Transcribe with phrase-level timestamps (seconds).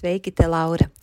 [0.00, 0.90] Sveiki, te Laura!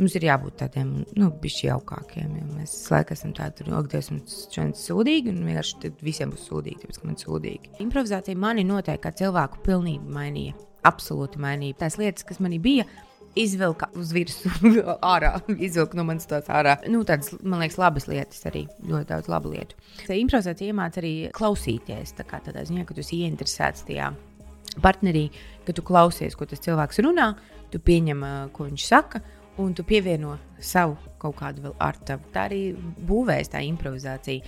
[0.00, 2.30] Mums ir jābūt tādiem, nu, bišķi jaukākiem.
[2.38, 6.46] Ja mēs laikam esam tādi, nu, ak, Dievs, mums šodien sūdīgi, un vienkārši visiem būs
[6.48, 7.72] sūdīgi, tāpēc, ka man sūdīgi.
[7.84, 10.56] Improvizācija mani noteikti kā cilvēku pilnībā mainīja.
[10.88, 11.82] Absolūti mainīja.
[11.82, 12.86] Tās lietas, kas manī bija,
[13.36, 14.72] izvilka uz virsmu,
[15.12, 16.78] ārā, izvilka no manas tās ārā.
[16.88, 18.64] Nu, tādas, man liekas, labas lietas arī.
[18.86, 19.76] Ļoti daudz labu lietu.
[20.08, 22.14] Improvizācija iemāca arī klausīties.
[22.16, 24.08] Tā kā tādā ziņā, ka tu esi ieinteresēts tajā
[24.80, 25.26] partnerī,
[25.66, 27.34] ka tu klausies, ko tas cilvēks runā,
[27.68, 28.24] tu pieņem,
[28.56, 29.20] ko viņš saka
[29.60, 32.28] un tu pievieno savu kaut kādu vēl ar tavu.
[32.32, 32.60] Tā arī
[33.08, 34.44] būvēs tā improvizācija.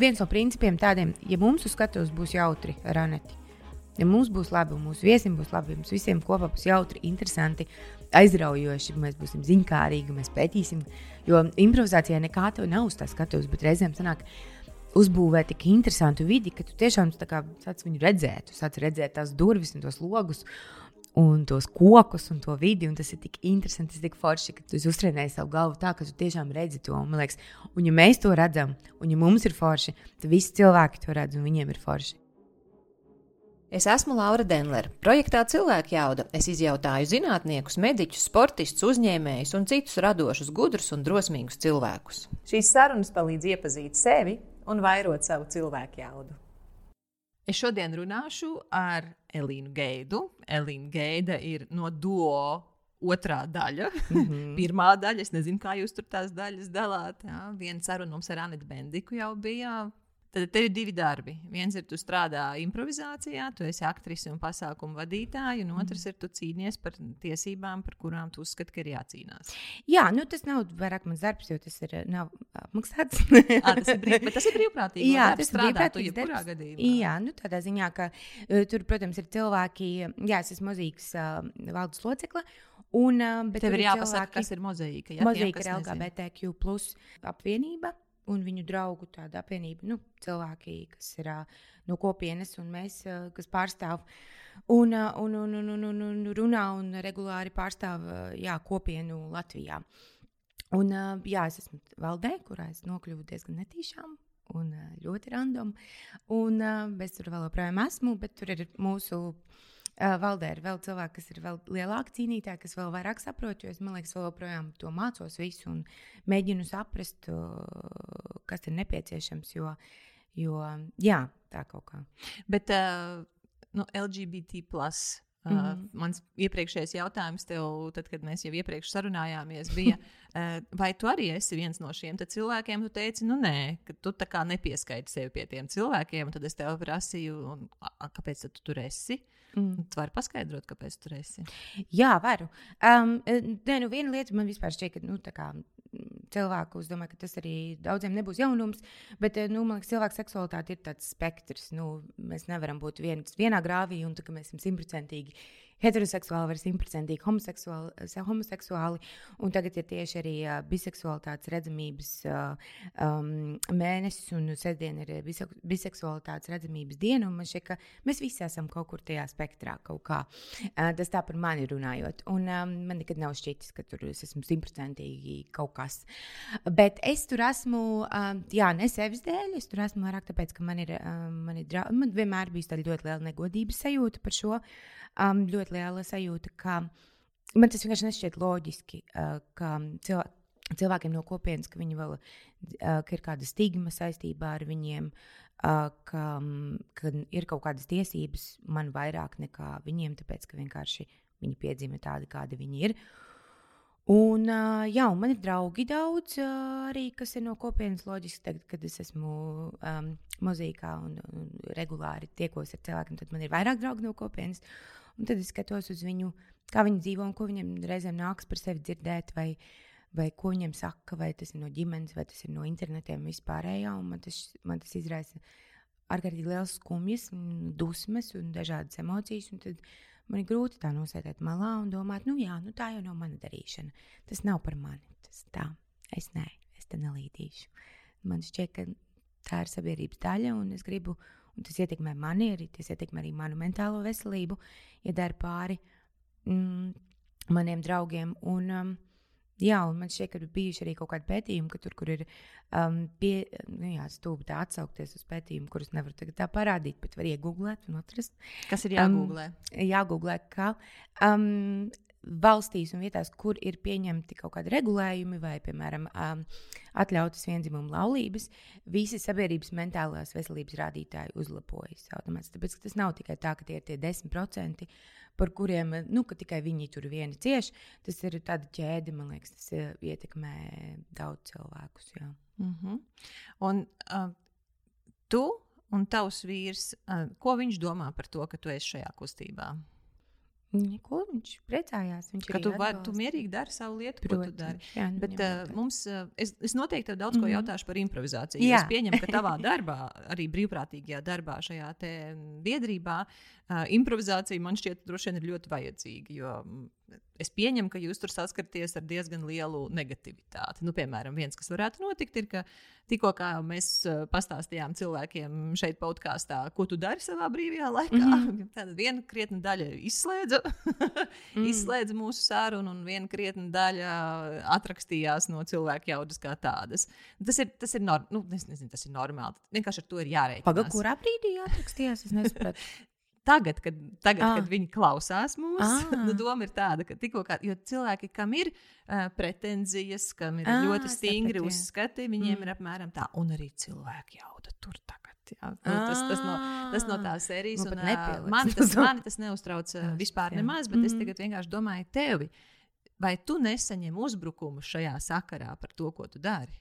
[0.00, 3.36] Viens no principiem tādiem, ja mums uz skatuves būs jautri raneti,
[3.98, 7.68] ja mums būs labi, mūsu viesiem būs labi, mums visiem kopā būs jautri, interesanti,
[8.14, 10.84] aizraujoši, mēs būsim ziņkārīgi, mēs pētīsim.
[11.28, 14.24] Jo improvizācijā nekā tev nav uz tā skatuves, bet reizēm sanāk.
[14.94, 19.74] Uzbūvēt tik interesantu vidi, ka tu tiešām sāc viņu redzēt, tu sāc redzēt tās durvis
[19.74, 20.44] un tos logus
[21.20, 22.88] un tos kokus un to vidi.
[22.90, 25.94] Un tas ir tik interesanti, tas ir tik forši, ka tu uztrenēji savu galvu tā,
[25.94, 26.96] ka tu tiešām redzi to.
[26.98, 27.38] Un, liekas,
[27.74, 31.38] un ja mēs to redzam, un ja mums ir forši, tad visi cilvēki to redz
[31.38, 32.20] un viņiem ir forši.
[33.74, 34.92] Es esmu Laura Denlere.
[35.02, 41.58] Projektā Cilvēka jauda es izjautāju zinātniekus, mediķus, sportistus, uzņēmējus un citus radošus, gudrus un drosmīgus
[41.64, 42.20] cilvēkus.
[42.46, 44.36] Šīs sarunas palīdz iepazīt sevi
[44.70, 46.36] un vairot savu cilvēku jaudu.
[47.50, 50.28] Es šodien runāšu ar Elīnu Geidu.
[50.46, 52.62] Elīna Geida ir no duo
[53.04, 53.90] otrā daļa.
[54.10, 54.54] Mm -hmm.
[54.58, 57.24] Pirmā daļa, es nezinu, kā jūs tur tās daļas dalāt.
[57.24, 57.42] Jā.
[57.58, 59.90] Viena saruna mums ar Anitu Bendiku jau bija
[60.34, 61.36] Tad tev ir divi darbi.
[61.52, 66.10] Viens ir, tu strādā improvizācijā, tu esi aktrise un pasākumu vadītāja, un otrs mm.
[66.10, 69.54] ir, tu cīnies par tiesībām, par kurām tu uzskati, ka ir jācīnās.
[69.90, 72.34] Jā, nu, tas nav vairāk mans darbs, jo tas ir nav
[72.64, 73.22] apmaksāts.
[73.60, 75.14] à, tas ir brīv, tas ir brīvprātīgi.
[75.14, 76.50] Jā, tas ir brīvprātīgs darbs.
[76.50, 76.92] Gadījumā.
[77.04, 81.44] Jā, nu, tādā ziņā, ka uh, tur, protams, ir cilvēki, jā, es esmu mozīgs uh,
[81.70, 82.42] valdes locekle.
[82.94, 85.14] Un, uh, bet tev ir jāpasaka, cilvēki, kas ir mozaīka.
[85.14, 86.92] Ja, mozaīka ir LGBTQ plus
[87.22, 87.94] apvienība
[88.30, 91.30] un viņu draugu tāda apvienība, nu, cilvēki, kas ir
[91.88, 93.02] no kopienas, un mēs,
[93.36, 94.02] kas pārstāv
[94.72, 98.06] un, un, un, un, un, un, un runā un regulāri pārstāv
[98.40, 99.82] jā, kopienu Latvijā.
[100.74, 100.90] Un,
[101.28, 104.16] jā, es esmu valdē, kurā es nokļuvu diezgan netīšām.
[104.54, 105.70] Un ļoti random.
[106.36, 106.58] Un
[107.04, 111.30] es tur vēl joprojām esmu, bet tur ir mūsu Uh, valdē ir vēl cilvēki, kas
[111.30, 114.90] ir vēl lielāki cīnītāji, kas vēl vairāk saprot, jo es domāju, ka vēl joprojām to
[114.94, 115.84] mācos visu un
[116.30, 119.54] mēģinu saprast, uh, kas ir nepieciešams.
[119.54, 119.74] Jo,
[120.38, 120.58] jo
[121.02, 121.20] jā,
[121.52, 122.02] tā kaut kā.
[122.50, 123.22] Bet uh,
[123.74, 124.64] no LGBT.
[124.70, 125.88] Plus, Uh, mm -hmm.
[125.92, 131.36] Mans iepriekšējais jautājums tev, tad, kad mēs jau iepriekš sarunājāmies, bija, uh, vai tu arī
[131.36, 132.82] esi viens no šiem cilvēkiem?
[132.82, 136.30] Tu teici, nu nē, ka tu tā kā nepieskaiti sevi pie tiem cilvēkiem.
[136.30, 139.20] Tad es tev prasīju, un, a, kāpēc tu tur esi?
[139.54, 139.86] Mm.
[139.90, 141.44] Tu vari paskaidrot, kāpēc tur esi?
[141.94, 142.48] Jā, varu.
[142.84, 145.50] Um, nē, nu viena lieta man vispār šķiet, ka nu, kā,
[146.34, 148.82] cilvēku, es domāju, ka tas arī daudziem nebūs jaunums,
[149.22, 151.70] bet nu, man liekas, cilvēka seksualitāte ir tāds spektrs.
[151.76, 155.36] Nu, mēs nevaram būt viens, vienā grāvī un tā, mēs esam simtprocentīgi
[155.82, 159.00] heteroseksuāli, var simtprocentīgi homoseksuāli, homoseksuāli.
[159.44, 162.70] Un tagad ir tieši arī uh, biseksualitātes redzamības uh,
[163.04, 167.30] um, mēnesis, un sestdien ir bise biseksualitātes redzamības diena.
[167.32, 167.78] Man šķiet, ka
[168.08, 170.22] mēs visi esam kaut kur tajā spektrā kaut kā.
[170.70, 172.24] Uh, tas tā par mani runājot.
[172.32, 176.02] Un um, man nekad nav šķitis, ka tur es esmu simtprocentīgi kaut kas.
[176.64, 180.66] Bet es tur esmu, um, jā, ne sevis dēļ, es tur esmu vairāk tāpēc, ka
[180.66, 181.96] man ir, um, man ir draugi.
[182.00, 184.60] Man vienmēr bija tāda ļoti liela negodības sajūta par šo.
[185.14, 186.80] Um, ļoti liela sajūta, ka
[187.54, 189.76] man tas vienkārši nešķiet loģiski, uh, ka
[190.06, 190.40] cilvēki.
[190.64, 196.22] Cilvēkiem no kopienas, ka, vēl, uh, ka ir kāda stigma saistībā ar viņiem, uh, ka,
[196.96, 201.04] ka ir kaut kādas tiesības man vairāk nekā viņiem, tāpēc ka vienkārši
[201.44, 202.96] viņi piedzima tādi, kādi viņi ir.
[204.12, 208.42] Un, uh, jā, un man ir draugi daudz, uh, arī kas ir no kopienas loģiski.
[208.44, 209.36] Tagad, kad es esmu
[209.72, 210.10] um,
[210.44, 211.46] mūzikā un, un
[211.78, 214.60] regulāri tiekos ar cilvēkiem, tad man ir vairāk draugu no kopienas.
[215.18, 216.30] Un tad es skatos uz viņu,
[216.72, 219.34] kā viņi dzīvo un ko viņiem reizēm nāks par sevi dzirdēt.
[219.36, 219.54] Vai,
[220.14, 223.94] vai ko viņiem saka, vai tas ir no ģimenes, vai tas ir no internetiem vispārējā.
[224.02, 225.42] Man tas, man tas izraisa
[226.14, 227.28] ārkārtīgi liels skumjas,
[227.78, 229.50] dusmas un dažādas emocijas.
[229.54, 229.80] Un tad
[230.28, 233.38] man ir grūti tā nosēdēt malā un domāt, nu jā, nu tā jau nav mana
[233.42, 233.94] darīšana.
[234.30, 235.02] Tas nav par mani.
[235.24, 235.68] Tas tā,
[236.16, 236.46] es nē,
[236.78, 237.70] es te nelīdīšu.
[238.30, 238.86] Man šķiet, ka
[239.44, 241.16] tā ir sabiedrības daļa, un es gribu
[241.56, 244.58] un tas ietekmē mani, arī tas ietekmē arī manu mentālo veselību,
[245.06, 245.78] ja dara pāri
[246.48, 246.92] mm,
[247.54, 248.36] maniem draugiem.
[248.50, 248.94] Un, um,
[249.62, 252.24] Jā, un man šķiet, ka ir bijuši arī kaut kādi pētījumi, ka tur, kur ir
[252.74, 257.14] um, pie, nu jā, stūbi tā atsaukties uz pētījumu, kurus nevaru tagad tā parādīt, bet
[257.14, 258.34] var iegūglēt un atrast.
[258.66, 259.46] Kas ir jāgooglē?
[259.52, 260.72] Um, jāgooglē, ka
[261.22, 261.46] um,
[262.24, 266.44] valstīs un vietās, kur ir pieņemti kaut kādi regulējumi vai, piemēram, um,
[267.02, 268.48] atļautas vienzimuma laulības,
[268.90, 272.56] visi sabiedrības mentālās veselības rādītāji uzlabojas automātiski.
[272.58, 274.86] Tāpēc tas nav tikai tā, ka tie ir tie 10%,
[275.36, 277.72] par kuriem nu, tikai viņi tur vieni cieš.
[278.06, 280.54] Tas ir tāda ķēde, man liekas, tas uh, ietekmē
[281.16, 282.12] daudz cilvēkus.
[282.20, 282.30] Jā.
[282.62, 283.00] Mm -hmm.
[283.60, 284.30] Un uh,
[285.28, 285.44] tu
[285.90, 289.74] un tavs vīrs, uh, ko viņš domā par to, ka tu esi šajā kustībā?
[290.74, 292.28] Neko, viņš priecājās.
[292.32, 294.90] Viņš ka tu, var, tu mierīgi dari savu lietu, Protams, ko tu dari.
[294.96, 297.54] Jā, nu, Bet uh, mums, uh, es, es noteikti tev daudz ko mm -hmm.
[297.56, 298.62] jautāšu par improvizāciju.
[298.62, 298.82] Jā.
[298.82, 299.98] Es pieņemu, ka tavā darbā,
[300.34, 301.92] arī brīvprātīgajā darbā, šajā
[302.66, 306.34] biedrībā, uh, improvizācija man šķiet droši vien ir ļoti vajadzīga.
[306.34, 306.62] Jo
[307.40, 310.84] es pieņemu, ka jūs tur saskaraties ar diezgan lielu negativitāti.
[310.86, 312.62] Nu, piemēram, viens, kas varētu notikt, ir, ka
[313.10, 313.32] tikko
[313.66, 318.68] mēs uh, pastāstījām cilvēkiem šeit, podkāstā, ko tu dari savā brīvajā laikā, mm -hmm.
[318.76, 320.60] tad viena krietna daļa izslēdza,
[321.56, 321.66] mm.
[321.72, 324.12] izslēdza mūsu sarunu, un viena krietna daļa
[324.78, 327.08] atrakstījās no cilvēku jaudas kā tādas.
[327.44, 329.58] Tas ir, tas ir, nor nu, nezinu, tas ir normāli.
[329.74, 330.68] Vienkārši ar to ir jārēķinās.
[330.70, 332.24] Pagaidām, kurā brīdī atrakstījās?
[332.26, 332.80] Es nesaprotu.
[333.44, 334.54] Tagad, kad, tagad, ah.
[334.56, 336.22] kad viņi klausās mūsu, ah.
[336.24, 340.80] nu, doma ir tāda, ka tikko kā, cilvēki, kam ir uh, pretenzijas, kam ir ah,
[340.86, 342.64] ļoti stingri saprat, uzskati, viņiem mm.
[342.64, 345.20] ir apmēram tā, un arī cilvēki jauda tur tagad.
[345.52, 346.54] Jā, nu, tas, tas, no,
[346.94, 350.62] tas no tās sērijas, nu, un uh, man, tas, mani tas neuztrauc uh, vispār jā.
[350.62, 351.10] nemaz, bet mm.
[351.10, 352.48] es tagad vienkārši domāju tevi,
[353.20, 356.72] vai tu nesaņem uzbrukumu šajā sakarā par to, ko tu dari?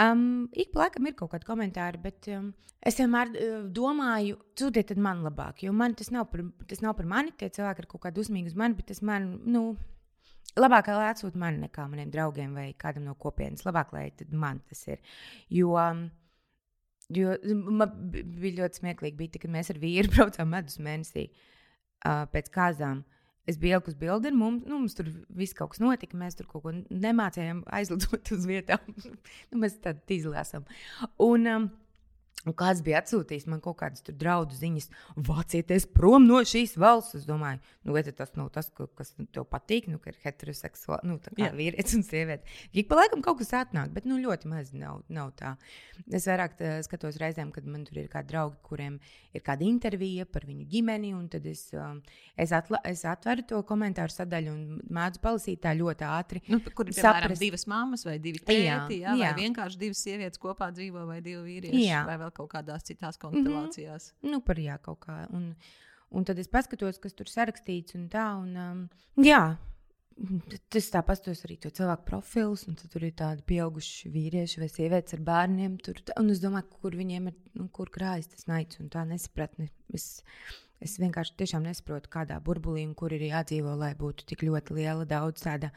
[0.00, 2.50] Um, ik pa laikam ir kaut kādi komentāri, bet um,
[2.84, 7.08] es vienmēr uh, domāju, sūtiet man labāk, jo man tas nav, par, tas nav par
[7.10, 7.34] mani.
[7.38, 9.68] Tie cilvēki ir kaut kādi uzmīgi uz mani, bet tas man, nu,
[10.58, 13.64] labāk, lai atsūta man nekā maniem draugiem vai kādam no kopienas.
[13.66, 15.02] Labāk, lai man tas ir.
[15.52, 16.06] Jo, um,
[17.14, 22.50] jo man bija ļoti smieklīgi, bija, kad mēs ar vīru braucām medus mēnesī uh, pēc
[22.54, 23.04] kāzām.
[23.50, 26.16] Es biju uz bildi, un mums, nu, mums tur viss kaut kas notika.
[26.16, 28.80] Mēs tur kaut ko nemācījām aizlidot uz vietām.
[29.50, 30.64] nu, mēs tādi izlasām.
[31.20, 31.66] Un, um,
[32.44, 34.90] Un kāds bija atsūtījis man kaut kādas draudu ziņas,
[35.28, 37.16] vācieties prom no šīs valsts.
[37.20, 41.16] Es domāju, nu, vai tas nav tas, kas tev patīk, nu, ka ir heteroseksuāli, nu,
[41.24, 41.52] tā kā Jā.
[41.56, 42.44] vīrietis un sieviete.
[42.76, 45.54] Ik pa laikam kaut kas atnāk, bet nu, ļoti maz nav, nav tā.
[46.12, 48.98] Es vairāk tā, skatos reizēm, kad man tur ir kādi draugi, kuriem
[49.34, 52.02] ir kāda intervija par viņu ģimeni, un tad es, um,
[52.36, 56.44] es, atla, es atveru to komentāru sadaļu un mēdzu palasīt tā ļoti ātri.
[56.52, 57.40] Nu, kur ir saprast.
[57.40, 59.32] divas mammas vai divi tēti, jā, jā, vai jā.
[59.40, 61.86] vienkārši divas sievietes kopā dzīvo vai divi vīrieši.
[61.88, 62.04] Jā
[62.36, 64.12] kaut kādās citās konstelācijās.
[64.12, 64.32] Mm -hmm.
[64.32, 65.26] Nu, par jā, kaut kā.
[65.32, 65.54] Un,
[66.10, 68.26] un tad es paskatos, kas tur sarakstīts un tā.
[68.40, 68.88] Un, um,
[69.24, 69.56] jā.
[70.70, 75.16] Tas tā pastos arī to cilvēku profilus, un tur ir tādi pieauguši vīrieši vai sievietes
[75.16, 75.78] ar bērniem.
[75.82, 79.70] Tur, un es domāju, kur viņiem ir, nu, kur krājas tas naids un tā nesapratne.
[79.92, 80.22] Es,
[80.80, 85.04] es vienkārši tiešām nesaprotu, kādā burbulī un kur ir jādzīvo, lai būtu tik ļoti liela
[85.04, 85.72] daudz tāda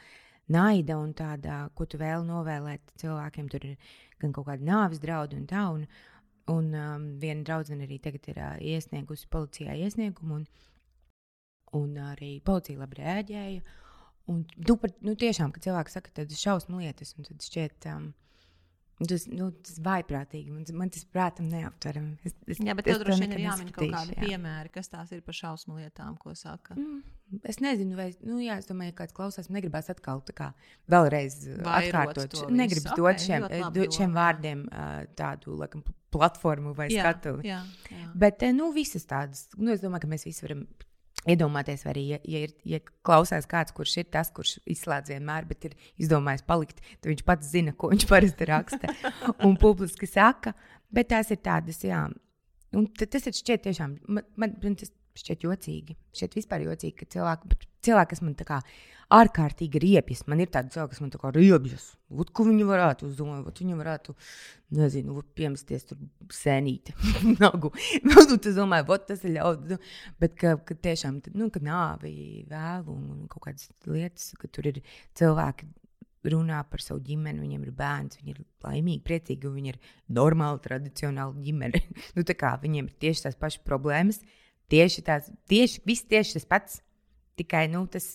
[0.54, 3.50] naida un tāda, ko tu vēl novēlēt cilvēkiem.
[3.50, 5.66] Tur ir gan kaut kāda nāves draudi un tā.
[5.74, 5.88] Un,
[6.54, 10.42] Un um, viena draudzene arī tagad ir uh, iesniegusi policijā iesniegumu.
[10.42, 10.48] Un,
[11.76, 13.80] Un arī policija labi reaģēja.
[14.32, 18.06] Un, nu, par, nu, tiešām, kad cilvēks saka, ir šausmu lietas, un tad šķiet, um,
[18.98, 20.50] Tas, nu, tas vaiprātīgi.
[20.50, 22.16] Man, man tas, prātam, neaptverami.
[22.26, 24.24] Es, es, jā, bet tev droši vien ir jāmin kaut kādi jā.
[24.24, 26.74] piemēri, kas tās ir par šausmu lietām, ko saka.
[26.74, 27.04] Mm,
[27.46, 30.48] es nezinu, vai, nu, jā, es domāju, ka kāds klausās, negribās atkal tā kā
[30.90, 31.38] vēlreiz
[31.68, 32.50] Vairot atkārtot.
[32.50, 35.86] Negribas okay, dot šiem, dot šiem vārdiem uh, tādu, laikam,
[36.18, 37.38] platformu vai jā, skatu.
[37.46, 37.62] Jā,
[37.94, 38.10] jā.
[38.18, 40.68] Bet, nu, visas tādas, nu, es domāju, ka mēs visi varam
[41.28, 45.66] Iedomājieties, arī, ja, ja, ir, ja klausās kāds, kurš ir tas, kurš izslēdz vienmēr, bet
[45.68, 48.94] ir izdomājis palikt, tad viņš pats zina, ko viņš parasti raksta
[49.48, 50.54] un publiski saka.
[50.94, 52.06] Bet tās ir tādas, jā.
[52.78, 55.98] Un tas ir šķiet tiešām, man, man tas šķiet jocīgi.
[56.16, 57.58] Šķiet vispār jocīgi, ka cilvēki,
[57.88, 58.62] cilvēki kas man tā kā
[59.14, 61.86] ārkārtīgi riebjas, man ir tādi cilvēki, kas man tā kā riebjas.
[62.12, 64.16] Ot, ko viņi varētu uzdomāt, ot, viņi varētu,
[64.76, 66.02] nezinu, piemesties tur
[66.34, 66.96] sēnīti,
[67.44, 67.72] nagu.
[68.04, 69.78] nu, tu domā, ot, tas ir ļaudis.
[69.78, 69.80] Nu,
[70.24, 74.82] bet, ka, ka tiešām, nu, ka nāvi vēlu un kaut kādas lietas, ka tur ir
[75.18, 75.70] cilvēki
[76.28, 79.80] runā par savu ģimeni, viņiem ir bērns, viņi ir laimīgi, priecīgi, un viņi ir
[80.18, 81.84] normāli, tradicionāli ģimene.
[82.18, 84.20] nu, kā, viņiem ir tieši tās pašas problēmas,
[84.72, 86.84] tieši tās, tieši, viss tieši tas pats.
[87.38, 88.06] Tikai nu, tas,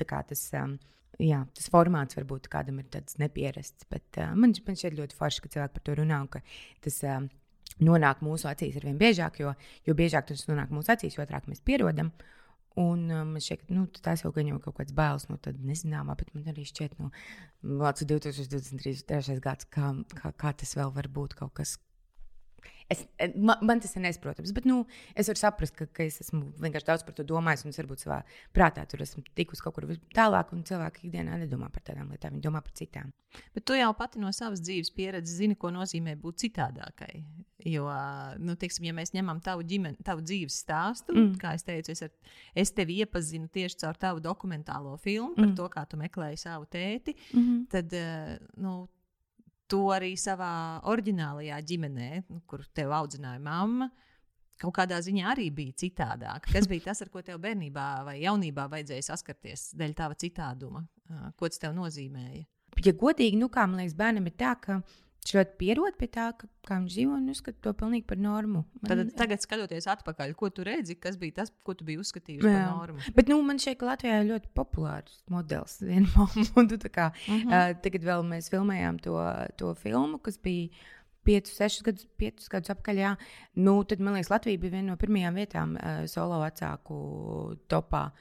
[0.00, 0.76] kā, tas, um,
[1.20, 3.88] jā, tas formāts varbūt kādam ir nepierasts.
[3.92, 6.40] Bet uh, man, man šķiet ļoti forši, ka cilvēki par to runā un ka
[6.84, 7.28] tas um,
[7.84, 9.52] nonāk mūsu acīs ar vien biežāk, jo,
[9.86, 12.12] jo biežāk tas nonāk mūsu acīs, jo ātrāk mēs pierodam.
[12.76, 15.64] Un um, man šķiet, ka nu, tas jau gan jau kaut kāds bailes no tāda
[15.64, 17.08] nezināmā, bet man arī šķiet, nu,
[17.64, 19.38] 2023.
[19.44, 21.78] gads, kā, kā, kā tas vēl var būt kaut kas,
[22.88, 24.84] Es, eh, man, man tas ir nesaprotams, bet nu,
[25.18, 28.04] es varu saprast, ka, ka es esmu vienkārši daudz par to domājis, un es varbūt
[28.04, 28.20] savā
[28.54, 32.46] prātā tur esmu tikus kaut kur tālāk, un cilvēki ikdienā nedomā par tādām lietām, viņi
[32.46, 33.10] domā par citām.
[33.56, 37.24] Bet tu jau pati no savas dzīves pieredzes zini, ko nozīmē būt citādākai.
[37.66, 37.88] Jo,
[38.38, 41.32] nu, teiksim, ja mēs ņemam tavu, ģimeni, tavu dzīves stāstu, mm.
[41.42, 45.56] kā es teicu, es, ar, es tevi iepazinu tieši caur tavu dokumentālo filmu par mm.
[45.58, 48.84] to, kā tu meklēji savu tēti, mm tad eh, nu,
[49.70, 53.90] to arī savā oriģinālajā ģimenē, nu, kur tev audzināja mamma.
[54.56, 56.46] Kaut kādā ziņā arī bija citādāk.
[56.48, 60.80] Kas bija tas, ar ko tev bērnībā vai jaunībā vajadzēja saskarties dēļ tava citāduma?
[61.36, 62.46] Ko tas tev nozīmēja?
[62.84, 64.80] Ja godīgi, nu kā man liekas, bērnam ir tā, ka
[65.26, 68.60] Viņš ļoti pierod pie tā, ka, kā viņš dzīvo, un uzskata to pilnīgi par normu.
[68.78, 72.44] Man, Tad, tagad, skatoties atpakaļ, ko tu redzi, kas bija tas, ko tu biji uzskatījis
[72.44, 73.02] par normu?
[73.16, 75.80] Bet nu, man šeit Latvijā ir ļoti populārs modelis.
[76.94, 77.42] kā, uh -huh.
[77.42, 79.18] uh, tagad vēl mēs filmējām to,
[79.58, 80.70] to filmu, kas bija.
[81.26, 82.98] 5, 6 gadus, 5 gadus atpakaļ.
[83.02, 83.16] Jā.
[83.58, 88.12] Nu, tad, man liekas, Latvija bija viena no pirmajām vietām uh, solo vecāku topā.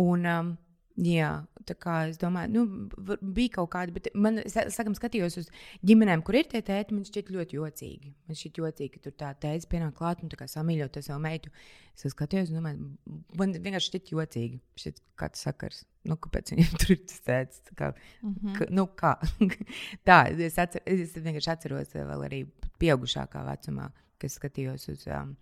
[0.00, 0.56] Un, um,
[1.00, 1.28] Jā,
[1.64, 5.46] tā kā es domāju, nu, bija kaut kāda, bet man, sakam, skatījos uz
[5.86, 8.10] ģimenēm, kur ir tie tēti, man šķiet ļoti jocīgi.
[8.28, 11.22] Man šķiet jocīgi, ka tur tā tēta pienāk klāt un tā kā samīļot to savu
[11.24, 11.52] meitu.
[11.96, 12.90] Es skatījos, domāju,
[13.38, 14.60] man vienkārši šķiet jocīgi.
[14.82, 15.80] Šķiet, kāds sakars.
[16.08, 17.64] Nu, kāpēc viņam tur ir tas tēts?
[17.72, 18.58] Kā, mm -hmm.
[18.58, 19.14] ka, nu, kā?
[20.08, 22.44] tā, es, atcer, es vienkārši atceros vēl arī
[22.82, 23.90] pieaugušākā vecumā,
[24.20, 25.08] kas skatījos uz.
[25.08, 25.36] Um,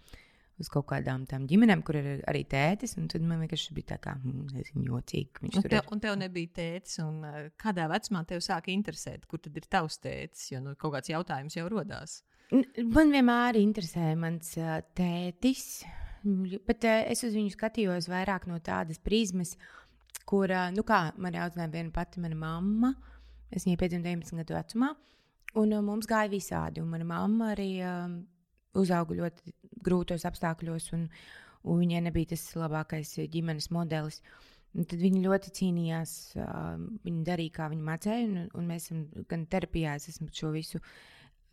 [0.59, 2.97] uz kaut kādām tām ģimenēm, kur ir arī tētis.
[2.99, 5.45] Tad man vienkārši bija tā, kā, mm, nezinu, jocīgi.
[5.47, 5.91] Un, te, ir.
[5.95, 10.01] un tev nebija tētis, un uh, kādā vecumā tev sāka interesēt, kur tad ir tavs
[10.03, 10.49] tētis?
[10.53, 12.21] Jo nu, kaut kāds jautājums jau rodās.
[12.51, 15.83] Man vienmēr interesēja mans uh, tētis,
[16.25, 19.55] bet uh, es uz viņu skatījos vairāk no tādas prizmas,
[20.29, 22.97] kur, nu kā man audzināja viena pati mana mamma.
[23.49, 24.91] Es viņai piedzimu 19 gadu vecumā,
[25.57, 26.83] un mums gāja visādi.
[26.83, 27.71] Un mana mamma arī
[28.77, 29.55] uzauga ļoti
[29.85, 31.09] grūtos apstākļos, un,
[31.65, 34.23] un viņai nebija tas labākais ģimenes modelis.
[34.77, 36.11] Un tad viņa ļoti cīnījās.
[37.07, 40.83] Viņa darīja, kā viņa mācīja, un, un mēs esam gan terapijā, es esmu šo visu.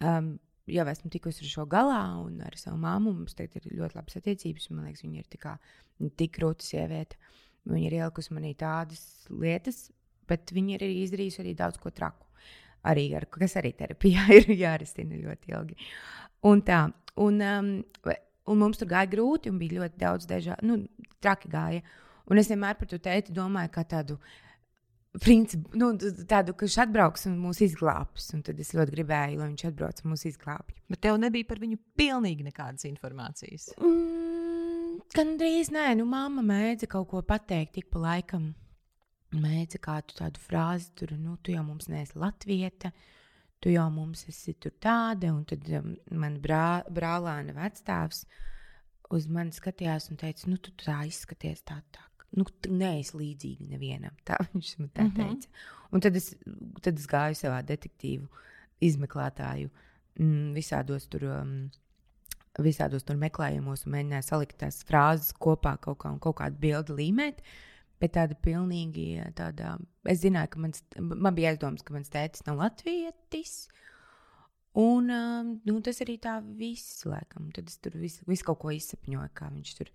[0.03, 0.36] Um,
[0.67, 4.20] jau esmu tikusi ar šo galā, un ar savu māmu mums tagad ir ļoti labas
[4.20, 4.70] attiecības.
[4.74, 5.55] Man liekas, viņa ir tikā,
[6.20, 7.20] tik krūta sieviete.
[7.65, 9.01] Viņa ir ielikusi manī tādas
[9.32, 9.88] lietas,
[10.29, 12.25] bet viņa ir arī izdarījusi arī daudz ko traku.
[12.86, 15.80] Arī ar, kas arī terapijā ir jārisina ļoti ilgi.
[16.46, 16.84] Un tā,
[17.15, 17.84] Un, um,
[18.46, 21.84] un mums tur gāja grūti, un bija ļoti daudz dažādu, nu, traki gāja.
[22.27, 24.18] Un es vienmēr par to tēti domāju, kā tādu
[25.24, 25.94] principu, nu,
[26.27, 28.27] tādu, ka viņš atbrauks un mūs izglābs.
[28.36, 30.75] Un tad es ļoti gribēju, lai viņš atbrauc un mūs izglābj.
[30.92, 33.72] Bet tev nebija par viņu pilnīgi nekādas informācijas.
[33.80, 38.51] Mm, Gan drīz nē, nu, mamma mēdza kaut ko pateikt, tik pa laikam.
[39.36, 42.92] Mēdza kādu tādu frāzi, tur, nu, tu jau mums neesi latvieta.
[42.92, 43.12] Uh,
[43.65, 48.25] tu jau mums esi tur tāda, un tad um, man brā, brālēna vecstāvs
[49.15, 52.04] uz mani skatījās un teica, nu, tu tā izskaties tā, tā.
[52.36, 54.13] Nu, tu neesi līdzīga nevienam.
[54.27, 55.15] Tā viņš man tā mhm.
[55.15, 55.50] teica.
[55.50, 55.89] Mm -hmm.
[55.96, 56.36] Un tad es,
[56.82, 58.27] tad es gāju savā detektīvu
[58.82, 59.70] izmeklētāju
[60.20, 61.25] mm, visādos tur.
[61.39, 61.58] Um,
[62.60, 67.42] visādos tur meklējumos mēģināju salikt tās frāzes kopā kaut, kā, kaut kādu bildi līmēt.
[68.01, 69.77] Bet tāda pilnīgi tāda.
[70.11, 73.55] Es zināju, ka mans, man bija aizdoms, ka mans tētis nav latvietis.
[74.75, 77.47] Un um, nu, tas arī tā viss, laikam.
[77.55, 79.91] Tad es tur visu, visu kaut ko izsapņoju, kā viņš tur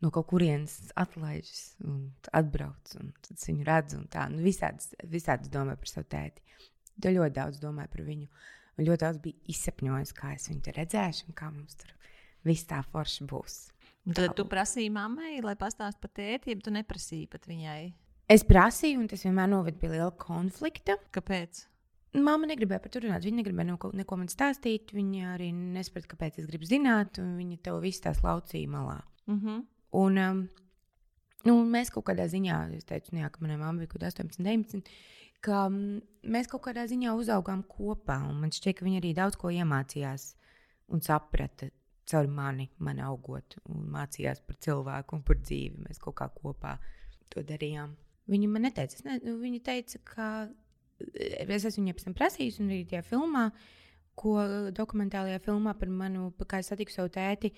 [0.00, 2.94] no kaut kurienes atlaižas un atbrauc.
[2.96, 4.24] Un tad es viņu redzu un tā.
[4.32, 6.46] Nu, visādas, visādas domāju par savu tēti.
[6.98, 8.30] Tā ļoti daudz domāju par viņu.
[8.78, 11.92] Un ļoti daudz bija izsapņojis, kā es viņu redzēšu un kā mums tur
[12.48, 13.58] viss tā forši būs.
[14.08, 17.80] Un tad tu prasīji mammai, lai pastāstītu par tēti, ja tu neprasīji pat viņai.
[18.32, 20.96] Es prasīju, un tas vienmēr noved pie liela konflikta.
[21.12, 21.60] Kāpēc?
[22.16, 23.26] Māma negribēja par to runāt.
[23.28, 24.94] Viņa negribēja neko, neko man stāstīt.
[24.96, 27.20] Viņa arī nesaprata, kāpēc es gribu zināt.
[27.20, 29.02] Viņa to visu tās laucīja malā.
[29.28, 29.62] Mm -hmm.
[30.00, 30.42] Un, um,
[31.44, 34.44] nu, mēs kaut kādā ziņā, es teicu, jā, ka manai mammai bija kaut kāda 18,
[34.44, 34.82] 19,
[35.40, 38.18] ka um, mēs kaut kādā ziņā uzaugām kopā.
[38.32, 40.34] Man šķiet, ka viņa arī daudz ko iemācījās
[40.88, 41.68] un saprata
[42.08, 45.84] caur mani, man augot, un mācījās par cilvēku un par dzīvi.
[45.86, 46.78] Mēs kaut kā kopā
[47.32, 47.94] to darījām.
[48.28, 50.28] Viņa man neteica, ne, nu, viņa teica, ka
[51.00, 53.48] es esmu viņai pēc tam prasījis, un arī tajā filmā,
[54.18, 54.34] ko
[54.74, 57.52] dokumentālajā filmā par manu, kā es satiku savu tēti,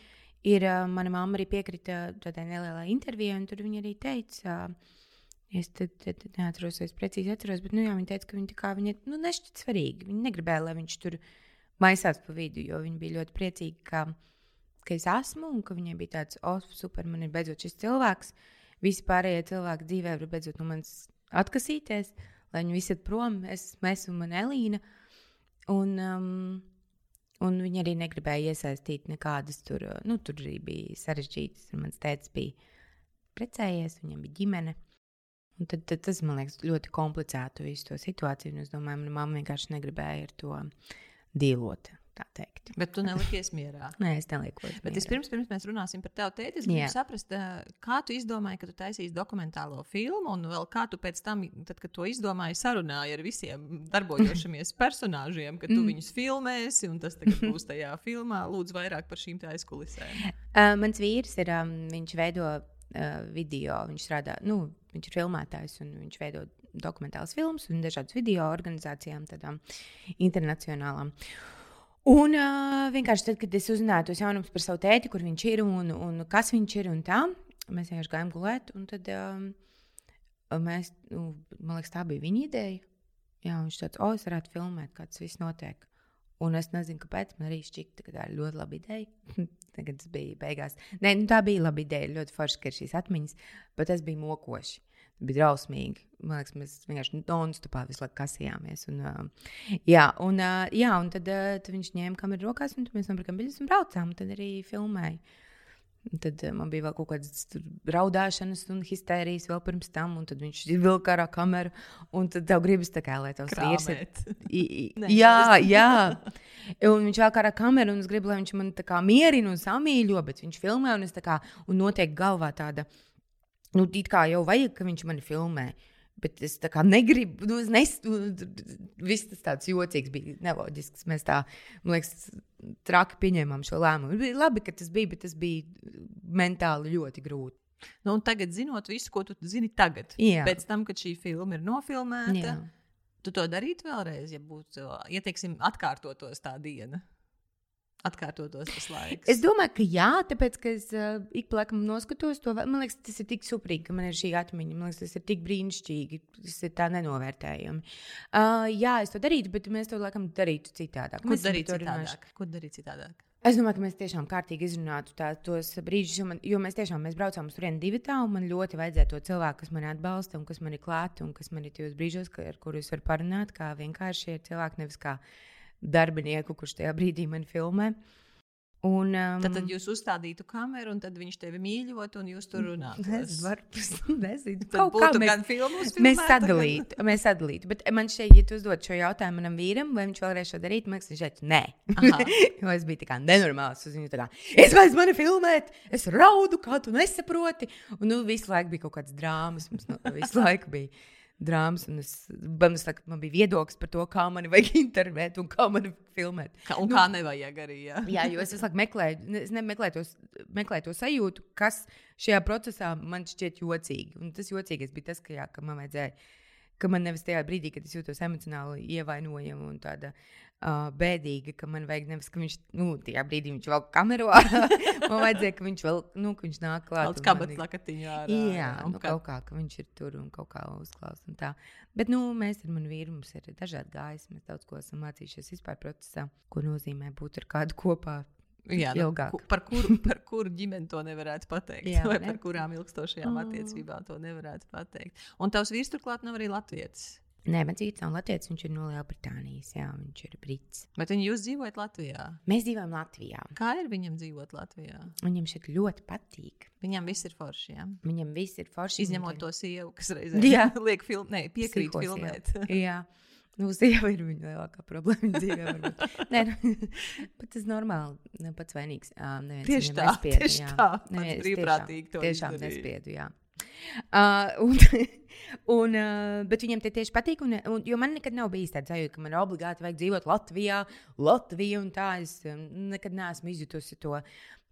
[0.46, 4.62] ir mana mamma arī piekrita tādai nelielai intervijai, un tur viņa arī teica.
[5.50, 8.54] Es tad, tad neatceros, vai es precīzi atceros, bet nu, jā, viņa teica, ka viņa,
[8.54, 10.06] kā, viņa nu, nešķiet svarīgi.
[10.06, 11.16] Viņa negribēja, lai viņš tur
[11.82, 14.04] maisās pa vidu, jo viņa bija ļoti priecīga, ka
[14.90, 18.32] ka es esmu un ka viņai bija tāds, oh, super, man ir beidzot šis cilvēks.
[18.82, 20.94] Visi pārējie cilvēki dzīvē var beidzot no manis
[21.36, 22.10] atkasīties,
[22.50, 24.80] lai viņi visi ir prom, es, mēs un man Elīna.
[25.70, 26.32] Un, um,
[27.46, 31.70] un viņa arī negribēja iesaistīt nekādas tur, nu, tur arī bija sarežģītas.
[31.78, 32.72] Mans tēvs bija
[33.38, 34.76] precējies, viņam bija ģimene.
[35.60, 38.58] Un tad, tad tas man liekas ļoti komplicētu visu to situāciju.
[38.64, 40.60] Es domāju, mana mamma vienkārši negribēja ar to
[41.38, 42.72] dīlot tā teikt.
[42.78, 43.90] Bet tu nelikies mierā.
[44.02, 44.68] Nē, es nelieku.
[44.84, 46.90] Bet vispirms, pirms mēs runāsim par tevi, tēti, es gribu Jā.
[46.92, 47.34] saprast,
[47.84, 51.80] kā tu izdomāji, ka tu taisīsi dokumentālo filmu, un vēl kā tu pēc tam, tad,
[51.82, 55.90] kad to izdomāji, sarunāji ar visiem darbojošamies personāžiem, ka tu mm.
[55.92, 58.42] viņus filmēsi, un tas būs tajā filmā.
[58.50, 60.30] Lūdzu, vairāk par šīm aizkulisēm.
[60.50, 62.64] Uh, mans vīrs ir, um, viņš veido uh,
[63.34, 64.64] video, viņš strādā, nu,
[64.94, 69.58] viņš ir filmētājs un viņš veido dokumentālas filmas un dažādas video organizācijām, tādām
[70.22, 71.10] internacionālām.
[71.10, 71.59] Uh,
[72.08, 75.62] Un uh, vienkārši tad, kad es uzzināju tos jaunumus par savu tēti, kur viņš ir
[75.66, 77.26] un, un kas viņš ir un tā,
[77.68, 78.72] mēs vienkārši gājām gulēt.
[78.78, 79.50] Un tad um,
[80.64, 82.80] mēs, nu, man liekas, tā bija viņa ideja.
[83.44, 85.84] Jā, viņš tāds, o, es varētu filmēt, kā tas viss notiek.
[86.40, 89.36] Un es nezinu, kāpēc man arī šķita, ka tā ir ļoti laba ideja.
[89.76, 90.76] Tagad tas bija beigās.
[91.04, 92.08] Nē, nu, tā bija laba ideja.
[92.16, 93.36] Ļoti forši, ka ir šīs atmiņas,
[93.76, 94.80] bet tas bija mokoši
[95.20, 96.06] bija drausmīgi.
[96.20, 98.86] Man liekas, mēs vienkārši non-stopā visu laiku kasījāmies.
[98.92, 99.52] Un, uh,
[99.88, 103.38] jā, un, uh, jā, un tad, uh, tad viņš ņēma kameru rokās, un mēs nopirkām
[103.40, 104.12] biļetes un braucām.
[104.18, 105.20] Tad arī filmēja.
[106.08, 107.42] Un tad uh, man bija vēl kaut kādas
[107.92, 111.72] raudāšanas un histērijas vēl pirms tam, un tad viņš vilka ārā kameru.
[112.16, 114.06] Un tad tev gribas tā kā, lai tavs vīrs ir.
[114.60, 115.36] I, i, ne, jā,
[115.74, 115.90] jā.
[116.88, 119.52] Un viņš vēl kā ar kameru, un es gribu, lai viņš man tā kā mierina
[119.52, 122.88] un samīļo, bet viņš filmē, un es tā kā, un notiek galvā tāda
[123.76, 125.70] nu, it kā jau vajag, ka viņš mani filmē.
[126.20, 128.12] Bet es tā kā negribu, nu, es nesu,
[129.00, 131.06] viss tas tāds jocīgs bija, neloģisks.
[131.08, 131.38] Mēs tā,
[131.80, 132.28] man liekas,
[132.84, 134.18] traki pieņēmām šo lēmumu.
[134.20, 135.64] Bija labi, ka tas bija, bet tas bija
[136.28, 137.56] mentāli ļoti grūti.
[138.04, 140.44] Nu, tagad, zinot visu, ko tu zini tagad, Jā.
[140.44, 142.58] pēc tam, kad šī filma ir nofilmēta, Jā.
[143.24, 147.00] tu to darītu vēlreiz, ja būtu, ja teiksim, atkārtotos tā diena
[148.06, 149.28] atkārtotos tas laiks.
[149.30, 152.54] Es domāju, ka jā, tāpēc, ka es uh, ik pa laikam noskatos to.
[152.60, 154.76] Man liekas, tas ir tik superīgi, ka man ir šī atmiņa.
[154.76, 156.20] Man liekas, tas ir tik brīnišķīgi.
[156.40, 157.96] Tas ir tā nenovērtējami.
[158.32, 161.26] Uh, jā, es to darītu, bet mēs to laikam darītu citādāk.
[161.26, 162.30] Ko darīt citādāk?
[162.36, 163.26] Ko darīt citādāk?
[163.40, 167.00] Es domāju, ka mēs tiešām kārtīgi izrunātu tā, tos brīžus, jo, man, jo mēs tiešām
[167.06, 170.36] mēs braucām uz turieni divi tā, un man ļoti vajadzēja to cilvēku, kas mani atbalsta
[170.36, 173.02] un kas man ir klāta un kas man ir tajos brīžos, ka, ar kuriem var
[173.06, 175.16] parunāt, kā vienkārši ir cilvēki, nevis kā
[175.80, 177.92] darbinieku, kurš tajā brīdī man filmē.
[178.80, 182.62] Un, um, tad, tad jūs uzstādītu kameru, un tad viņš tevi mīļot, un jūs tur
[182.64, 183.10] runājat.
[183.18, 186.96] Es varu nezinu, kaut kā mēs, gan filmus mēs sadalītu.
[186.96, 187.08] Gan...
[187.10, 187.68] Mēs sadalītu.
[187.74, 190.88] Bet man šeit, ja tu uzdod šo jautājumu manam vīram, vai viņš vēlreiz šo darīt,
[190.88, 191.60] man liekas, teica, nē.
[192.62, 194.08] jo es biju tā kā nenormāls uz viņu.
[194.16, 194.30] Kā,
[194.64, 197.68] es vairs mani filmēt, es raudu, kā tu nesaproti.
[198.00, 199.68] Un nu, visu laiku bija kaut kāds drāmas.
[199.74, 200.88] Mums nu, visu laiku bija
[201.40, 201.86] drāmas.
[202.00, 205.90] Es, man, es, man bija viedoklis par to, kā man vajag intervēt un kā man
[206.16, 206.52] filmēt.
[206.66, 207.78] Kā, un nu, kā nevajag arī.
[207.88, 210.12] Jā, jā jo es laiku meklēju, es meklēju, tos,
[210.60, 211.84] meklēju to sajūtu, kas
[212.20, 214.20] šajā procesā man šķiet jocīgi.
[214.20, 216.14] Un tas jocīgais bija tas, ka, jā, ka man vajadzēja
[216.80, 221.66] ka man nevis tajā brīdī, kad es jūtos emocionāli ievainojama un tāda uh, bēdīga, ka
[221.70, 224.40] man vajag nevis, ka viņš, nu, tajā brīdī viņš vēl kamerā,
[225.10, 227.12] man vajadzēja, ka viņš vēl, nu, ka viņš nāk klāt.
[227.12, 228.16] Tāds kabats lakatiņā.
[228.28, 231.54] Jā, jā nu, kaut kā, ka viņš ir tur un kaut kā uzklaus un tā.
[231.96, 235.54] Bet, nu, mēs ar manu vīru mums ir dažādi gājumi, mēs daudz ko esam mācījušies
[235.56, 238.20] vispār procesā, ko nozīmē būt ar kādu kopā
[238.68, 241.88] Jā, nu, ku, par, kuru, par kuru ģimeni to nevarētu pateikt.
[241.88, 242.28] Jā, vai ne?
[242.28, 243.42] par kurām ilgstošajām oh.
[243.46, 245.24] attiecībām to nevarētu pateikt.
[245.40, 247.16] Un tavs vīrs turklāt nav arī latvietis.
[247.48, 250.82] Nē, man dzīvo nav Latvijas, viņš ir no Lielbritānijas, jā, viņš ir brits.
[251.00, 252.26] Bet jūs dzīvojat Latvijā?
[252.50, 253.44] Mēs dzīvojam Latvijā.
[253.56, 255.00] Kā ir viņam dzīvot Latvijā?
[255.24, 256.68] Viņam šeit ļoti patīk.
[256.84, 257.78] Viņam viss ir forši.
[257.78, 257.86] Jā?
[258.04, 259.06] Viņam viss ir forši.
[259.06, 259.40] Izņemot viņam...
[259.40, 260.44] to sievu, kas reizē
[260.88, 261.32] liek film...
[261.32, 262.52] Nē, piekrīt Psihos, filmēt.
[262.84, 263.00] Jā.
[263.60, 265.90] Nu, sieva ir viņa lielākā problēma dzīvē.
[266.32, 266.88] Nē, nu,
[267.42, 268.16] tas ir normāli.
[268.40, 269.12] Nu, pats vainīgs.
[269.20, 270.70] Um, tieši tā, nespiedu, tieši jā.
[270.78, 270.88] tā.
[271.12, 272.78] Neviens brīvprātīgi to Tiešām izdarīja.
[272.78, 273.26] nespiedu, jā.
[274.10, 274.78] Uh, un,
[275.76, 277.44] un, uh, bet viņam tie tieši patīk.
[277.46, 280.82] Un, un, jo man nekad nav bijis tāds sajūta, ka man obligāti vajag dzīvot Latvijā,
[281.30, 282.12] Latvijā un tā.
[282.24, 284.18] Es um, nekad neesmu izjutusi to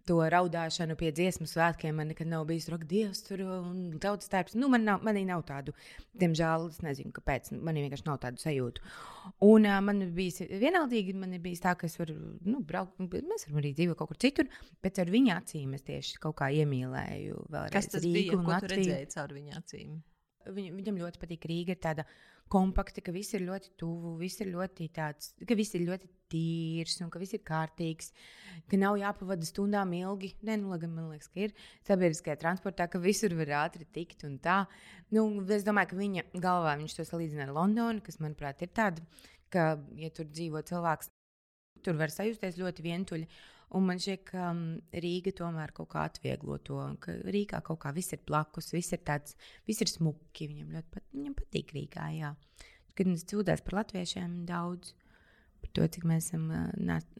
[0.09, 1.95] to raudāšanu pie dziesmu svētkiem.
[1.99, 4.57] Man nekad nav bijis roka dievs, tur un tautas tērps.
[4.59, 5.75] Nu, man nav, manī nav tādu,
[6.19, 7.51] diemžēl, es nezinu, kāpēc.
[7.55, 8.83] Man vienkārši nav tādu sajūtu.
[9.45, 12.17] Un uh, man bija vienaldīgi, man bija tā, ka es varu,
[12.47, 14.49] nu, braukt, mēs varam arī dzīvot kaut kur citur,
[14.83, 17.45] bet ar viņa acīm es tieši kaut kā iemīlēju.
[17.73, 18.45] Kas tas Rīgu bija?
[18.49, 19.99] Ko tu redzēji caur viņa acīm?
[20.49, 21.75] Viņ, viņam ļoti patīk Rīga.
[21.75, 22.05] Ir tāda
[22.51, 26.99] kompakta, ka viss ir ļoti tuvu, viss ir ļoti tāds, ka viss ir ļoti tīrs
[27.03, 28.11] un ka viss ir kārtīgs,
[28.69, 30.33] ka nav jāpavada stundām ilgi.
[30.45, 31.53] Nē, nu, gan man liekas, ka ir
[31.87, 34.63] sabiedriskajā transportā, ka visur var ātri tikt un tā.
[35.15, 39.05] Nu, es domāju, ka viņa galvā viņš to salīdzina ar Londonu, kas, manuprāt, ir tāda,
[39.53, 41.13] ka, ja tur dzīvo cilvēks,
[41.85, 43.29] tur var sajusties ļoti vientuļi.
[43.77, 44.61] Un man šķiet, ka um,
[45.03, 49.03] Rīga tomēr kaut kā atvieglo to, ka Rīgā kaut kā viss ir blakus, viss ir
[49.05, 49.35] tāds,
[49.69, 50.47] viss ir smuki.
[50.49, 52.07] Viņam ļoti pat, viņam patīk Rīgā.
[52.15, 52.31] Jā.
[52.97, 54.95] Kad mēs cūdās par latviešiem daudz,
[55.61, 56.47] par to, cik mēs esam,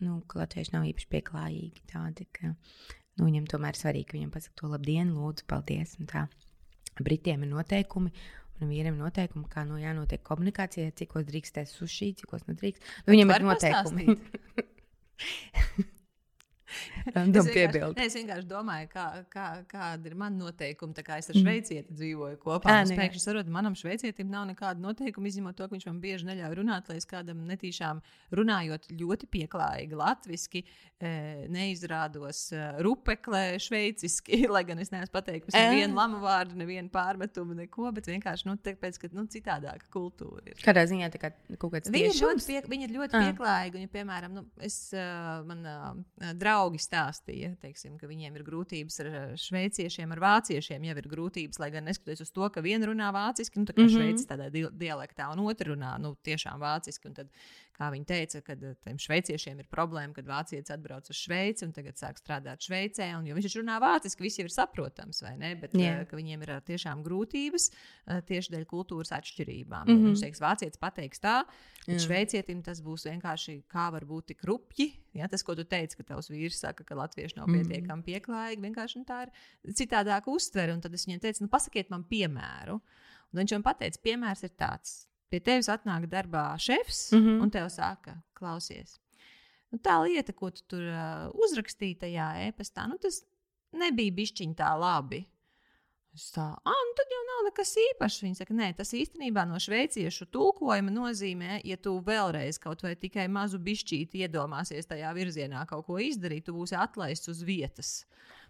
[0.02, 4.58] nu, ka latvieši nav īpaši pieklājīgi tādi, ka nu, viņam tomēr svarīgi, ka viņam pasaka
[4.64, 5.96] to labdien, lūdzu, paldies.
[7.00, 8.10] Britiem ir noteikumi,
[8.58, 12.90] un vīram ir noteikumi, kā no jānotiek komunikācijai, cikos drīkstēs sushi, cikos nedrīkst.
[13.06, 14.18] Nu, viņam ir noteikumi.
[17.16, 20.96] Random es, vienkārši, es vienkārši domāju, kā, kā, kāda ir mana noteikuma.
[20.98, 21.46] Tā kā es ar mm.
[21.46, 25.88] šveicieti dzīvoju kopā, es pēkšņi saprotu, manam šveicietim nav nekāda noteikuma, izņemot to, ka viņš
[25.90, 28.02] man bieži neļauj runāt, lai es kādam netīšām
[28.36, 30.64] runājot ļoti pieklājīgi, latviešu,
[31.00, 31.14] e,
[31.52, 37.90] neizrādos e, rupeklē, šveiciski, lai gan es neesmu pateikusi nevienu lamu vārdu, nevienu pārmetumu, neko,
[37.96, 40.60] bet vienkārši nu, tāpēc, ka nu, citādāka kultūra ir.
[40.64, 43.86] Kādā ziņā tā kā kaut kāds viņi ir ļoti, pie, viņi ir ļoti pieklājīgi, un,
[43.86, 49.10] ja, piemēram, nu, es, uh, man uh, draugi stāstīja, teiksim, ka viņiem ir grūtības ar
[49.40, 53.62] šveiciešiem, ar vāciešiem jau ir grūtības, lai gan neskatoties uz to, ka viena runā vāciski,
[53.62, 53.96] nu, tā kā mm -hmm.
[53.96, 57.08] šveicis tādā dialektā, un otra runā nu, tiešām vāciski.
[57.08, 57.30] Un tad
[57.80, 61.74] kā viņi teica, ka eh, tiem šveiciešiem ir problēma, kad vācietis atbrauc uz Šveici un
[61.76, 63.08] tagad sāk strādāt Šveicē.
[63.18, 65.54] Un, jo viņš runā vāciski, viss jau ir saprotams, vai ne?
[65.60, 66.04] Bet yeah.
[66.20, 67.70] viņiem ir tiešām grūtības
[68.28, 69.88] tieši dēļ kultūras atšķirībām.
[69.88, 70.12] Mm -hmm.
[70.12, 71.38] Viņš teiks, vācietis pateiks tā,
[71.86, 72.04] bet mm.
[72.06, 74.92] šveicietim tas būs vienkārši kā var būt tik rupji.
[75.18, 77.66] Ja, tas, ko tu teici, ka tavs vīrs saka, ka latvieši nav mhm.
[77.66, 80.76] pietiekami pieklājīgi, vienkārši nu, tā ir citādāka uztvere.
[80.76, 82.78] Un tad es viņam teicu, nu, pasakiet man piemēru.
[83.30, 87.42] Un viņš man teica, piemērs ir tāds pie tevis atnāk darbā šefs mm -hmm.
[87.44, 89.00] un te saka, klausies.
[89.70, 93.22] Nu, tā lieta, ko tu tur uh, uzrakstīji tajā e-pastā, nu, tas
[93.72, 95.28] nebija bišķiņā tā labi.
[96.18, 98.24] Es tā, ah, nu tad jau nav nekas īpašs.
[98.26, 103.28] Viņa saka, nē, tas īstenībā no šveiciešu tulkojuma nozīmē, ja tu vēlreiz kaut vai tikai
[103.30, 107.92] mazu bišķīti iedomāsies tajā virzienā kaut ko izdarīt, tu būsi atlaists uz vietas.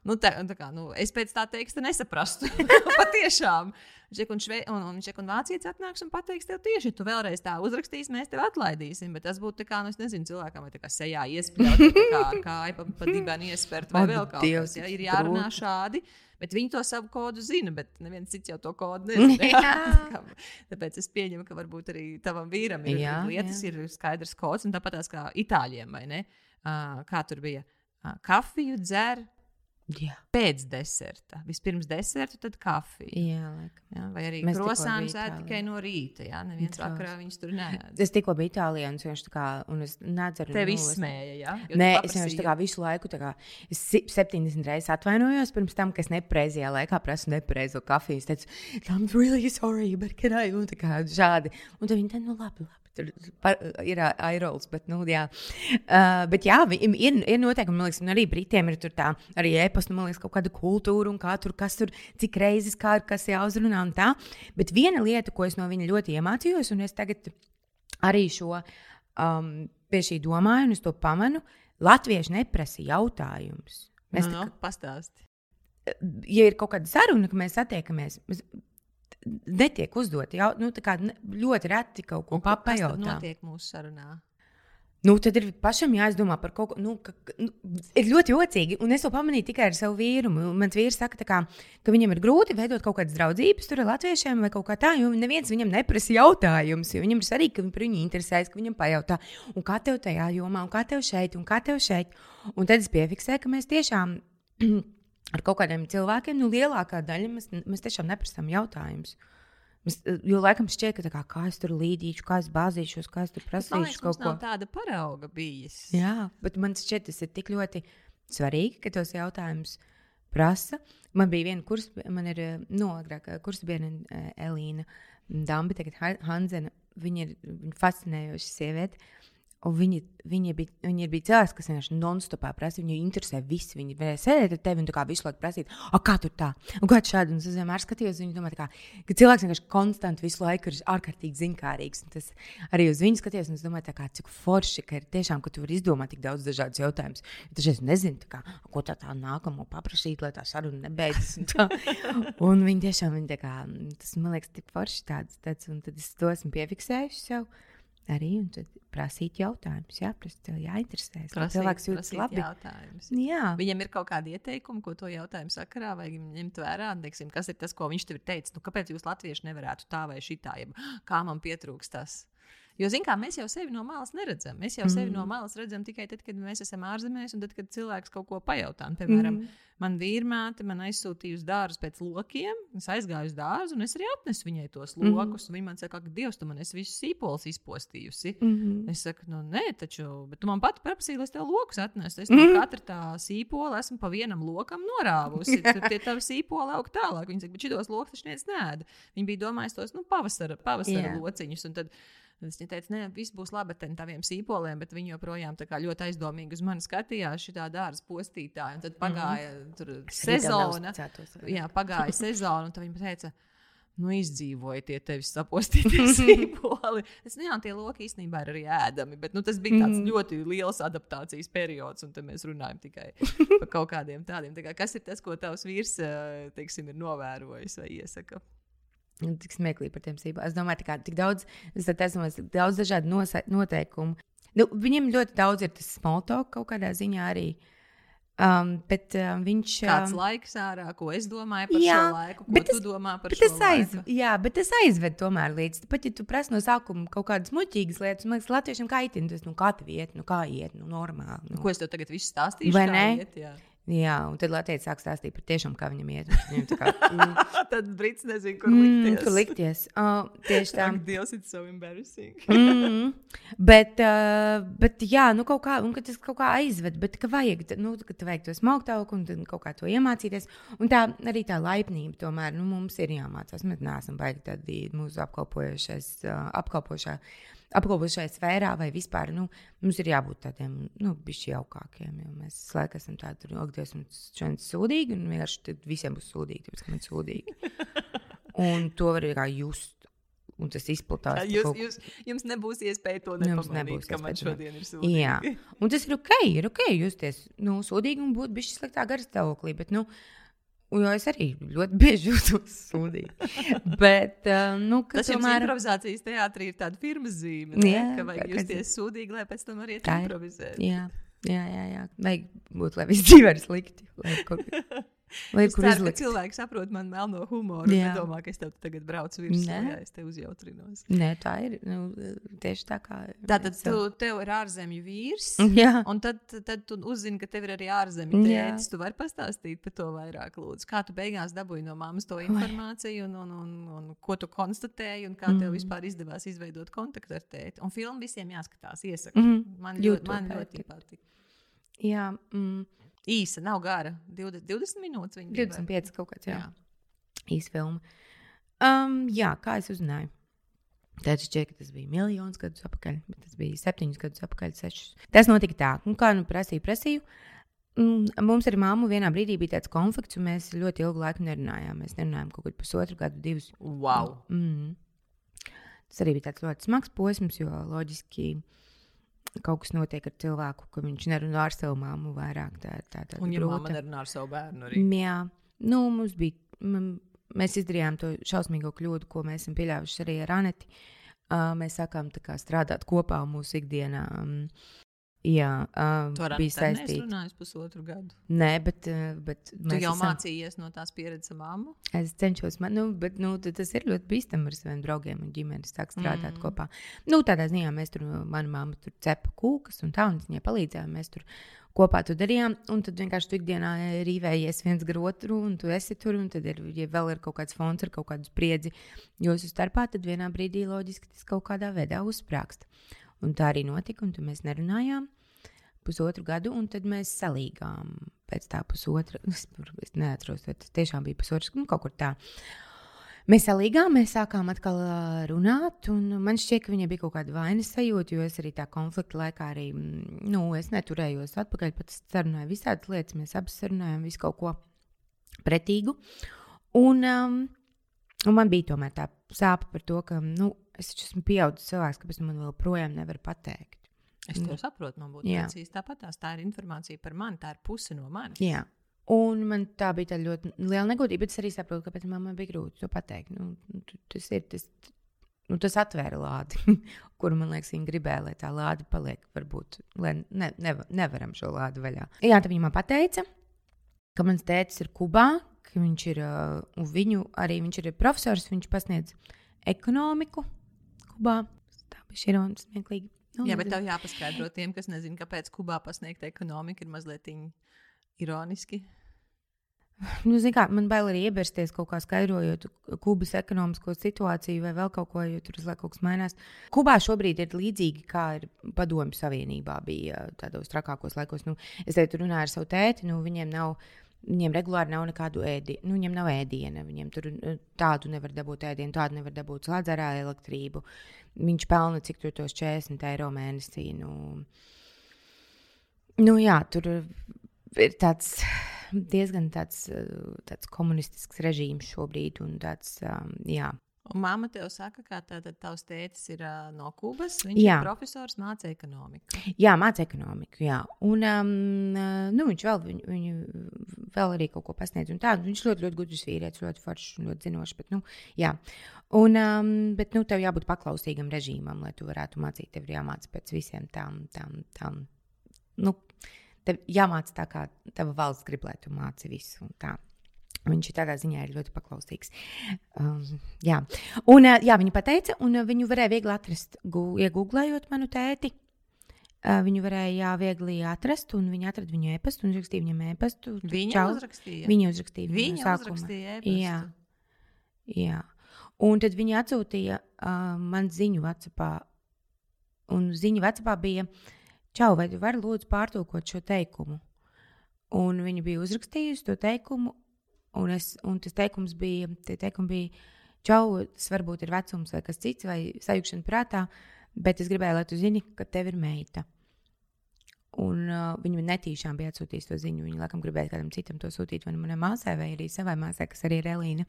[0.08, 2.48] Nu, tā, tā kā, nu, es pēc tā teksta nesaprastu.
[3.02, 3.74] Patiešām.
[4.10, 7.60] Viņš un, šve, un, un, un vācietis atnāks un pateiks, tev tieši tu vēlreiz tā
[7.62, 9.12] uzrakstīsi, mēs tevi atlaidīsim.
[9.14, 12.88] Bet tas būtu kā, nu, nezinu, cilvēkam vai tā kā sejā iespļaut, kā kāja pa,
[12.98, 14.76] pa dibēnu iespērt vai vēl kaut kas.
[14.80, 16.02] Ja, ir jārunā šādi.
[16.40, 20.22] Bet viņi to savu kodu zina, bet neviens cits jau to kodu nezina.
[20.72, 23.74] Tāpēc es pieņemu, ka varbūt arī tavam vīram ir jā, lietas, jā.
[23.74, 26.24] ir skaidrs kods, un tāpat kā itāļiem, vai ne?
[26.64, 27.62] Uh, kā tur bija?
[28.00, 29.22] Uh, kafiju dzer
[29.98, 30.14] Jā.
[30.30, 31.40] Pēc deserta.
[31.48, 33.10] Vispirms deserta, tad kafija.
[33.10, 33.86] Jā, laikam.
[33.96, 36.28] jā, vai arī krosāns ēd tikai no rīta.
[36.28, 36.94] Jā, neviens Trās.
[36.94, 37.70] vakarā viņus tur nē.
[38.06, 40.54] Es tikko biju Itālijā, un viņš tā kā, un es nedzeru.
[40.54, 41.56] Tev izsmēja, jā?
[41.72, 43.34] Jo Nē, es vienkārši tā kā visu laiku, tā kā,
[43.74, 48.22] es 70 reizes atvainojos pirms tam, ka es nepreizajā laikā prasu nepareizo kafiju.
[48.22, 48.52] Es teicu,
[48.94, 50.54] I'm really sorry, but can I?
[50.54, 51.54] Un tā kā šādi.
[51.80, 52.79] Un tad viņi teica, nu labi, labi.
[53.00, 53.58] Tur par,
[53.88, 55.26] ir airols, bet, nu, jā.
[55.80, 59.56] Uh, bet jā, ir, ir, noteikumi, man liekas, un arī Britiem ir tur tā, arī
[59.64, 63.06] e-pasta, man liekas, kaut kāda kultūra un kā tur, kas tur, cik reizes kā ir,
[63.10, 64.12] kas jāuzrunā un tā.
[64.60, 67.32] Bet viena lieta, ko es no viņa ļoti iemācījos, un es tagad
[68.06, 69.54] arī šo um,
[69.90, 71.42] pie šī domāju, un es to pamanu,
[71.84, 73.88] latvieši neprasa jautājumus.
[74.16, 75.26] Mēs no, nu, no, pastāsti.
[76.30, 78.44] Ja ir kaut kāda saruna, ka mēs satiekamies, mēs
[79.26, 82.98] netiek uzdot jau, nu, ļoti reti kaut ko pajautāt.
[83.04, 84.18] Tas notiek mūsu sarunā.
[85.08, 86.78] Nu, tad ir pašam jāizdomā par kaut ko.
[86.82, 87.54] Nu, ka, nu,
[87.96, 90.32] ir ļoti jocīgi, un es to pamanīju tikai ar savu vīru.
[90.34, 91.38] Mans vīrs saka, kā,
[91.88, 94.92] ka viņam ir grūti veidot kaut kādas draudzības tur ar latviešiem vai kaut kā tā,
[95.00, 96.92] jo neviens viņam neprasa jautājumus.
[97.00, 99.22] Viņam ir svarīgi, ka viņi par viņu interesējas, ka viņam pajautā,
[99.56, 102.12] un kā tev tajā jomā, un kā tev šeit, un kā tev šeit.
[102.58, 104.20] Un tad es piefiksēju, ka mēs tiešām
[105.36, 109.16] ar kaut kādiem cilvēkiem, nu, lielākā daļa mēs, mēs tiešām neprasām jautājumus.
[109.88, 113.34] Mēs, jo laikam šķiet, ka kā, kā es tur līdīšu, kā es bāzīšos, kā es
[113.36, 114.68] tur prasīšu liekas, kaut ko tādu.
[114.74, 115.86] Parauga bijis.
[115.96, 117.84] Jā, bet man šķiet, tas ir tik ļoti
[118.34, 119.78] svarīgi, ka tos jautājumus
[120.36, 120.82] prasa.
[121.18, 123.90] Man bija viena kurs, man ir no agrāk kursbiedra
[124.50, 124.86] Elīna
[125.30, 126.74] Dambi, tagad Hanzena.
[127.00, 129.00] Viņa ir viņa fascinējoša sieviete.
[129.68, 129.98] Un viņi,
[130.32, 132.80] viņi, bija, viņi bija cilvēki, kas vienkārši non-stopā prasa.
[132.80, 133.74] Viņu interesē viss.
[133.76, 135.74] Viņi varēja sēdēt ar tevi un visu laiku prasīt,
[136.08, 137.36] kā tur tā, un kā šādi.
[137.36, 138.70] Un es vienmēr skatījos, viņi domā, kā,
[139.04, 142.06] ka cilvēks vienkārši konstanti visu laiku ir ārkārtīgi zinkārīgs.
[142.06, 142.32] Un tas
[142.72, 145.66] arī uz viņu skatījos, un es domāju, kā, cik forši, ka ir tiešām, ka tu
[145.66, 147.28] vari izdomāt tik daudz dažādus jautājumus.
[147.52, 148.40] Taču es nezinu, kā,
[148.72, 151.36] ko tā, tā nākamo paprasīt, lai tā saruna nebeidzas.
[151.60, 151.76] Un,
[152.48, 153.58] un viņi tiešām, viņi kā,
[154.00, 157.50] tas man liekas, tik forši tāds, tāds un tad es to esmu piefiksējuši sev
[158.14, 158.32] arī
[158.94, 160.00] prasīt jautājumus.
[160.02, 161.34] Jā, prasīt, tev jāinteresēs.
[161.34, 162.40] Prasīt, cilvēks jūtas labi.
[162.42, 163.12] Jautājumus.
[163.14, 163.54] Jā.
[163.60, 166.90] Viņam ir kaut kādi ieteikumi, ko to jautājumu sakarā vajag ņemt vērā.
[167.06, 168.56] Teiksim, kas ir tas, ko viņš tev ir teicis?
[168.56, 172.24] Nu, kāpēc jūs latvieši nevarētu tā vai šitā, ja kā man pietrūkst tas?
[172.80, 174.60] Jo, zināmā mērā, mēs jau sevi no malas neredzam.
[174.60, 174.94] Mēs jau mm.
[174.94, 178.30] sevi no malas redzam tikai tad, kad mēs esam ārzemēs un tad, kad cilvēks kaut
[178.30, 178.88] ko pajautā.
[178.96, 179.58] Piemēram, mm.
[179.84, 182.62] man vīrmāte man aizsūtīja uz dārzu pēc lokiem.
[182.80, 185.12] Es aizgāju uz dārzu un es arī atnesu viņai tos mhm.
[185.12, 185.50] lokus.
[185.50, 185.58] Mm.
[185.58, 188.38] Viņa man saka, ka Dievs, tu man esi visus sīpolus izpostījusi.
[188.40, 188.94] Mm -hmm.
[188.94, 192.22] Es saku, nu, nē, taču, bet tu man pati prasīji, lai es tev lokus atnesu.
[192.24, 192.56] Es mm.
[192.56, 195.60] katra tā sīpola esmu pa vienam lokam norāvusi.
[195.68, 197.28] Tad tie tavi sīpoli aug tālāk.
[197.28, 198.88] Viņa saka, bet šitos lokus taču neviens nēda.
[199.20, 201.20] Viņa bija domājusi tos nu, pavasara, pavasara yeah.
[201.20, 201.68] lociņus.
[201.68, 201.92] Un Tad
[202.44, 206.64] viņa teica, nē, viss būs labi ar taviem sīpoliem, bet viņi joprojām ļoti aizdomīgi uz
[206.66, 208.78] mani skatījās, šī dārza postītāja.
[208.78, 210.10] Un tad pagāja mm -hmm.
[210.12, 210.94] sezona.
[211.48, 213.32] Jā, pagāja sezona, un viņi teica,
[214.00, 217.04] nu, izdzīvoja tie tevis sapostītie sīpoli.
[217.26, 220.08] Es nezinu, nu tie loki īstenībā ir arī ēdami, bet nu, tas bija tāds mm.
[220.08, 223.12] ļoti liels adaptācijas periods, un mēs runājam tikai
[223.60, 224.56] par kaut kādiem tādiem.
[224.56, 225.98] Tā kā, kas ir tas, ko tavs vīrs
[226.56, 228.40] teiksim, ir novērojis vai iesaka?
[229.20, 230.44] Nu, tik smieklīgi par tiem sīkām.
[230.48, 233.12] Es domāju, ka tik daudz, es esmu daudz dažādu
[233.52, 234.16] noteikumu.
[234.58, 237.50] Nu, viņam ļoti daudz ir tas smalltalk kaut kādā ziņā arī.
[238.40, 239.90] Um, bet um, viņš ir.
[239.90, 243.16] Kāds um, laiks ārā, ko es domāju par jā, šo laiku, ko tu tas, domā
[243.20, 244.04] par šo aiz, laiku?
[244.16, 245.82] Jā, bet tas aizved tomēr līdz.
[245.92, 249.44] Pat ja tu prasi no sākuma kaut kādas muļķīgas lietas, man liekas, latviešiem kaitina tas,
[249.44, 251.52] nu kā tev iet, nu kā iet, nu normāli.
[251.52, 251.60] Nu.
[251.60, 252.72] Ko es tev tagad visu stāstīšu?
[252.80, 253.04] Vai ne?
[253.26, 253.52] Iet, jā.
[253.90, 256.28] Jā, un tad Latvijas sāk stāstīt par tiešām, kā viņam iet.
[256.52, 257.32] Viņam kā, mm.
[257.72, 259.00] tad Brits nezina, kur likties.
[259.02, 259.82] Mm, kur likties.
[259.98, 260.90] Oh, tieši tā.
[260.92, 262.36] Ak, Dievs, it's so embarrassing.
[262.54, 263.10] mm,
[263.58, 267.66] bet, uh, bet, jā, nu kaut kā, un tas kaut kā aizved, bet ka vajag,
[267.82, 270.46] nu, ka tu vajag to smaugtauku un kaut kā to iemācīties.
[270.78, 273.66] Un tā arī tā laipnība tomēr, nu, mums ir jāmācās.
[273.66, 277.18] Mēs neesam baigi tādi mūsu apkalpojušais, uh, apkalpošā
[277.78, 279.46] apkopošajā sfērā, vai vispār nu,
[279.84, 282.16] mums ir jābūt tādiem nu, bišķi jaukākiem.
[282.40, 286.86] Mēs laikam esam tādi, ka Dievs mums šodien sūdīgi, un vienkārši visiem būs sūdīgi, tāpēc,
[286.86, 287.56] ka mēs sūdīgi.
[288.60, 289.96] Un to var arī just.
[290.60, 291.46] Un tas izplatās.
[291.48, 291.78] Jūs, kaut...
[291.80, 291.96] jūs,
[292.28, 295.22] jums nebūs iespēja to nepamanīt, ka man šodien ir sūdīgi.
[295.22, 295.38] Jā,
[295.80, 299.94] un tas ir ok, ir ok justies nu, sūdīgi un būt bišķi sliktā garstāvoklī, bet,
[299.96, 300.04] nu,
[300.90, 303.50] Jo es arī ļoti bieži jūtos sūdīgi.
[304.02, 305.62] Bet, uh, nu, tas tomēr...
[305.62, 307.78] improvizācijas teātrī ir tāda firmas zīme.
[307.78, 307.92] Ne?
[307.94, 310.82] Jā, ka vajag justies sūdīgi, lai pēc tam arī improvizētu.
[310.82, 311.06] Jā,
[311.46, 312.08] jā, jā, jā.
[312.26, 312.50] Vajag
[312.82, 314.10] būt, lai viss dzīvē ir slikti.
[315.54, 315.86] Lai, kur...
[315.86, 317.90] Ceru, ka cilvēki saprot man melno humoru.
[317.94, 318.12] Jā.
[318.14, 321.04] Nedomā, ka es tev tagad braucu virsū, ja es te uzjautrinos.
[321.12, 322.10] Nē, tā ir nu,
[322.64, 323.22] tieši tā kā.
[323.50, 325.52] Tātad tu, tev ir ārzemju vīrs.
[325.80, 326.04] Jā.
[326.10, 328.90] Un tad, tad tu uzzini, ka tev ir arī ārzemju tētis.
[328.92, 330.90] Tu vari pastāstīt par to vairāk, lūdzu.
[330.90, 335.30] Kā tu beigās dabūji no mammas to informāciju un, un, un, un ko tu konstatēji
[335.30, 335.64] un kā mm.
[335.64, 337.84] tev vispār izdevās izveidot kontaktu ar tēti.
[337.86, 339.42] Un filmu visiem jāskatās, iesaku.
[339.42, 339.66] Mm.
[339.84, 341.22] Man, ļoti, man ļoti patīk.
[342.00, 342.32] Jā.
[342.56, 342.86] Mm.
[343.30, 344.16] Īsa, nav gara.
[344.38, 345.44] 20, 20 minūtes.
[345.54, 346.60] 25 kaut kāds, jā.
[346.64, 347.46] jā.
[347.58, 348.18] Īsa filma.
[348.80, 350.32] Um, jā, kā es uzzināju?
[351.20, 355.10] Tad šķiet, ka tas bija miljonus gadus atpakaļ, bet tas bija septiņus gadus atpakaļ, sešus.
[355.36, 357.24] Tas notika tā, un kā nu prasīju, prasīju.
[358.00, 362.00] Mm, Mums ar māmu vienā brīdī bija tāds konflikts, un mēs ļoti ilgu laiku nerunājām.
[362.00, 363.68] Mēs nerunājām kaut kādu pusotru gadu, divus.
[363.84, 364.38] Wow!
[364.48, 364.96] Mm.
[366.10, 368.54] Tas arī bija tāds ļoti smags posms, jo loģiski
[369.66, 372.78] kaut kas notiek ar cilvēku, ka viņš nerunā ar savu māmu vairāk.
[372.84, 375.04] Tā, tā, tā, Un ja mamma nerunā ar savu bērnu arī.
[375.20, 375.38] Jā,
[375.80, 376.56] nu, mums bija.
[376.82, 377.20] m-
[377.58, 380.86] Mēs izdarījām to šausmīgo kļūdu, ko mēs esam pieļāvuši arī ar Aneti.
[381.50, 384.22] Uh, mēs sākām kā strādāt kopā mūsu ikdienā.
[384.38, 384.68] Um,
[385.46, 387.24] jā, uh, Tu ar bija saistīta.
[387.24, 388.34] runājis pusotru gadu.
[388.50, 391.96] Nē, bet, uh, bet Tu jau esam- mācījies no tās pieredzes ar mammu.
[392.14, 395.86] Es cenšos, man, nu, bet nu, tas ir ļoti bīstami ar saviem draugiem un ģimeni
[395.88, 396.62] sākt strādāt Mm.
[396.62, 396.90] kopā.
[397.28, 400.62] Nu, tādā ziņā mēs tur, mana mamma tur cepa kūkas un tā, un es viņai
[400.62, 401.08] palīdzēju.
[401.16, 401.44] Mēs tur
[401.96, 406.16] kopā to darījām, un tad vienkārši tu ikdienā rīvējies viens gar otru, un tu esi
[406.16, 408.92] tur, un tad, ir, ja vēl ir kaut kāds fons ar kaut kādu spriedzi
[409.42, 412.86] jūsu starpā, tad vienā brīdī loģiski tas kaut kādā veidā uzsprāgst.
[413.46, 415.30] Un tā arī notika, un tad mēs nerunājām
[416.10, 418.14] pusotru gadu, un tad mēs salīgām
[418.50, 419.42] pēc tā pusotra.
[419.50, 419.66] Es,
[420.04, 422.34] es neatceros, vai tas tiešām bija pusotrs, nu, kaut kur tā.
[423.50, 425.00] Mēs salīgām, mēs sākām atkal
[425.50, 428.86] runāt, un man šķiet, ka viņai bija kaut kāda vainas sajūta, jo es arī tā
[428.94, 434.44] konflikta laikā arī, nu, es neturējos atpakaļ, pat sarunāju visādas lietas, mēs abi sarunājām visu
[434.44, 434.76] kaut ko
[435.66, 436.14] pretīgu.
[437.00, 437.58] Un, um,
[438.46, 442.20] un man bija tomēr tā sāpe par to, ka, nu, es taču esmu pieaudzis cilvēks,
[442.22, 443.96] kāpēc man vēl projām nevar pateikt.
[444.50, 446.24] Es to saprotu, man būtu precīzi tāpat.
[446.42, 448.58] Tā ir informācija par mani, tā ir puse no manis.
[448.64, 448.86] Jā.
[449.30, 452.72] Un man tā bija tā ļoti liela negodība, bet es arī saprotu, kāpēc man bija
[452.72, 453.52] grūti to pateikt.
[453.54, 453.76] Nu,
[454.10, 454.88] tu- tas ir tas,
[455.70, 456.82] nu, tas atvēra lādi,
[457.40, 459.44] kur man liekas, viņa gribēja, lai tā lāde paliek.
[459.54, 462.26] Varbūt, lai ne, nev, nevaram šo lādi vaļā.
[462.42, 463.46] Jā, tad viņa man pateica,
[464.34, 465.46] ka mans tēvs ir Kubā,
[465.86, 469.38] ka viņš ir, uh, un viņu arī viņš ir profesors, viņš pasniedz
[469.86, 470.66] ekonomiku
[471.40, 471.62] Kubā.
[472.12, 473.30] Tā bija ironiski, smieklīgi.
[473.60, 477.48] Nu, Jā, bet tev jāpaskaidro tiem, kas nezina, kāpēc Kubā pasniegt ekonomiku ir mazliet
[478.40, 479.02] ironiski.
[480.44, 482.90] Nu, kā, man bail arī iebirsties kaut kā skaidrojot
[483.24, 486.58] Kubas ekonomisko situāciju vai vēl kaut ko, jo tur uzliek kaut kas mainās.
[486.92, 491.64] Kubā šobrīd ir līdzīgi kā ir Padomju Savienībā bija tādos trakākos laikos.
[491.68, 493.96] Nu, es te tur runāju ar savu tēti, nu, viņiem nav.
[494.48, 497.04] Viņiem regulāri nav nekādu ēdienu, nu, viņiem nav ēdiena.
[497.08, 501.04] Viņiem tur eh, tādu nevar dabūt ēdienu, tādu nevar dabūt slēdzarā elektrību.
[501.60, 504.08] Viņš pelna cik tur tos 40 eiro mēnesī.
[504.16, 504.32] Nu,
[506.40, 508.56] nu jā, tur ir tāds
[509.12, 510.28] diezgan tāds, eh,
[510.70, 512.62] tāds komunistisks režīms šobrīd.
[512.64, 513.92] un Tāds, um, jā.
[514.34, 517.60] Un mamma tev saka, ka tātad tavs tētis ir uh, no Kubas.
[517.66, 517.98] Viņš Jā.
[518.00, 519.62] ir profesors, māca ekonomiku.
[519.82, 520.84] Jā, mācīja ekonomiku.
[520.86, 521.00] Jā.
[521.26, 521.72] Un um,
[522.56, 523.88] nu, viņš vēl, viņu, viņu
[524.36, 525.34] vēl arī kaut ko pasniedz.
[525.34, 525.56] un tā.
[525.64, 527.98] Viņš ļoti, ļoti gudrs vīrietis, ļoti foršs un ļoti zinošs.
[527.98, 528.22] Bet, nu,
[528.60, 528.76] jā.
[529.40, 532.92] un, um, bet nu, tev jābūt paklausīgam režīmam, lai tu varētu mācīt.
[532.94, 534.44] Tev ir jāmācās pēc visiem tām.
[534.54, 535.24] tām, tām
[536.06, 536.16] nu,
[536.88, 539.86] tev jāmācās tā, kā tava valsts grib, lai tu māci visu.
[539.86, 540.16] un tā.
[540.88, 542.54] Viņš ir tādā ziņā ir ļoti paklausīgs.
[543.20, 543.42] Um,
[543.86, 544.00] jā,
[544.46, 548.72] un, uh, jā viņa pateica, un uh, viņu varēja viegli atrast, iegūglējot manu tēti.
[549.60, 553.76] Uh, viņu varēja jā, viegli atrast, un viņi atrada viņu e-pastu un uzrakstīja viņam e-pastu.
[553.84, 554.28] Viņa čau.
[554.38, 554.88] uzrakstīja.
[554.88, 555.52] Viņa uzrakstīja.
[555.58, 556.16] Viņa sākuma.
[556.16, 556.78] uzrakstīja e-pastu.
[556.80, 557.00] Jā.
[558.16, 558.40] Jā.
[559.04, 561.92] Un tad viņi atsūtīja uh, man ziņu Vācijā.
[563.16, 564.26] Un ziņa Vācijā bija,
[564.96, 567.20] čau, vai tu vari lūdzu pārtulkot šo teikumu?
[568.16, 570.16] Un viņa bija uzrakstījusi to teikumu,
[570.78, 573.30] un, es, un tas teikums bija, tie teikumi bija,
[573.66, 576.86] čau, tas varbūt ir vecums vai kas cits, vai sajūgšana prātā,
[577.36, 579.46] bet es gribēju, lai tu zini, ka tev ir meita.
[580.80, 583.04] Un uh, viņa netīšām bija atsūtījusi to ziņu.
[583.08, 586.46] Viņa laikam gribēja kādam citam to sūtīt, vai manai māsai, vai arī savai māsai, kas
[586.48, 587.06] arī ir Elīna.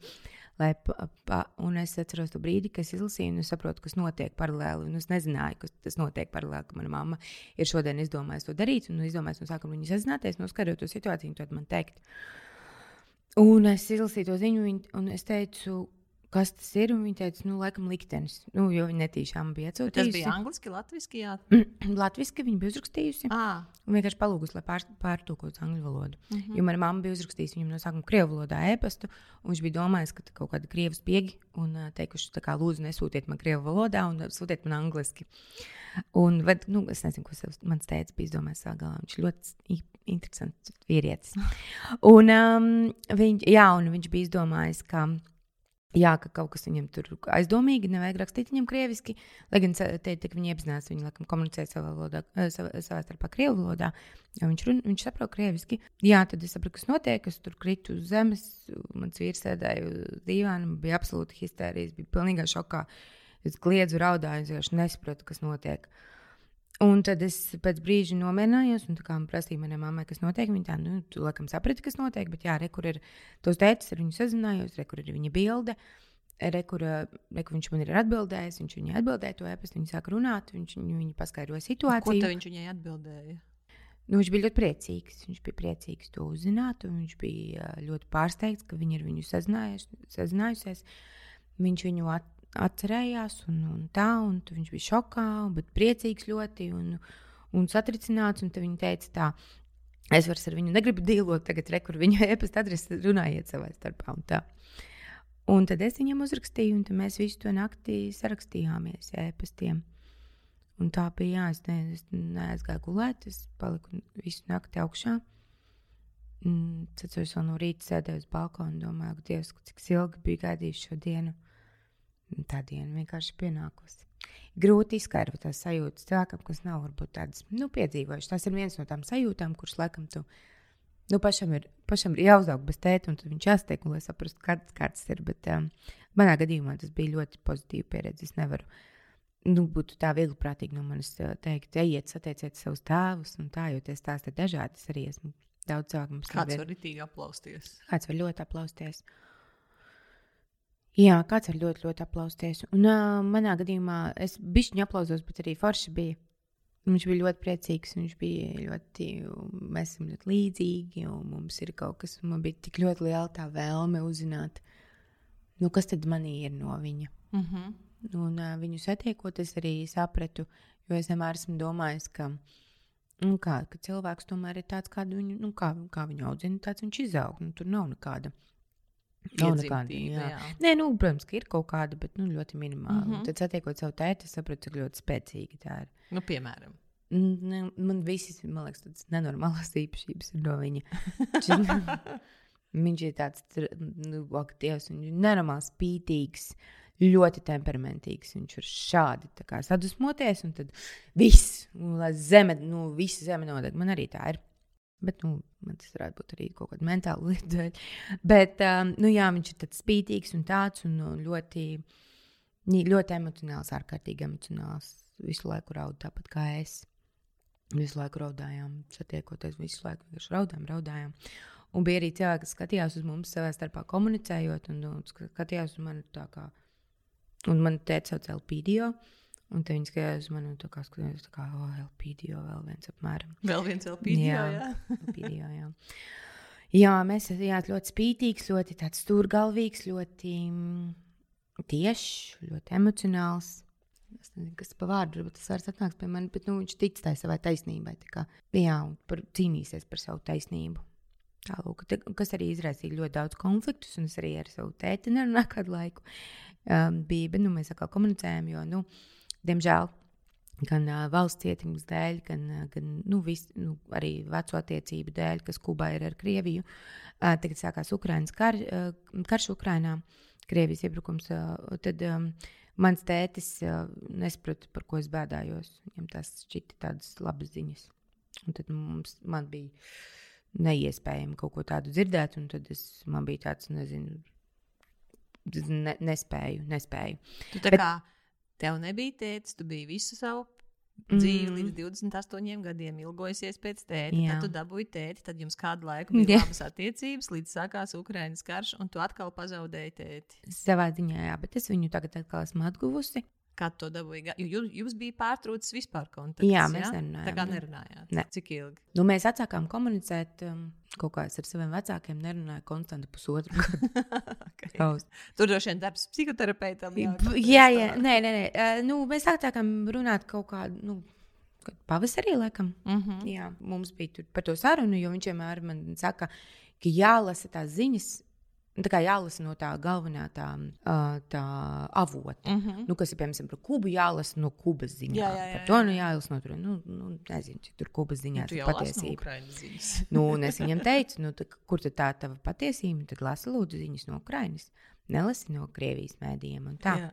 [0.59, 3.95] Lai, pa, pa, un es atceros to brīdi, kad es izlasīju, un es saprotu, kas
[3.95, 4.89] notiek paralēli.
[4.89, 7.21] Un es nezināju, ka tas notiek paralēli, ka mana mamma
[7.55, 11.39] ir šodien izdomājusi to darīt, un izdomājusi no sākuma viņu sazināties, noskaidrot to situāciju, un
[11.39, 12.01] to man teikt.
[13.39, 14.63] Un es izlasīju to ziņu,
[14.99, 15.85] un es teicu,
[16.31, 16.91] kas tas ir.
[16.95, 18.41] un Viņa teica, nu, laikam, liktenis.
[18.55, 20.13] Nu, jo viņa netīšām bija Bet Tas atsūtījusi.
[20.17, 21.11] bija angliski, latviešu.
[21.19, 21.37] Jā,
[22.03, 23.31] Latvijas viņa bija uzrakstījusi.
[23.31, 26.17] ah, Un vienkārši palūgusi, lai pār, pārtulkotu angļu valodu.
[26.29, 26.37] Mm.
[26.37, 26.57] -hmm.
[26.57, 29.07] Jo mana mamma bija uzrakstījusi viņam no sākuma krievu valodā e-pastu,
[29.43, 33.63] viņš bija domājis, ka kaut kāda krievu spiegi un teikuši, kā lūdzu, nesūtiet man krievu
[33.63, 35.25] valodā un sūtiet man angliski.
[36.15, 37.35] Un, bet, nu, es nezinu, ko
[37.67, 39.01] mans tēvs bija domājis savā galā.
[39.03, 41.35] Viņš ļoti interesants vīrietis.
[42.07, 42.71] Un, um,
[43.09, 45.09] viņ, jā, un viņš bija izdomājis, ka.
[45.91, 49.17] Jā, ka kaut kas viņam tur aizdomīgi, nevajag rakstīt viņam krieviski.
[49.51, 53.27] Lai gan te, te, viņi apzinās, viņi laikam komunicē savā, valodā, eh, savā, savā starpā
[53.33, 53.89] krievu valodā.
[54.39, 55.81] jo Viņš, run, viņš saprot krieviski.
[55.99, 57.27] Jā, tad es sapratu, kas notiek.
[57.27, 58.45] Es tur kritu uz zemes,
[58.95, 62.85] mans vīrs sēdēja uz dīvāna, bija absolūti histērijas, bija pilnīgā šokā.
[63.43, 65.91] Es kliedzu, raudāju, es vienkārši nesaprotu, kas notiek.
[66.81, 70.49] Un tad es pēc brīža nomierinājos, un tā kā man prasīja manai mammai, kas notiek,
[70.49, 72.97] viņa tā, nu, tu laikam saprati, kas notiek, bet jā, re, kur ir
[73.45, 75.77] tos tētis, ar viņu sazinājos, re, kur ir viņa bilde.
[76.41, 80.09] Re, kur, re, kur viņš man ir atbildējis, viņš viņai atbildēja to e-pastu, viņa sāk
[80.09, 82.23] runāt, viņš viņa paskaidroja situāciju.
[82.25, 83.37] Ko viņš viņai atbildēja?
[84.07, 85.21] Nu, viņš bija ļoti priecīgs.
[85.29, 90.81] Viņš bija priecīgs to uzzināt, un viņš bija ļoti pārsteigts, ka viņi ir viņu sazinājusies.
[91.61, 92.25] Viņš viņu at,
[92.59, 95.25] atcerējās, un, un tā, un viņš bija šokā,
[95.55, 96.95] bet priecīgs ļoti un,
[97.55, 98.43] un satricināts.
[98.43, 99.29] Un viņa teica, tā,
[100.17, 104.17] es vairs ar viņu negribu dīlot, tagad rekur viņa e-pasta adrese, runājiet savā starpā.
[104.17, 104.41] Un, tā.
[105.51, 109.83] un tad es viņam uzrakstīju, un mēs visu to naktī sarakstījāmies e-pastiem.
[110.81, 115.19] Un tā bija, jā, es, ne, es neaizgāju gulēt, es paliku visu nakti augšā.
[116.41, 120.87] Es vēl no rīta sēdēju uz balkona un domāju, ka Dievs, cik ilgi bija gaidījis
[120.87, 121.35] šo dienu.
[122.49, 124.05] Tā diena vienkārši pienākusi.
[124.61, 128.31] Grūti izskaidrot tās sajūtas cilvēkam, kas nav varbūt tādas nu, piedzīvojušas.
[128.33, 130.23] Tas ir viens no tām sajūtām, kuras laikam tu
[131.11, 135.07] nu, pašam, ir, pašam ir jāuzaug bez tēta, un viņš jāsteik, lai saprastu, kāds, kāds
[135.11, 135.23] ir.
[135.27, 135.69] Bet um,
[136.19, 138.27] manā gadījumā tas bija ļoti pozitīva pieredze.
[138.27, 138.79] Es nevaru uh,
[139.49, 143.81] nu, būtu tā viegli prātīgi no manis teikt, ejiet, satieciet savus tēvus, un tā, jo
[143.85, 144.77] tie stāsti ir dažādi.
[144.77, 145.33] Es arī esmu
[145.69, 146.21] daudz cilvēku.
[146.29, 147.75] Kāds var ritīgi aplausties?
[147.89, 149.03] Kāds var ļoti aplausties.
[150.99, 152.65] Jā, kāds var ļoti, ļoti aplausties.
[152.75, 156.17] Un uh, manā gadījumā es bišķiņu aplausos, bet arī forši bija.
[156.89, 159.07] Viņš bija ļoti priecīgs, viņš bija ļoti,
[159.69, 163.45] mēs esam ļoti līdzīgi, un mums ir kaut kas, man bija tik ļoti liela tā
[163.53, 164.57] vēlme uzzināt,
[165.61, 167.11] nu, kas tad manī ir no viņa.
[167.37, 167.73] Mm -hmm.
[168.17, 170.47] Un uh, viņu satiekot, es arī sapratu,
[170.89, 172.31] jo es vienmēr esmu domājis, ka,
[173.21, 176.81] nu, kā, ka cilvēks tomēr ir tāds, kādu viņu, nu, kā, kā viņu audzina, tāds
[176.81, 177.39] viņš izaug.
[177.39, 178.31] Nu, tur nav nekāda.
[179.39, 179.95] Nav nekāda.
[179.95, 180.27] Jā.
[180.33, 180.51] Jā.
[180.63, 183.05] Nē, nu, protams, ka ir kaut kāda, bet nu, ļoti minimāla.
[183.05, 183.25] Mm -hmm.
[183.27, 185.89] Tad, satiekot savu tēti, es sapratu, cik ļoti spēcīga tā ir.
[186.11, 186.75] Nu, piemēram.
[187.11, 190.81] Ne, man visas, man liekas, tādas nenormālas īpašības ir no viņa.
[192.85, 193.43] viņš ir tāds,
[193.79, 196.53] nu, ak, Dievs, viņš ir nenormāli spītīgs.
[197.01, 198.35] Ļoti temperamentīgs.
[198.37, 199.29] Viņš ir šādi
[199.65, 200.69] sadusmoties, un tad
[201.17, 203.73] viss, nu, lai zeme, nu, visa zeme nodeg.
[203.73, 204.37] Man arī tā ir.
[205.01, 207.67] Bet, nu, man tas varētu būt arī kaut kāda mentāla lieta.
[208.21, 211.65] Bet, um, nu, jā, viņš ir tāds spītīgs un tāds, un nu, ļoti,
[212.69, 214.93] ļoti emocionāls, ārkārtīgi emocionāls.
[215.21, 216.81] Visu laiku raud tāpat kā es.
[217.71, 221.13] Visu laiku raudājām, satiekoties, visu laiku vienkārši raudājām, raudājām.
[221.71, 225.85] Un bija arī cilvēki, kas skatījās uz mums savā starpā komunicējot, un, un skatījās uz
[225.85, 226.49] mani tā kā
[227.49, 228.91] Un man teica, sauc LPDO.
[229.51, 232.61] Un te viņi skatījās uz mani, un tā kā skatījās, tā kā, oh, LPDO vēl
[232.69, 233.33] viens apmēram.
[233.49, 234.43] Vēl viens LPDO, jā.
[234.55, 234.69] jā.
[234.95, 235.65] LPDO, jā.
[236.79, 242.13] jā, mēs esam ļoti spītīgs, ļoti tāds stūrgalvīgs, ļoti mm, tiešs,
[242.47, 243.51] ļoti emocionāls.
[244.21, 247.03] Es nezinu, kas par vārdu, varbūt tas vairs atnāks pie manis, bet nu, viņš tic
[247.03, 247.95] tai savai taisnībai.
[248.11, 248.25] Kā,
[248.55, 250.83] jā, un par, cīnīsies par savu taisnību.
[251.47, 251.87] Tālūk,
[252.19, 256.03] kas arī izraisīja ļoti daudz konfliktus, un es arī ar savu tēti nerunāju kādu laiku
[256.05, 258.83] um, bija, bet nu, mēs atkal komunicējam, jo, nu,
[259.47, 259.89] diemžēl,
[260.69, 265.61] gan uh, valsts ietekmes dēļ, gan, gan nu, vis, nu, arī veco attiecību dēļ, kas
[265.61, 266.65] Kubā ir ar Krieviju.
[266.65, 269.97] Uh, tagad sākās Ukraiņas kar, uh, karš Ukrainā,
[270.49, 271.29] Krievijas iebrukums.
[271.33, 272.31] Uh, tad, um,
[272.81, 275.73] mans tētis uh, nesaprata, par ko es bēdājos.
[275.91, 277.87] Viņam tas šķita tādas labas ziņas.
[278.47, 279.71] Un tad mums, man bija
[280.61, 284.19] neiespējami kaut ko tādu dzirdēt, un tad es, man bija tāds, nezinu,
[285.71, 286.65] ne, nespēju.
[286.69, 287.19] nespēju.
[287.53, 287.91] Tu tā Bet, kā
[288.61, 290.45] tev nebija tēvs, tu biji visu savu
[291.09, 291.55] dzīvi mm.
[291.57, 294.17] līdz 28 gadiem, ilgojusies pēc tēta.
[294.17, 294.35] Jā.
[294.35, 296.41] Tad tu dabūji tēti, tad jums kādu laiku bija jā.
[296.43, 300.41] labas attiecības, līdz sākās Ukraiņas karš, un tu atkal pazaudēji tēti.
[300.53, 303.25] Savā ziņā, jā, bet es viņu tagad atkal esmu atguvusi.
[303.61, 304.33] Kā to dabūja?
[304.41, 306.49] Jums, jums bija pārtraucis vispār kontakts.
[306.49, 306.91] Jā, mēs ja?
[306.95, 307.27] nerunājām.
[307.27, 308.13] Tā kā nerunājāt.
[308.17, 308.23] Ne.
[308.33, 308.81] Cik ilgi?
[308.97, 310.41] Nu, mēs atsākām komunicēt.
[310.49, 310.63] Um,
[310.97, 313.91] kaut kā es ar saviem vecākiem nerunāju konstantu pusotru gadu.
[314.47, 314.73] okay.
[315.37, 316.97] Tur droši vien darbs psihoterapeitam.
[316.97, 317.91] Jā, jā, jā.
[318.01, 318.43] Nē, nē, nē.
[318.49, 320.81] Uh, nu, mēs sākām runāt kaut kādu.
[320.81, 320.97] Nu,
[321.85, 322.73] Pavasarī, laikam.
[322.85, 323.25] Mm -hmm.
[323.29, 326.27] Jā, mums bija par to sarunu, jo viņš vienmēr man saka,
[326.81, 328.23] ka jālasa tās ziņas
[328.71, 330.45] Tā kā jālasa no tā galvenā tā,
[331.29, 331.41] tā
[332.01, 332.85] avota, mm -hmm.
[332.87, 335.17] nu, kas ir piemēram par kubu, jālasa no kubas ziņām.
[335.19, 338.23] Jā, jā, jā, par to nu, jālasa no tur, nu, nu, nezinu, cik tur kubas
[338.23, 339.39] ziņās ir patiesība.
[340.11, 343.77] Nu, nu, es viņam teicu, nu, tā, kur tad tā tava patiesība, tad lasi lūdzu
[343.77, 344.71] ziņas no Ukrainas,
[345.07, 346.77] nelasi no Krievijas mēdījiem.
[346.85, 347.11] Jā.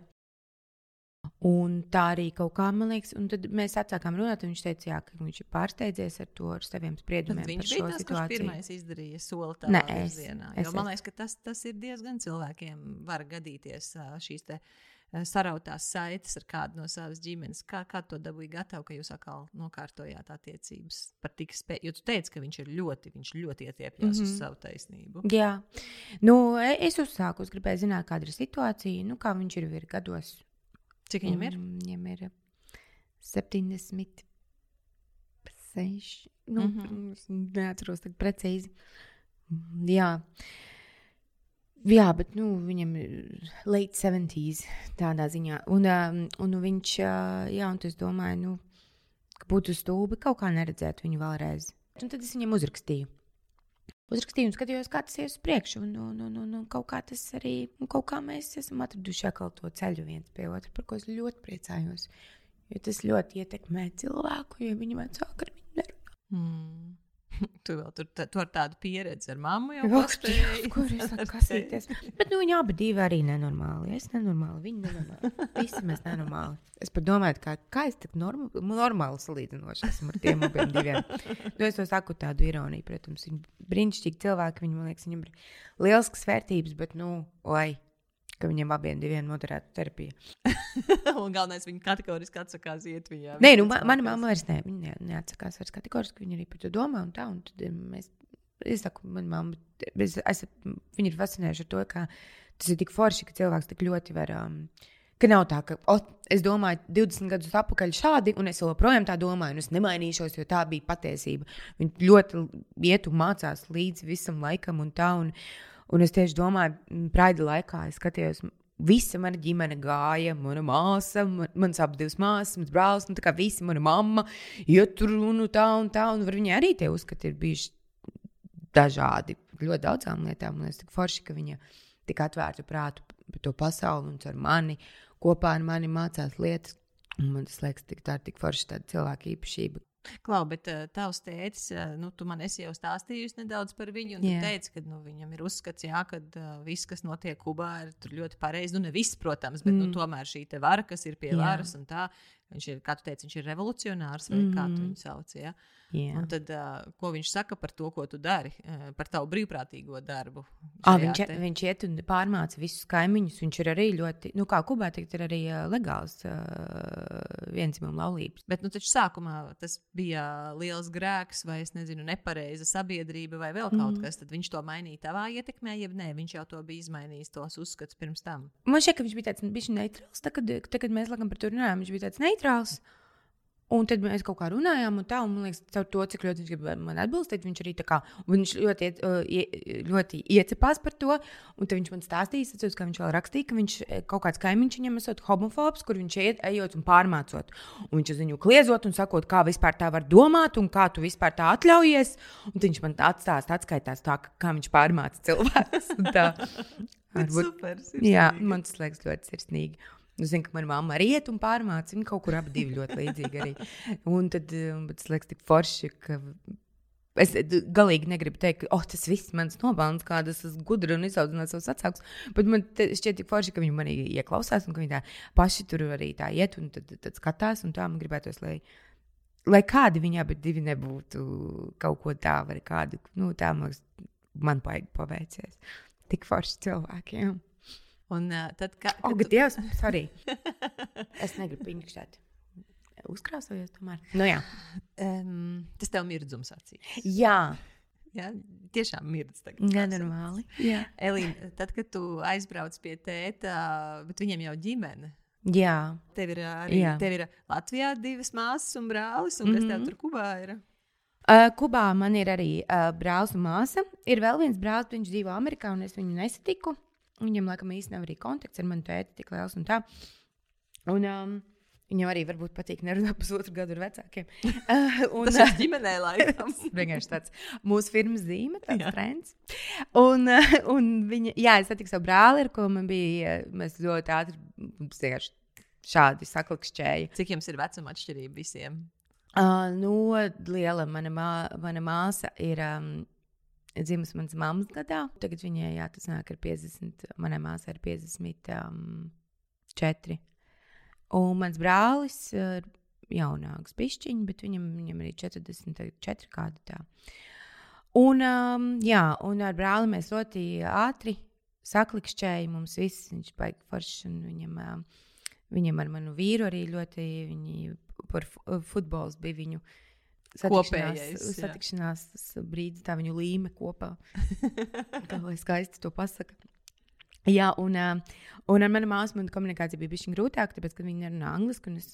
[1.47, 4.89] Un tā arī kaut kā, man liekas, un tad mēs atsākām runāt, un viņš teica,
[4.91, 7.45] jā, ka viņš ir pārsteidzies ar to, ar saviem spriedumiem.
[7.45, 8.09] Tad viņš bija tas, situāciju.
[8.09, 10.53] kurš pirmais izdarīja soli tādā virzienā.
[10.65, 13.93] Jo man liekas, ka tas, tas ir diezgan cilvēkiem var gadīties
[14.27, 14.59] šīs te
[15.25, 17.63] sarautās saites ar kādu no savas ģimenes.
[17.65, 21.87] Kā, kā to dabūja gatavu, ka jūs atkal nokārtojāt attiecības par tik spēju?
[21.89, 24.23] Jo tu teici, ka viņš ir ļoti, viņš ļoti ietiepjas mm -hmm.
[24.27, 24.39] uz Mhm.
[24.39, 25.23] savu taisnību.
[25.33, 25.63] Jā,
[26.21, 30.45] nu, e- es uzsāku, es gribēju zināt, kāda ir situācija, nu, kā viņš ir gados.
[31.09, 31.57] Cik viņam ir?
[31.59, 32.31] Viņam ir
[33.21, 34.25] 76.
[36.47, 36.81] Nu, Mhm.
[36.81, 37.55] mm -hmm.
[37.55, 38.69] Neatceros tagad precīzi.
[39.87, 40.21] Jā.
[41.87, 44.65] Jā, bet nu, viņam ir late 70s
[44.97, 45.63] tādā ziņā.
[45.69, 48.59] Un, um, un viņš, uh, jā, un es domāju, nu,
[49.39, 51.73] ka būtu stulbi kaut kā neredzēt viņu vēlreiz.
[52.03, 53.07] Un tad es viņam uzrakstīju.
[54.09, 55.83] Uzrakstīju un skatījos, kā tas iet uz priekšu.
[55.85, 59.27] Un, un, un, un, un kaut kā tas arī, un kaut kā mēs esam atraduši
[59.29, 62.09] atkal to ceļu viens pie otra, par ko es ļoti priecājos.
[62.73, 66.17] Jo tas ļoti ietekmē cilvēku, jo viņi vecāki ar viņu nerunā.
[66.33, 66.97] Mm.
[67.67, 70.69] Tu vēl tur tā, tu ar tādu pieredzi ar mammu jau paspēji.
[70.75, 71.89] Kur es varu kasīties?
[72.19, 73.93] Bet nu, viņi abi divi arī nenormāli.
[73.99, 75.49] Es nenormāli, viņi nenormāli.
[75.59, 76.57] Visi mēs nenormāli.
[76.85, 81.03] Es pat domāju, kā, kā es tik norm, normāli salīdzinoši esmu ar tiem abiem diviem.
[81.59, 83.27] Nu, es to saku tādu ironiju, protams.
[83.29, 85.53] Viņi brīnišķīgi cilvēki, viņi man liekas, viņiem ir
[85.89, 87.11] lielisks vērtības, bet, nu,
[87.51, 87.73] oi,
[88.39, 90.15] ka viņiem abiem diviem noderētu terapija.
[91.23, 93.39] Un galvenais, viņi kategoriski atsakās iet viņā.
[93.45, 96.25] Nē, nu, ma, mana mamma vairs ne, viņa ne, neatsakās vairs kategoriski.
[96.25, 97.27] Viņa arī par to domā un tā.
[97.31, 98.11] Un tad eh, mēs,
[98.67, 99.59] es saku, man mamma,
[99.95, 100.45] es, es,
[100.99, 102.07] viņa ir fascinējuši ar to, ka
[102.59, 104.35] tas ir tik forši, ka cilvēks tik ļoti var.
[104.39, 104.63] Um,
[105.19, 105.97] Ka nav tā, ka o,
[106.31, 110.45] es domāju, 20 gadus atpakaļ šādi, un es joprojām tā domāju, un es nemainīšos, jo
[110.47, 111.49] tā bija patiesība.
[111.81, 112.43] Viņa ļoti
[112.87, 115.11] iet un mācās līdzi visam laikam, un tā.
[115.19, 115.33] Un,
[115.93, 116.79] un es tieši domāju,
[117.15, 118.45] Praida laikā es skatījos,
[118.79, 123.25] Visa mana ģimene gāja, mana māsa, man, manas abas divas māsas, mans brālis, nu, tā
[123.25, 124.23] kā visi mana mamma,
[124.71, 126.05] iet tur un tā un tā.
[126.15, 127.73] Un viņi arī tie uzskati ir bijuši
[128.79, 129.35] dažādi.
[129.59, 130.61] Ļoti daudzām lietām.
[130.61, 131.59] Man liekas, tik forši, ka viņa
[132.07, 134.79] tik atvērta prātu par to pasauli un ar mani
[135.19, 136.79] kopā ar mani mācās lietas.
[137.19, 139.83] Un man tas liekas, tik, tā ir tik forša cilvēka īpašība.
[140.25, 144.21] Klau, bet uh, tavs tētis, uh, nu, tu man esi jau stāstījusi nedaudz par viņu.
[144.23, 144.39] Jā.
[144.45, 148.39] teici, ka nu, viņam ir uzskats, jā, ka uh, viss, kas notiek Kubā, ir ļoti
[148.41, 148.77] pareizi.
[148.77, 149.83] Nu, ne viss, protams, bet mm.
[149.83, 151.41] nu, tomēr šī vara, kas ir pie Jā.
[151.43, 152.09] varas, un tā,
[152.53, 154.55] viņš ir, kā tu teici, viņš ir revolucionārs vai mm.
[154.57, 154.87] kā tu Mhm.
[154.87, 155.35] viņu sauc.
[155.37, 155.53] Ja?
[155.89, 156.19] Jā.
[156.21, 160.03] Un tad, uh, ko viņš saka par to, ko tu dari, uh, par tavu brīvprātīgo
[160.05, 160.43] darbu?
[160.85, 163.39] Šajā viņš, te- viņš iet un pārmāca visus kaimiņus.
[163.41, 166.35] Viņš ir arī ļoti, nu, kā Kubā teikt, ir arī uh, legāls uh,
[167.55, 168.45] vienzimuma laulības.
[168.51, 170.25] Bet nu, taču sākumā tas bija
[170.61, 174.03] liels grēks, vai es nezinu, nepareiza sabiedrība, vai vēl kaut mm.
[174.05, 174.21] kas.
[174.21, 177.97] Tad viņš to mainīja tavā ietekmē, jeb nē, viņš jau to bija izmainījis, tos uzskats
[177.99, 178.49] pirms tam.
[178.69, 180.21] Man šķiet, ka viņš bija tāds bijis neitrāls.
[180.21, 182.38] Tad, kad, tad, kad mēs laikam par to runājām, viņš bija tāds neitrāls.
[183.69, 186.41] Un tad mēs kaut kā runājām, un tā, un man liekas, caur to, cik ļoti
[186.41, 187.99] viņš grib man atbalstīt, viņš arī tā kā,
[188.33, 189.19] viņš ļoti, uh,
[189.91, 191.19] ļoti iecepās par to.
[191.61, 194.41] Un tad viņš man stāstīja, atceros, ka viņš vēl rakstīja, ka viņš eh, kaut kāds
[194.41, 197.53] kaimiņš viņam esot homofobs, kur viņš iet, ejot un pārmācot.
[197.91, 201.05] Un viņš uz viņu kliedzot un sakot, kā vispār tā var domāt, un kā tu
[201.05, 202.17] vispār tā atļaujies.
[202.55, 205.93] Un viņš man atstāsta, atskaitās tā, kā viņš pārmāca cilvēkus.
[207.19, 209.79] Varbūt- Super, Jā, man tas liekas ļoti sirsnīgi.
[210.19, 211.95] Es zinu, ka manā mamā arī iet un pārmāca.
[211.95, 213.53] Viņa kaut kur abi divi ļoti līdzīgi arī.
[214.11, 216.19] Un tad um, tas liekas tik forši, ka
[217.23, 217.35] es
[217.75, 221.71] galīgi negribu teikt, ka oh, tas viss mans nopelns, kādas es gudri un izaudzināju savus
[221.71, 222.05] vecākus.
[222.37, 225.03] Bet man šķiet tik forši, ka viņi manī ieklausās un ka viņi tā
[225.39, 227.65] paši tur arī tā iet un tad, tad skatās.
[227.67, 228.59] Un tā man gribētos, lai,
[229.47, 231.27] lai kādi viņi abi divi nebūtu
[231.83, 233.03] kaut ko tādu vai kādu.
[233.19, 233.75] Nu, tā man,
[234.35, 235.59] man paveicies.
[236.09, 237.37] Tik forši cilvēkiem.
[238.11, 240.07] Un uh, tad, kā, kad bet Dievs, sorry.
[241.25, 242.17] Es negribu piņķēt.
[243.09, 244.01] Uzkrāsojos tomēr.
[244.19, 244.41] Nu, jā.
[245.05, 246.97] um, tas tev mirdzums acīs.
[247.05, 247.55] jā,
[248.17, 248.31] Jā,
[248.73, 250.41] tiešām mirdz nenormāli.
[250.65, 250.79] Jā.
[250.97, 253.53] Elīna, tad, kad tu aizbrauc pie tēta,
[254.09, 255.11] bet viņam jau ģimene.
[255.55, 255.75] jā.
[256.17, 256.95] Tev ir arī Jā.
[256.99, 259.69] tev ir Latvijā divas māsas un brālis, un kas Mhm.
[259.71, 260.55] tev tur Kubā ir?
[261.29, 263.85] Uh, Kubā man ir arī uh, brālis un māsa.
[264.09, 266.75] Ir vēl viens brālis, viņš dzīvo Amerikā, un es viņu nesatiku.
[267.23, 269.83] Viņam, laikam, īstenībā nav arī kontakts ar mani tēti tik liels un tā.
[270.89, 271.39] Un, um,
[271.89, 274.27] Viņam arī varbūt patīk nerunāt pusotru gadu ar vecākiem.
[274.45, 276.51] Uh, un, Tas ir ģimenē laikam.
[276.77, 277.33] vienkārši tāds
[277.65, 278.93] mūsu firmas zīme, tāds jā.
[278.93, 279.33] trends.
[279.97, 284.15] Un, uh, un viņa, jā, es satiku savu brāli, ar ko man bija, mēs ļoti
[284.19, 284.37] ātri
[285.01, 285.33] vienkārši
[285.89, 287.13] šādi saklikšķēja.
[287.17, 288.83] Cik jums ir vecuma atšķirība visiem?
[289.33, 290.13] Uh, no
[290.53, 291.31] liela mana, mā,
[291.63, 292.61] mana māsa ir.
[292.69, 292.91] Um,
[293.77, 295.01] Dzimusi manas mammas gadā.
[295.23, 300.19] Tagad viņai, jā, tas nāk ar 50, manai māsai ir 54.
[301.19, 302.63] Un mans brālis ir
[303.13, 306.79] jaunāks, pišķiņš, bet viņam, viņam arī 44 kādi tā.
[307.97, 311.17] Un, um, jā, un ar brāli mēs ļoti ātri
[311.69, 313.09] saklikšķēja mums viss.
[313.13, 314.77] Viņš baigi foršs un viņam, uh,
[315.55, 317.55] viņam ar manu vīru arī ļoti, viņi
[318.13, 318.29] par
[318.69, 319.59] futbols bija viņu
[320.37, 322.05] satikšanās, satikšanās
[322.45, 323.95] brīdis, tā viņu līme kopā.
[325.11, 326.37] Tā lai skaisti to pasaka.
[327.29, 327.77] Jā, un,
[328.49, 331.81] un ar manu māsu man komunikācija bija bijusi grūtāka, tāpēc, ka viņi nerunā angliski, un
[331.81, 331.91] es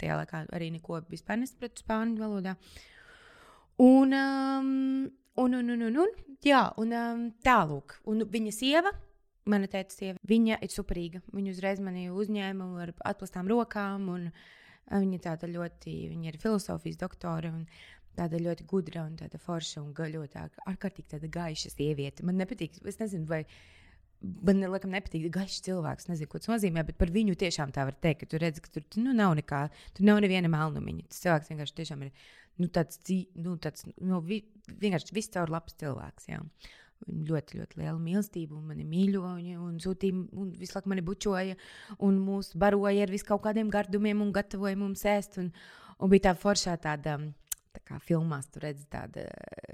[0.00, 2.56] tajā laikā arī neko vispār nesapratu spāņu valodā.
[3.82, 5.10] Un, um,
[5.42, 6.14] un, un, un, un, un,
[6.46, 7.98] jā, un um, tālūk.
[8.10, 8.92] Un viņa sieva,
[9.50, 11.22] mana tēta sieva, viņa ir superīga.
[11.34, 14.28] Viņa uzreiz mani uzņēma ar atklātām rokām, un
[14.92, 17.52] viņa tāda ļoti, viņa ir filozofijas doktore.
[17.52, 17.66] Un,
[18.14, 22.22] Tāda ļoti gudra un tāda forša un ga- ļoti ār- ārkārtīgi tāda gaiša sieviete.
[22.22, 23.40] Man nepatīk, es nezinu, vai
[24.24, 26.08] Man liekas, nepatīk gaišs cilvēks.
[26.08, 28.22] Nezinu, ko tas nozīmē, bet par viņu tiešām tā var teikt.
[28.22, 29.66] Ka tu redzi, ka tur nu, nav nekā,
[29.96, 31.08] tur nav neviena melnumiņa.
[31.10, 32.12] Tas cilvēks vienkārši ir
[32.62, 33.00] nu, tāds,
[33.34, 34.40] nu, tāds nu, vi,
[34.80, 36.30] vienkārši viscaur labs cilvēks.
[36.30, 36.40] Jā.
[37.04, 41.56] Viņa ļoti, ļoti liela mīlestība, un mani mīļoja, un sūtīja, un visu laiku mani bučoja,
[42.06, 45.36] un mūs baroja ar vis kaut kādiem gardumiem, un gatavoja mums ēst.
[45.42, 45.50] Un,
[45.98, 47.18] un bija tā foršā tāda.
[47.74, 49.24] Tā kā filmās tur redzat, tāda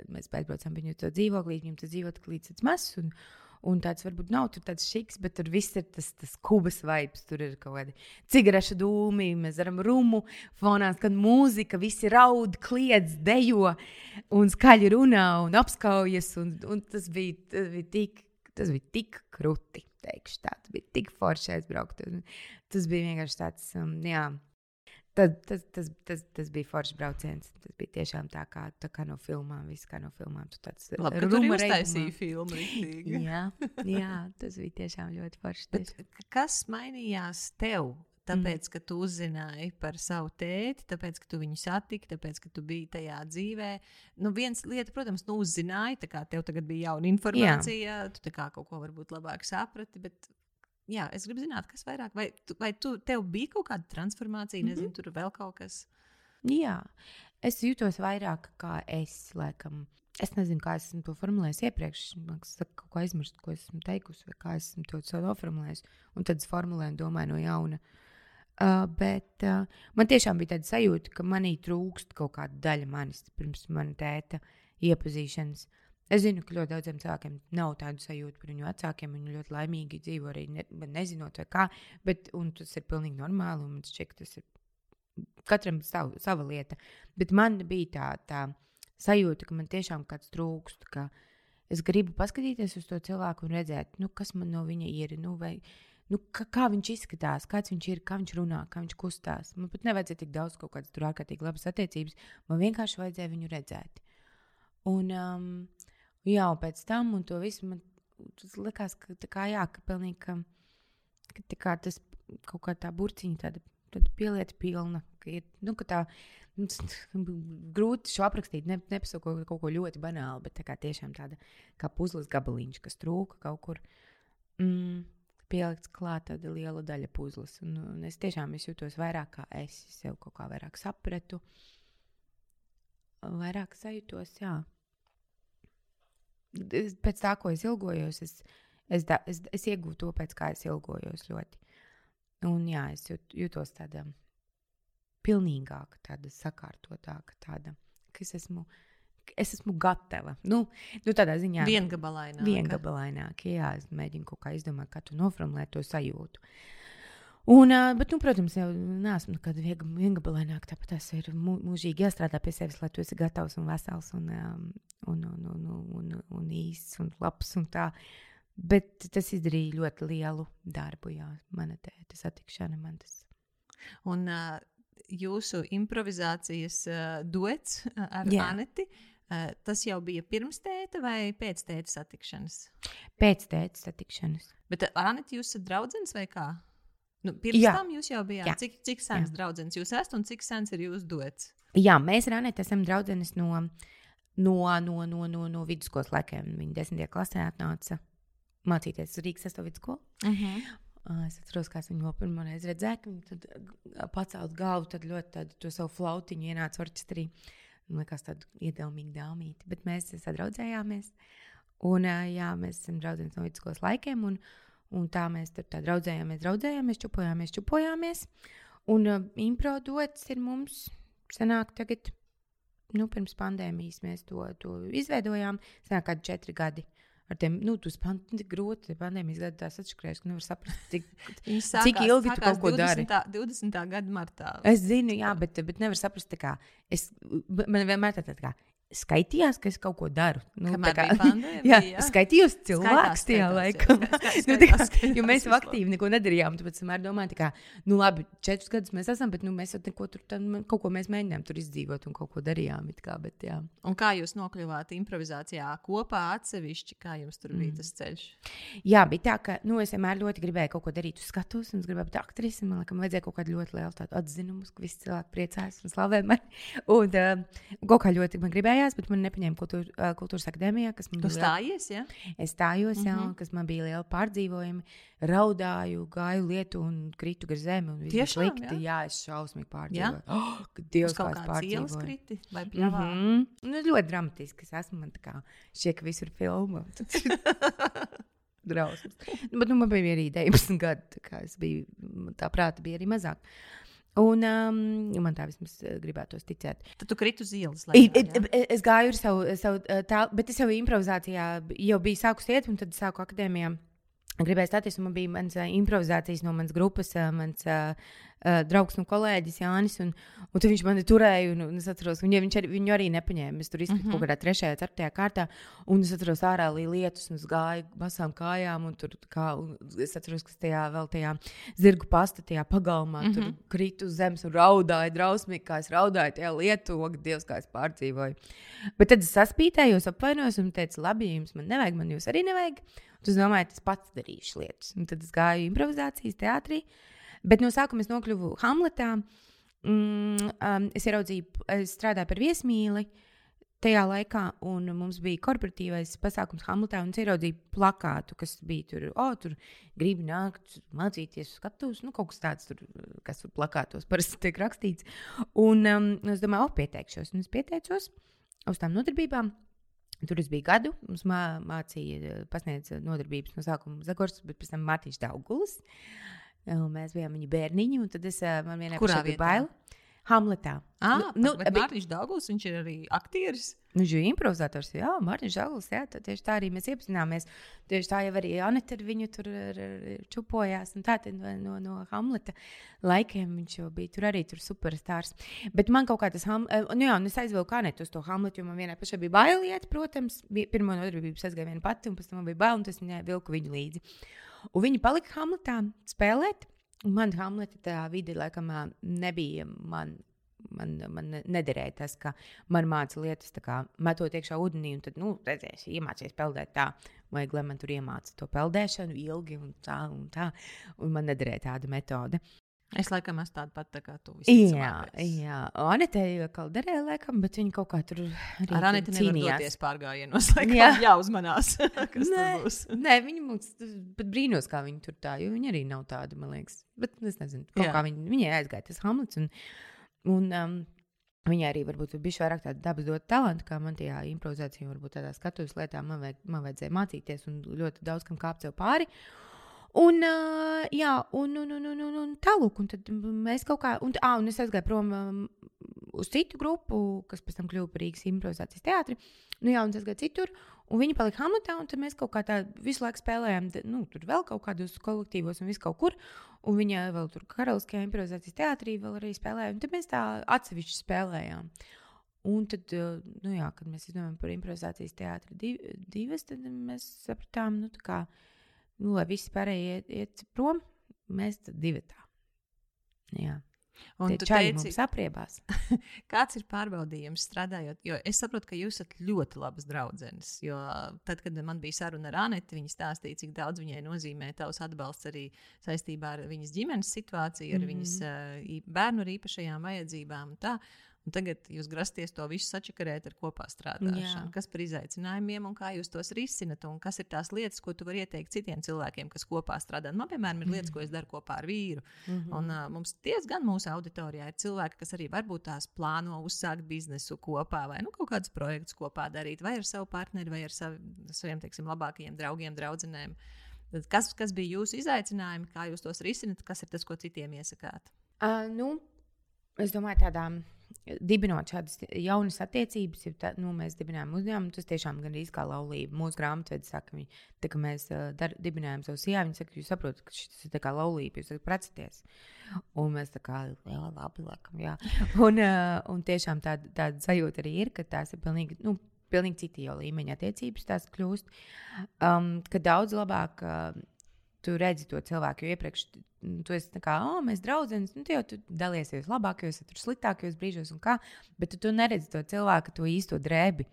[0.08, 2.94] mēs aizbraucam viņu to dzīvokli, viņam tas dzīvoklis līdz tas mazs.
[2.96, 3.10] Un,
[3.68, 7.26] Un tāds varbūt nav tāds šiks, bet tur viss ir tas, tas kubas vibes.
[7.28, 7.92] Tur ir kaut kādi
[8.32, 10.22] cigarešu dūmi, mēs varam rumu,
[10.62, 13.74] fonā skan mūzika, visi raud, kliedz, dejo
[14.32, 16.32] un skaļi runā un apskaujas.
[16.40, 18.24] Un, un tas, bija, tas, bija tik,
[18.56, 20.56] tas bija tik krūti, teikšu tā.
[20.56, 22.00] Tas bija tik forši aizbraukt.
[22.08, 22.24] Un
[22.70, 24.28] Tas bija vienkārši tāds, um, jā.
[25.18, 27.48] Tad, tas, tas, tas, tas bija foršs brauciens.
[27.62, 29.66] Tas bija tiešām tā kā, tā kā no filmām.
[29.70, 30.46] Viss kā no filmām.
[30.52, 32.18] Tu tāds Labi, ka uztaisīja reibumā.
[32.20, 32.60] filmu.
[33.26, 33.42] Jā,
[33.88, 35.66] jā, tas bija tiešām ļoti forši.
[35.74, 37.96] Bet k- kas mainījās tev?
[38.30, 38.72] Tāpēc, mm.
[38.74, 42.90] ka tu uzzināji par savu tēti, tāpēc, ka tu viņu satiki, tāpēc, ka tu biji
[42.94, 43.70] tajā dzīvē.
[44.22, 48.20] Nu, viens lieta, protams, nu, uzzināji, tā kā tev tagad bija jauna informācija, jā.
[48.20, 50.02] tu kā kaut ko varbūt labāk saprati.
[50.04, 50.30] Bet,
[50.90, 54.66] jā, es gribu zināt, kas vairāk, vai, tu, vai tu, tev bija kaut kāda transformācija,
[54.66, 55.84] nezinu, tur vēl kaut kas.
[56.48, 56.78] Jā,
[57.44, 59.30] es jūtos vairāk kā es.
[59.38, 59.84] Laikam.
[60.20, 62.04] Es nezinu, kā esmu to formulējis iepriekš.
[62.20, 65.84] Man liekas, es kaut ko aizmirsu, ko esmu teikusi, vai kā esmu to sev noformulējis.
[66.18, 67.80] Un tad es formulēju, un domāju no jauna.
[68.60, 69.64] Uh, bet uh,
[69.96, 74.42] man tiešām bija tāda sajūta, ka manī trūkst kaut kāda daļa manis pirms manas tēta
[74.84, 75.64] iepazīšanas.
[76.10, 79.12] Es zinu, ka ļoti daudziem cilvēkiem nav tādu sajūtu par viņu vecākiem.
[79.14, 81.66] Viņi ļoti laimīgi dzīvo arī ne, nezinot, vai kā.
[82.06, 83.68] Bet, tas ir pilnīgi normāli.
[83.68, 84.46] Man šķiet, tas ir
[85.46, 86.78] katram sav, sava lieta.
[87.18, 88.40] Bet man bija tā, tā
[89.00, 90.88] sajūta, ka man tiešām kāds trūkst.
[90.90, 91.06] Ka
[91.70, 95.14] es gribu paskatīties uz to cilvēku un redzēt, nu, kas man no viņa ir.
[95.22, 95.56] Nu, vai,
[96.10, 99.54] nu, kā, kā viņš izskatās, kāds viņš ir, kā viņš runā, kā viņš kustās.
[99.54, 102.18] Man pat nevajadzēja tik daudz kaut kādas tur ārkārtīgi labas attiecības.
[102.50, 104.02] Man vienkārši vajadzēja viņu redzēt.
[104.90, 105.48] Un, um,
[106.28, 107.80] jā, pēc tam, un to visu man
[108.60, 110.36] likās, ka, tā kā, jā, ka, pilnīgi, ka,
[111.34, 112.00] ka tā kā tas
[112.48, 113.62] kaut kā tā burciņa, tāda,
[113.94, 115.02] tāda pielieta pilna.
[115.20, 116.00] Ka ir, nu, ka tā,
[116.60, 116.68] nu,
[117.76, 121.40] grūti šo aprakstīt, ne, nepasaka kaut, kaut ko ļoti banālu, bet tā kā tiešām tāda
[121.80, 123.82] kā puzles gabaliņš, kas trūka kaut kur.
[124.62, 125.08] Mm,
[125.50, 127.56] Pielikts klāt tāda liela daļa puzles.
[127.64, 129.80] Un, un es tiešām es jūtos vairāk kā es.
[129.88, 131.40] Es sev kaut kā vairāk sapratu,
[133.24, 134.36] vairāk sajūtos.
[134.38, 134.60] Jā.
[136.52, 138.40] Pēc tā, ko es ilgojos, es,
[138.90, 141.60] es, da, es, es iegūstu to, pēc kā es ilgojos ļoti.
[142.48, 144.06] Un jā, es jūt, jūtos tāda
[145.26, 147.74] pilnīgāka, tāda sakārtotāka, tāda,
[148.10, 148.64] ka es esmu,
[149.36, 150.34] es esmu gatava.
[150.48, 150.62] Nu,
[151.04, 152.44] nu tādā ziņā Viengabalainā.
[152.46, 153.44] viengabalaināk.
[153.52, 156.42] Jā, es mēģinu kaut kā izdomāt, kā tu noformulēt to sajūtu.
[157.50, 160.70] Un, bet, nu, protams, jau neesmu nekāda viega- viengabalaināka.
[160.70, 164.28] Tāpat tas ir mū, mūžīgi jāstrādā pie sevis, lai tu esi gatavs un vesels un,
[165.10, 165.64] un, un, un,
[165.98, 167.56] un, un, īsts un labs.
[167.58, 167.90] Un tā.
[168.54, 171.14] bet tas izdarīja ļoti lielu darbu.
[171.16, 173.22] Jā, mana tēta satikšana man tas.
[174.08, 174.58] Un uh,
[175.10, 178.50] jūsu improvizācijas uh, duets ar Jā.
[178.50, 178.86] Aneti.
[179.30, 182.64] Uh, tas jau bija pirms tēta vai pēc tēta satikšanas?
[183.20, 184.50] Pēc tēta satikšanas.
[184.70, 186.48] Bet ar Aneti jūs esat draugs vai kā?
[187.26, 187.74] Nu, pirms Jā.
[187.76, 188.48] tam jūs jau bijāt.
[188.48, 188.56] Jā.
[188.60, 191.50] Cik, cik sens draugs jūs esat un cik sens ir jūsu duets?
[191.76, 193.50] Jā, mēs ar Anētu esam draudzenes no,
[194.40, 196.54] no, no, no, no, no vidusskolas laikiem.
[196.58, 198.00] Viņa desmitajā klasē atnāca
[198.68, 200.00] mācīties Rīgas sastāvdaļas skolu.
[200.24, 200.56] Uh -huh.
[201.10, 205.30] Uh, Es atceros, kā viņu pirmo reizi redzēju, ka viņa tad pacēla galvu, tad ļoti
[205.36, 207.30] tādu to savu flautiņu ienāca orķestrī.
[207.88, 209.64] Man liekas, tāda iedomīga dāmīte.
[209.66, 211.12] Bet mēs sadraudzējāmies.
[211.88, 214.24] Un, jā, mēs esam draugi no vidusskolas laikiem.
[214.28, 214.38] Un,
[214.96, 218.24] un tā mēs tur tā draudzējāmies, draudzējāmies, čupojāmies, čupojāmies.
[218.90, 220.86] Un uh, improdots ir mums
[221.36, 222.10] sanāk tagad.
[222.96, 225.60] Nu, pirms pandēmijas mēs to, to izveidojām.
[225.86, 226.82] Sanāk, kādi četri gadi
[227.30, 231.04] ar tiem, nu, spanti tik grūti, pandēmijas gadu tās atšķirēs, ka nevar saprast, cik,
[231.46, 233.04] Viņi cik sākās- ilgi tu sākās kaut ko dari.
[233.06, 233.30] 20.
[233.36, 233.78] 20.
[233.92, 234.54] gada martā.
[234.66, 236.56] Es zinu, jā, bet, bet nevar saprast, kā,
[236.90, 237.06] es,
[237.62, 238.50] man vienmēr tā, tā kā,
[238.90, 240.42] skaitījās, ka es kaut ko daru.
[240.58, 242.04] Nu, Kamēr kā, pandēmija, jā, jā.
[242.06, 243.96] skaitījos cilvēks Skaitās, tajā laikā.
[244.50, 247.50] Nu, kā, jo mēs jau aktīvi neko nedarījām, tāpēc es vienmēr domāju, kā,
[247.88, 250.90] nu labi, četrus gadus mēs esam, bet nu, mēs jau neko tur, tad, kaut ko
[250.92, 252.88] mēģinājām tur izdzīvot un kaut ko darījām.
[253.00, 253.60] Kā, bet, jā.
[253.86, 258.24] Un kā jūs nokļuvāt improvizācijā kopā atsevišķi, kā jums tur bija tas ceļš?
[258.88, 261.82] Jā, bija tā, ka nu, es vienmēr ļoti gribēju kaut ko darīt uz skatuves, un
[261.82, 262.66] es gribēju būt aktrise.
[262.66, 266.60] Man liekas, vajadzēja kaut kādu ļoti lielu atzinumu, ka visi cilvēki priecājas un slavē mani.
[266.90, 271.10] Un uh, kaut kā ļoti man gribējās, bet man nepaņēma kultūra, uh, kultūras akadēmijā, kas
[271.12, 272.04] man Tu bija liela- stājies, ja?
[272.38, 273.06] Es stājos, mm -hmm.
[273.06, 273.26] jā, Mhm.
[273.28, 274.82] un kas man bija liela pārdzīvojuma.
[275.20, 277.88] Raudāju, gāju lietu un kritu gar zemi.
[277.90, 278.74] un Tiešām, slikti.
[278.74, 278.80] jā?
[278.80, 279.70] Jā, es šausmīgi Jā?
[279.76, 280.22] pārdzīvoju.
[280.28, 282.00] Oh, ka Uz Dievs, kā pārdzīvoju.
[282.00, 282.90] kriti vai Mm?
[282.90, 283.46] -hmm.
[283.62, 284.62] nu, ļoti dramatiski.
[284.62, 285.42] Es esmu man tā kā
[285.74, 286.84] šķiet, ka visur filmā.
[288.62, 289.14] Drausmas.
[289.50, 291.00] Nu, bet nu, man bija arī 19 gadi.
[291.14, 291.86] Tā, kā es biju,
[292.36, 293.36] tā prāta bija arī mazāk.
[294.18, 294.78] Un um,
[295.22, 296.82] man tā vismaz eh, gribētos ticēt.
[296.98, 297.84] Tad tu kriti uz ielas.
[297.94, 298.64] I, lejā, i, jā?
[298.74, 301.46] es gāju ar savu, savu tālu, bet es jau improvizācijā
[301.86, 303.76] jau biju sākus iet, un tad sāku akadēmijā.
[304.40, 307.94] Gribēju stāties, un man bija mans uh, improvizācijas no manas grupas, mans uh,
[308.44, 309.98] uh, draugs un kolēģis Jānis.
[310.04, 310.12] Un,
[310.50, 313.60] un viņš mani turēja, un, un es atceros, viņa, viņš arī, viņu arī nepaņēma.
[313.60, 314.18] Es tur izkrītu mm -hmm.
[314.18, 315.46] kaut kādā trešajā, ceturtajā kārtā,
[315.86, 320.16] un es atceros ārā lietus, un es gāju basām kājām, un tur kā, un es
[320.16, 321.34] atceros, ka tajā vēl tajā
[321.76, 323.34] zirgu pasta, tajā pagalmā, mm -hmm.
[323.34, 327.58] tur kritu uz zemes un raudāju drausmīgi, kā es raudāju tajā lietu, ak, Dievs, kā
[327.58, 328.34] es pārdzīvoju.
[328.98, 332.80] Bet tad es saspītējos, apvainojos un teicu, labi, jums man nevajag, man jūs arī nevajag.
[333.20, 334.94] Tad es domāju, tas pats darīšu lietas.
[334.96, 336.84] Un tad es gāju improvizācijas teātrī.
[337.46, 339.14] Bet no sākuma es nokļuvu Hamletā.
[339.80, 343.06] Mm, um, es ieraudzīju, es strādāju par viesmīli
[343.80, 347.00] tajā laikā, un mums bija korporatīvais pasākums Hamletā.
[347.08, 349.54] Es ieraudzīju plakātu, kas bija tur, oh, tur
[350.00, 352.82] gribi nākt, mācīties, skatus, nu, kaut kas tāds, tur,
[353.24, 355.08] kas tur plakātos parasti tiek rakstīts.
[355.64, 357.32] Un um, es domāju, oh, pieteikšos.
[357.32, 358.10] Un es pieteicos
[358.68, 359.48] uz tām nodarbībām.
[360.28, 360.92] Tur es biju gadu.
[361.08, 365.78] Mums mā, mācīja, pasniedza nodarbības no sākuma Zagors, bet pēc tam Mārtiņš Daugulis.
[365.80, 369.38] Un Mēs bijām viņa bērniņi, un tad es ā, man vienā bija vietā?
[369.40, 369.68] bail.
[370.28, 370.80] Hamletā.
[371.00, 373.70] Ah, nu, nu, Mārtiņš Dauguls, viņš ir arī aktieris.
[373.94, 375.88] Nu, viņš ir improvizators, jā, Mārtiņš Daugulis.
[375.90, 377.48] Jā, tieši tā arī mēs iepazināmies.
[377.90, 379.80] Tieši tā jau arī Anita ar viņu tur ar-
[380.30, 380.92] čupojās.
[381.00, 382.52] Tā tad no, no Hamleta
[383.02, 385.32] laikiem viņš jau bija tur arī tur superstārs.
[385.74, 388.60] Bet man kaut kā tas, ham, eh, nu jā, es aizvilku Anitu uz to Hamletu,
[388.60, 390.42] jo man vienā pašā bija bailiet, protams.
[390.52, 393.00] Bija, pirmo nodarbību es aizgāju viena pati, un pēc tam man bija bail, un tas
[393.00, 394.04] viņai vilku viņu līdzi.
[394.74, 395.78] Un viņi palika Hamletā
[396.10, 396.66] spēlēt.
[397.08, 398.68] Man Hamleta tā vide laikam
[399.02, 400.18] nebija man.
[400.76, 402.34] Man, man ne- nederēja tas, ka
[402.68, 406.84] man māca lietas, kā metot iekšā ūdenī, un tad, nu, redzēs, iemācīties peldēt tā.
[407.32, 410.50] Vajag, lai man tur iemāca to peldēšanu ilgi un tā, un tā.
[411.00, 412.38] Un man nederēja tāda metode.
[412.98, 414.32] Es laikam esmu tāda pati tā kā tu.
[414.50, 415.58] Jā, jā.
[415.78, 419.76] Anitē jau derēja, laikam, bet viņa kaut kā tur arī Ar Anitu cīnījās.
[419.78, 420.48] pārgājienos.
[420.56, 420.88] Laikam Jā.
[420.96, 421.02] jā.
[421.04, 421.76] jāuzmanās,
[422.14, 422.78] kas Nē, tur būs.
[422.98, 423.68] Nē, viņi mums
[424.18, 426.82] pat brīnos, kā viņi tur tā, jo viņi arī nav tādi, man liekas.
[426.98, 427.92] Bet es nezinu, kaut Jā.
[427.94, 429.38] kā viņi, viņai aizgāja tas Hamlets.
[429.38, 429.46] Un,
[430.26, 430.80] un, um,
[431.48, 435.30] Viņai arī varbūt bija vairāk tāda dabas dota talanta, kā man tajā improvizācijā, varbūt tādā
[435.32, 439.08] skatuves lietā man, vajag, man vajadzēja mācīties un ļoti daudz kam kāpt sev pāri.
[439.98, 443.96] Un, uh, jā, un, un, un, un, un, un tālāk, un tad mēs kaut kā,
[444.06, 445.40] un, ah, un es aizgāju prom um,
[446.14, 446.98] uz citu grupu,
[447.30, 449.16] kas pēc tam kļuva par Rīgas improvizācijas teātri.
[449.60, 450.52] Nu, jā, un es gāju citur,
[450.90, 454.26] un viņi palika Hamletā, un tad mēs kaut kā tā visu laiku spēlējām, nu, tur
[454.28, 456.16] vēl kaut kādos kolektīvos un visu kaut kur.
[456.68, 460.98] Un viņa vēl tur karaliskajā improvizācijas teātrī vēl arī spēlēja, un tad mēs tā atsevišķi
[460.98, 461.70] spēlējām.
[462.50, 462.92] Un tad,
[463.44, 465.80] nu jā, kad mēs izdomājām par improvizācijas teātri div,
[466.12, 468.20] divas, tad mēs sapratām, nu, tā kā,
[469.00, 470.80] nu, lai visi pārējie iet, iet prom,
[471.32, 472.20] mēs tad divi tā.
[473.38, 473.58] Jā,
[474.20, 475.58] Un tu teici, mums apriebās.
[476.32, 477.98] kāds ir pārbaudījums strādājot?
[478.06, 480.54] Jo es saprotu, ka jūs esat ļoti labas draudzenes.
[480.64, 480.78] Jo
[481.28, 485.28] tad, kad man bija saruna ar Anētu, viņa stāstīja, cik daudz viņai nozīmē tavs atbalsts
[485.30, 485.46] arī
[485.84, 487.90] saistībā ar viņas ģimenes situāciju, ar Mhm.
[487.92, 490.56] viņas uh, bērnu ar īpašajām vajadzībām.
[490.56, 490.78] Un tā.
[491.28, 494.22] Un tagad jūs grasties to visu sačakarēt ar kopā strādāšanu.
[494.22, 494.44] Jā.
[494.54, 496.86] Kas par izaicinājumiem un kā jūs tos risinat?
[496.88, 500.14] Un kas ir tās lietas, ko tu vari ieteikt citiem cilvēkiem, kas kopā strādā?
[500.16, 502.00] Man, piemēram, ir lietas, ko es daru kopā ar vīru.
[502.24, 502.54] Mhm.
[502.56, 507.36] Un, uh, mums diezgan mūsu auditorijā ir cilvēki, kas arī varbūt tās plāno uzsākt biznesu
[507.36, 511.04] kopā, vai nu, kaut kādus projektus kopā darīt, vai ar savu partneri, vai ar savi,
[511.36, 513.36] saviem teiksim, labākajiem draugiem, draudzenēm.
[513.92, 517.58] Tad Kas, kas bija jūsu izaicinājumi, kā jūs tos risināt, kas ir tas, ko citiem
[517.60, 518.12] iesakāt?
[518.40, 518.94] Uh, nu,
[519.82, 520.62] es domāju, tādām
[521.20, 525.64] dibinot šādas jaunas attiecības, ja tā, nu, mēs dibinājām uzņēmumu, tas tiešām gan arī kā
[525.68, 526.16] laulība.
[526.20, 530.24] Mūsu grāmatvedis saka, viņi, tā, ka mēs dar, dibinājām savu sievu, viņi saka, jūs saprotat,
[530.26, 532.22] ka šis ir kā laulība, jūs esat preceties.
[533.00, 534.96] Un mēs tā kā, jā, labi, laikam, jā.
[535.46, 535.58] Un,
[536.12, 538.94] un tiešām tāda, tāda sajūta arī ir, ka tās ir pilnīgi, nu,
[539.30, 541.50] pilnīgi citi jau līmeņa attiecības tās kļūst.
[542.22, 543.62] Um, ka daudz labāk.
[543.62, 544.06] Uh,
[544.64, 545.68] tu redzi to cilvēku.
[545.72, 546.06] Iepriekš
[546.64, 551.00] tu esi kā, oh, mēs draudzēmies, nu, jau tu dalies labākajos, tur sliktākajos brīžos, un
[551.02, 551.18] kā,
[551.60, 553.86] bet tu, tu neredzi to cilvēku, to īsto drēbi.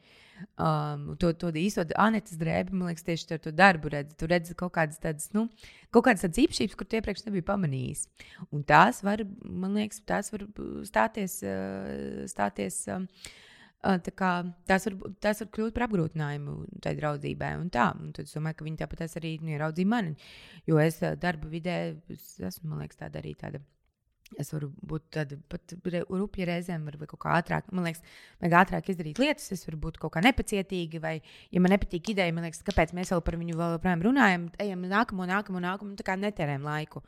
[0.61, 4.13] Um, to, to īsto anetes drēbi, man liekas, tieši ar to darbu redzi.
[4.21, 5.47] Tu redzi kaut kādas tādas, nu,
[5.89, 8.05] kaut kādas tādas īpašības, kur tu iepriekš nebija pamanījis.
[8.53, 10.45] Un tās var, man liekas, tās var
[10.85, 11.39] stāties,
[12.29, 13.09] stāties um,
[13.77, 14.31] Kā,
[14.67, 17.53] tās, var, tās var kļūt par apgrūtinājumu tai draudzībai.
[17.61, 20.15] Un tā, un tad es domāju, ka viņi tāpat arī nu, ieraudzīja mani.
[20.67, 21.77] Jo es darba vidē
[22.11, 23.61] es esmu, man liekas, tāda arī tāda.
[24.41, 25.71] Es varu būt tāda pat
[26.09, 27.69] rupja reizēm, vai kaut kā ātrāk.
[27.71, 28.01] Man liekas,
[28.41, 31.13] vajag ātrāk izdarīt lietas, es varu būt kaut kā nepacietīga, vai,
[31.53, 34.83] ja man nepatīk ideja, man liekas, kāpēc mēs vēl par viņu vēl joprojām runājam, ejam
[34.91, 37.05] nākamo, nākamo, nākamo, tā kā netērējam laiku.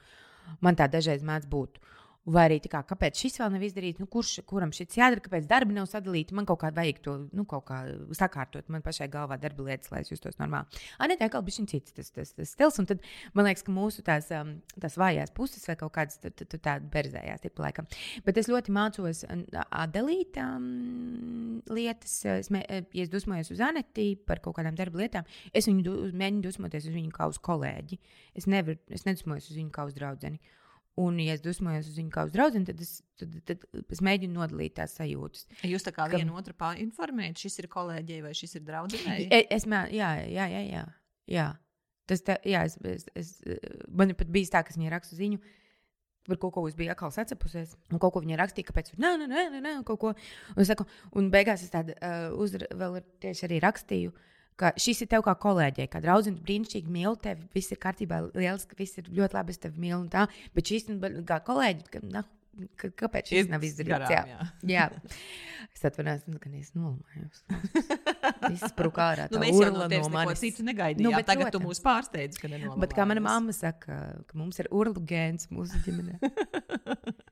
[0.64, 1.82] Man tā dažreiz mēdz būt.
[2.30, 5.74] Vai arī kā, kāpēc šis vēl nav izdarīts, nu, kurš, kuram šis jādara, kāpēc darbi
[5.74, 6.36] nav sadalīti.
[6.38, 7.80] Man kaut kā vajag to nu, kā
[8.18, 10.82] sakārtot, man pašai galvā darba lietas, lai es justos normāli.
[11.02, 12.78] Nē, tā kā bija šis cits tas, tas, tas stils.
[12.82, 13.02] Un tad
[13.38, 17.66] man liekas, ka mūsu tās, um, tās vājās puses vai kaut kādas tādas berzējās, tipa
[17.66, 17.90] laikam.
[18.28, 19.24] Bet es ļoti mācos
[19.66, 20.70] atdalīt um,
[21.74, 22.20] lietas.
[22.36, 25.98] Es, mē, ja es dusmojos uz Aneti par kaut kādām darba lietām, es viņu du,
[26.14, 28.00] mēģinu dusmoties uz viņu kā uz kolēģi.
[28.38, 30.38] Es, nevar, es nedusmojos uz viņu kā uz draugu.
[31.00, 34.36] Un, ja es dusmojos uz viņu kā uz draugu, tad, es, tad, tad es mēģinu
[34.36, 35.46] nodalīt tās sajūtas.
[35.70, 36.20] Jūs tā kā ka...
[36.20, 39.30] vienu otru informējat, šis ir kolēģei vai šis ir draudzēji?
[39.30, 40.84] Es, es, jā, jā, jā, jā,
[41.30, 41.48] jā.
[42.10, 43.32] Tas tā, jā, es, es, es,
[43.88, 45.40] man pat bija tā, ka viņa raksta ziņu.
[46.30, 49.14] Par kaut ko es biju atkal sacepusies, un kaut ko viņa rakstīja, kāpēc tur nē,
[49.22, 50.12] nē, nē, nē, kaut ko.
[50.56, 50.86] Un, saku,
[51.18, 55.24] un beigās es tādu uh, uzra, vēl tieši arī rakstīju, uh, ka šis ir tev
[55.28, 59.56] kā kolēģei, kā draudzene, brīnišķīgi mīl tevi, viss ir kārtībā, lieliski, viss ir ļoti labi,
[59.56, 60.04] es tevi mīlu.
[60.12, 62.26] Tā, bet šis ir kā kolēģi, ka, na,
[62.80, 63.96] ka, kāpēc šis nav izdarīts?
[63.96, 64.50] Garām, jā.
[64.76, 64.88] jā.
[65.70, 67.44] Es atvainojos, nu, ka es nolamājos.
[68.50, 69.30] Viss sprūk ārā.
[69.32, 71.16] Nu, mēs jau no tevis no neko citu negaidījām.
[71.16, 71.56] Nu, Tagad protams.
[71.56, 72.84] tu mūs pārsteidz, ka nenolamājos.
[72.84, 76.20] Bet kā mana mamma saka, ka mums ir urlu gēns mūsu ģimenē.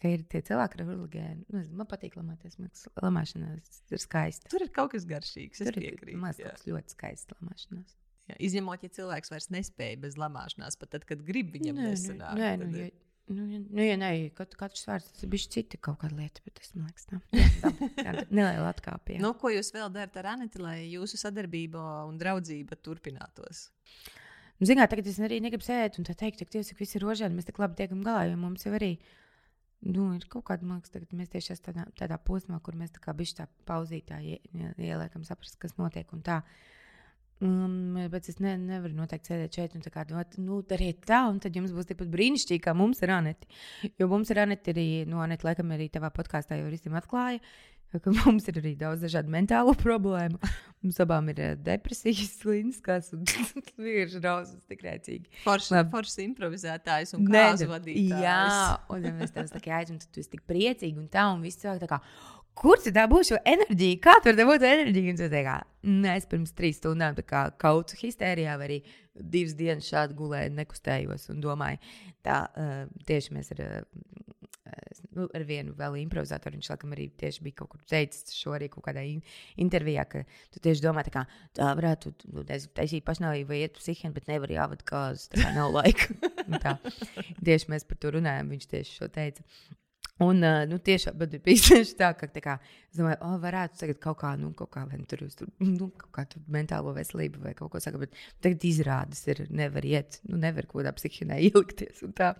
[0.00, 1.46] ka ir tie cilvēki, ar urligēnu.
[1.52, 2.56] Nu, man patīk lamāties.
[3.00, 4.50] Lamāšanās ir skaisti.
[4.52, 5.60] Tur ir kaut kas garšīgs.
[5.60, 7.96] Tur ir mazs ļoti skaists lamāšanās.
[8.30, 12.36] Jā, izņemot, ja cilvēks vairs nespēja bez lamāšanās, pat tad, kad grib viņam nē, nesanāk.
[12.38, 12.86] Nē, nu, ja,
[13.32, 16.44] nu, ja, nu, ja nē, kat, katrs vārds tas ir bijis cita kaut kāda lieta,
[16.46, 19.18] bet es domāju, ka tā ir neliela atkāpja.
[19.24, 23.66] Nu, ko jūs vēl darat ar Aniti, lai jūsu sadarbība un draudzība turpinātos?
[24.60, 27.58] Zināt, tagad es arī negribu sēdēt un teikt, ka ka viss ir rožēni, mēs tik
[27.58, 29.19] labi tiekam galā, jo mums jau arī ir
[29.80, 33.00] Nu, ir kaut kāda, liekas, tagad mēs tieši esam tādā, tādā posmā, kur mēs tā
[33.00, 36.42] kā bišķi tā pauzītā ieliekam, saprast, kas notiek un tā.
[37.40, 40.04] Um, bet es ne, nevaru noteikti sēdēt šeit un kā,
[40.44, 43.48] nu, dariet tā, un tad jums būs tikpat brīnišķīgi, kā mums ir Aneti.
[43.96, 47.40] Jo mums ir Aneti arī, nu, Aneti, laikam, arī tavā podkāstā jau visiem atklāja,
[47.98, 50.38] ka mums ir arī daudz dažādu mentālo problēmu.
[50.80, 53.24] Mums abām ir uh, depresijas, slinkās, un
[53.82, 55.40] vienkārši rausmas tik rēcīgi.
[55.42, 58.22] Foršs forš improvizētājs un kāds vadītājs.
[58.22, 58.42] Jā,
[58.94, 61.60] un ja mēs tev tā kā tad tu esi tik priecīgi un tā, un viss
[61.60, 62.00] cilvēki tā kā.
[62.60, 63.98] Kur tu dabūsi šo enerģiju?
[64.04, 65.12] Kā tur dabūt enerģiju?
[65.12, 65.54] Un tu kā,
[65.86, 68.78] nē, es pirms trīs stundām kā kautu histērijā, vai arī
[69.14, 71.80] divas dienas šādi gulēju, nekustējos un domāju,
[72.26, 73.78] tā uh, tieši mēs ar uh,
[75.20, 76.58] nu, ar vienu vēl improvizatoru.
[76.58, 79.20] Viņš laikam arī tieši bija kaut kur teicis šo arī kaut kādā in
[79.60, 81.24] intervijā, ka tu tieši domā, tā, kā,
[81.56, 85.74] tā varētu nu, taisīt pašnāvību vai iet psihiatru, bet nevar jāvada kāzas, tā kā nav
[85.76, 86.10] laika.
[87.46, 89.46] tieši mēs par to runājam, viņš tieši šo teica.
[90.20, 92.56] Un, uh, nu, tiešām bija tieši tā, ka, tā kā,
[92.90, 96.24] es domāju, oh, varētu tagad kaut kā, nu, kaut kā, tur, tur, nu, kaut kā
[96.28, 100.66] tur mentālo veselību vai kaut ko saka, bet tagad izrādes ir, nevar iet, nu, nevar
[100.68, 102.34] kaut kādā psihienē ielikties un tā.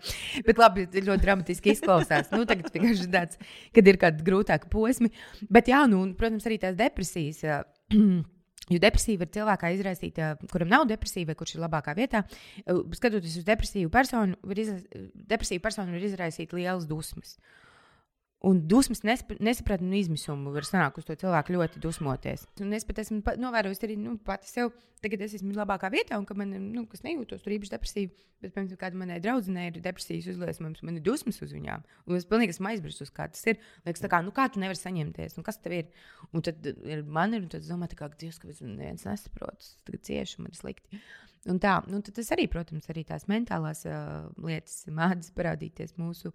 [0.45, 2.29] Bet labi, ļoti dramatiski izklausās.
[2.35, 3.41] nu, tagad vienkārši tāds,
[3.73, 5.09] kad ir kādi grūtāki posmi.
[5.49, 7.41] Bet, jā, nu, un, protams, arī tās depresijas.
[8.71, 12.21] Jo depresija var cilvēkā izraisīt, kuram nav depresija, vai kurš ir labākā vietā.
[12.95, 14.77] Skatoties uz depresīvu personu, var izra...
[15.33, 17.33] depresīvu personu var izraisīt lielas dusmas.
[17.35, 17.57] Uh,
[18.47, 22.47] Un dusmas, nesaprātīgi un izmisumu var sanākt uz to cilvēku ļoti dusmoties.
[22.63, 24.71] Un es pat esmu novērojis arī nu, pati sev,
[25.03, 28.27] tagad es esmu labākā vietā, un ka man nu, nejūtos tur īpaši depresīvi.
[28.41, 31.83] Bet, piemēram, kāda manai draudzenei ir depresijas uzliesmojums, man ir dusmas uz viņām.
[32.09, 33.59] Un es pilnīgi esmu aizmirsis, kā tas ir.
[33.85, 36.07] Liekas, kā, nu, kā tu nevari saņemties, un kas tev ir?
[36.33, 40.07] Un tad ir man ir, un tad es domāju, ka Dievs, ka viens nesaprot, tagad
[40.09, 41.03] cieši, man ir slikti.
[41.49, 46.33] Un tā, nu, tas arī, protams, arī tās mentālās uh, lietas mēdz parādīties mūsu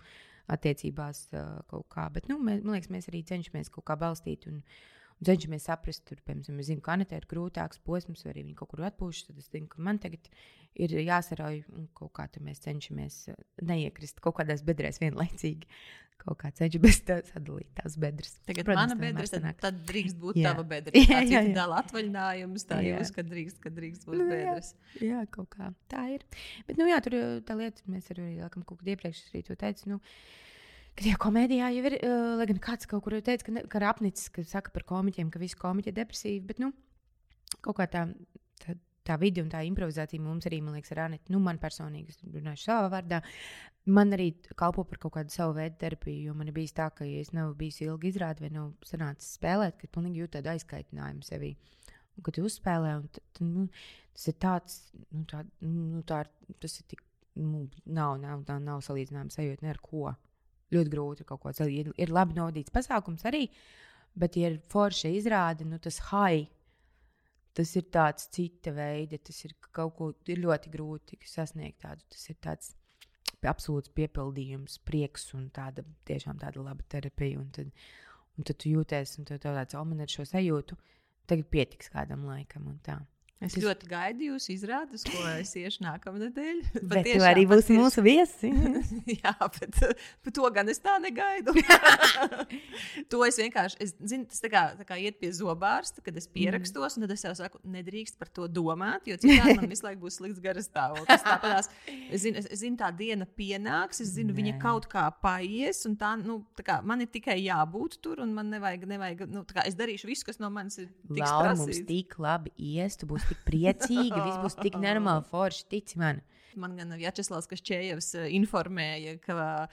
[0.53, 2.07] attiecībās uh, kaut kā.
[2.14, 4.61] Bet, nu, mēs, man liekas, mēs arī cenšamies kaut kā balstīt un,
[5.24, 8.84] cenšamies saprast, tur, piemēram, zinu, ka Anita ir grūtāks posms, vai arī viņa kaut kur
[8.90, 9.30] atpūšas.
[9.30, 10.28] Tad es zinu, ka man tagad
[10.76, 13.22] ir jāsarauj un kaut kā mēs cenšamies
[13.64, 15.70] neiekrist kaut kādās bedrēs vienlaicīgi
[16.20, 18.36] kaut kā cenšamies sadalīt tās bedres.
[18.48, 20.52] Tagad Protams, mana bedres, tad, tad drīkst būt jā.
[20.52, 20.94] tava bedra.
[21.06, 21.52] Jā, jā, jā.
[21.56, 24.72] Dala atvaļinājums, tā jūs, ka drīkst, ka drīkst būt nu, bedres.
[24.96, 26.24] Jā, jā, kaut kā tā ir.
[26.66, 29.92] Bet, nu jā, tur tā lieta, mēs arī, laikam, kaut kad iepriekš arī to teicu,
[29.92, 30.00] nu,
[30.97, 33.80] ka tajā komēdijā jau ir, uh, lai gan kāds kaut kur teica, ka, ne, ka
[33.80, 36.72] ir apnicis, ka saka par komiķiem, ka visi komiķi ir depresīvi, bet, nu,
[37.61, 38.07] kaut kā tā,
[38.64, 42.14] tā tā vidi un tā improvizācija mums arī, man liekas, ar Anētu, nu, man personīgi,
[42.14, 43.20] es runāju savā vārdā,
[43.92, 46.30] man arī kalpo par kaut kādu savu veidu terapiju.
[46.30, 49.36] Jo man ir bijis tā, ka, ja es nav bijis ilgi izrādē vai nav sanācis
[49.38, 51.55] spēlēt, tad pilnīgi jūtu tādu aizkaitinājumu sevī.
[52.16, 53.66] Un, kad uzspēlē, un, tad, nu,
[54.16, 54.78] tas ir tāds,
[55.12, 56.22] nu, tā, nu, tā,
[56.62, 57.05] tas ir tik,
[57.38, 60.09] nu, nav, nav, nav, nav salīdzinājums sajūta ne ar ko.
[60.74, 61.86] Ļoti grūti kaut ko celīt.
[61.86, 63.44] Ir, ir labi novadīts pasākums arī,
[64.18, 66.48] bet, ja ir forša izrāde, nu, tas high
[67.56, 72.04] tas ir tāds cita veida, tas ir kaut ko ir ļoti grūti sasniegt tādu.
[72.12, 72.74] Tas ir tāds
[73.46, 77.40] absolūts piepildījums, prieks un tāda tiešām tāda laba terapija.
[77.40, 77.72] Un tad,
[78.36, 80.76] un tad tu jūties, un tev tāds, oh, man ir šo sajūtu,
[81.30, 82.98] tagad pietiks kādam laikam un tā.
[83.37, 83.61] Es tas...
[83.61, 86.70] ļoti gaidu jūs izrādus, ko es iešu nākamā nedēļa.
[86.89, 87.80] Bet tiešām, tu arī būsi patieš...
[87.82, 88.53] mūsu viesi.
[89.20, 89.76] Jā, bet,
[90.24, 91.53] bet to gan es tā negaidu.
[93.12, 96.28] to es vienkārši, es zinu, tas tā kā, tā kā iet pie zobārsta, kad es
[96.32, 97.03] pierakstos, mm.
[97.03, 100.16] un tad es jau saku, nedrīkst par to domāt, jo citādi man visu laiku būs
[100.22, 101.26] slikts garas stāvoklis.
[101.26, 101.70] Tāpēc
[102.09, 104.39] es zinu, es, es zinu, tā diena pienāks, es zinu, Nē.
[104.41, 108.32] viņa kaut kā paies, un tā, nu, tā kā man ir tikai jābūt tur, un
[108.37, 110.89] man nevajag, nevajag nu, tā kā es darīšu visu, kas no manis ir.
[111.16, 116.01] Laura, mums tik labi ies, tu būsi tik priecīga, viss būs tik normāli, forši, tici
[116.03, 116.22] man.
[116.57, 119.66] Man gan Vjačeslavs Kašķējevs eh, informēja, ka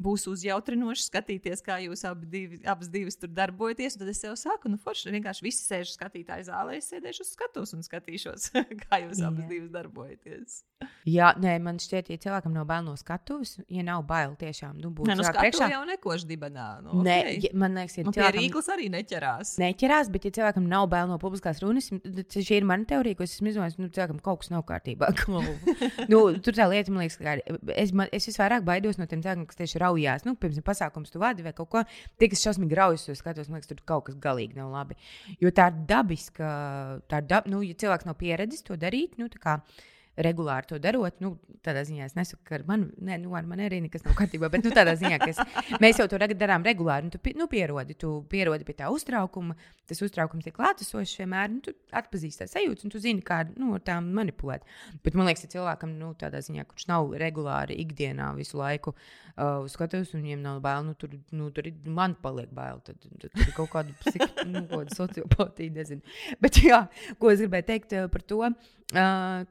[0.00, 3.98] būs uzjautrinoši skatīties, kā jūs abi divi, abas divas tur darbojaties.
[4.00, 7.74] Tad es jau saku, nu, forši vienkārši visi sēž skatītāju zālē, es sēdēšu uz skatuves
[7.76, 8.50] un skatīšos,
[8.86, 9.30] kā jūs Jā.
[9.30, 10.62] abas divas darbojaties.
[11.08, 14.90] Jā, nē, man šķiet, ja cilvēkam nav bail no skatuves, ja nav bail tiešām, nu,
[14.94, 15.70] būt no priekšā.
[15.72, 16.66] jau nekoši dibenā.
[16.84, 17.38] Nu, nē, okay.
[17.46, 18.40] ja, man liekas, ja nu, cilvēkam...
[18.40, 19.54] rīklis arī neķerās.
[19.62, 23.26] Neķerās, bet ja cilvēkam nav bail no publiskās runas, tad šī ir mana teorija, ko
[23.26, 25.12] es esmu izdomājis, nu, cilvēkam kaut kas nav kārtībā.
[26.12, 27.36] nu, tur tā lieta, man liekas, ka
[27.76, 30.26] es, man, es visvairāk baidos no tiem cilvēkiem, kas tieši raujās.
[30.26, 31.84] Nu, piemēram, pasākums tu vadi vai kaut ko.
[32.18, 34.98] Tie, kas šausmīgi raujas, to skatos, man liekas, tur kaut kas galīgi nav labi.
[35.42, 36.52] Jo tā ir dabiska,
[37.10, 39.58] tā ir dab, nu, ja cilvēks nav pieredzis to darīt, nu, tā kā
[40.16, 41.16] regulāri to darot.
[41.22, 44.16] Nu, tādā ziņā es nesaku, ka ar mani, ne, nu, ar mani arī nekas nav
[44.18, 47.10] kārtībā, bet nu, tādā ziņā, ka mēs jau to darām regulāri.
[47.14, 49.56] Tu, nu, pierodi, tu pierodi pie tā uztraukuma.
[49.88, 51.50] Tas uztraukums ir klātesošs vienmēr.
[51.56, 54.66] Nu, tu atpazīsti tās sajūtas, un tu zini, kā nu, ar tām manipulēt.
[55.04, 58.94] Bet man liekas, ka cilvēkam, nu, tādā ziņā, kurš nav regulāri ikdienā visu laiku
[59.36, 62.80] uh, skatos, un viņiem nav bail, nu, tur, nu, tur man paliek bail.
[62.86, 66.16] Tad, tad, tad kaut kāda, psik, nu, kāda sociopātija, nezinu.
[66.42, 66.84] Bet, jā,
[67.20, 68.72] ko es gribēju teikt par to, uh,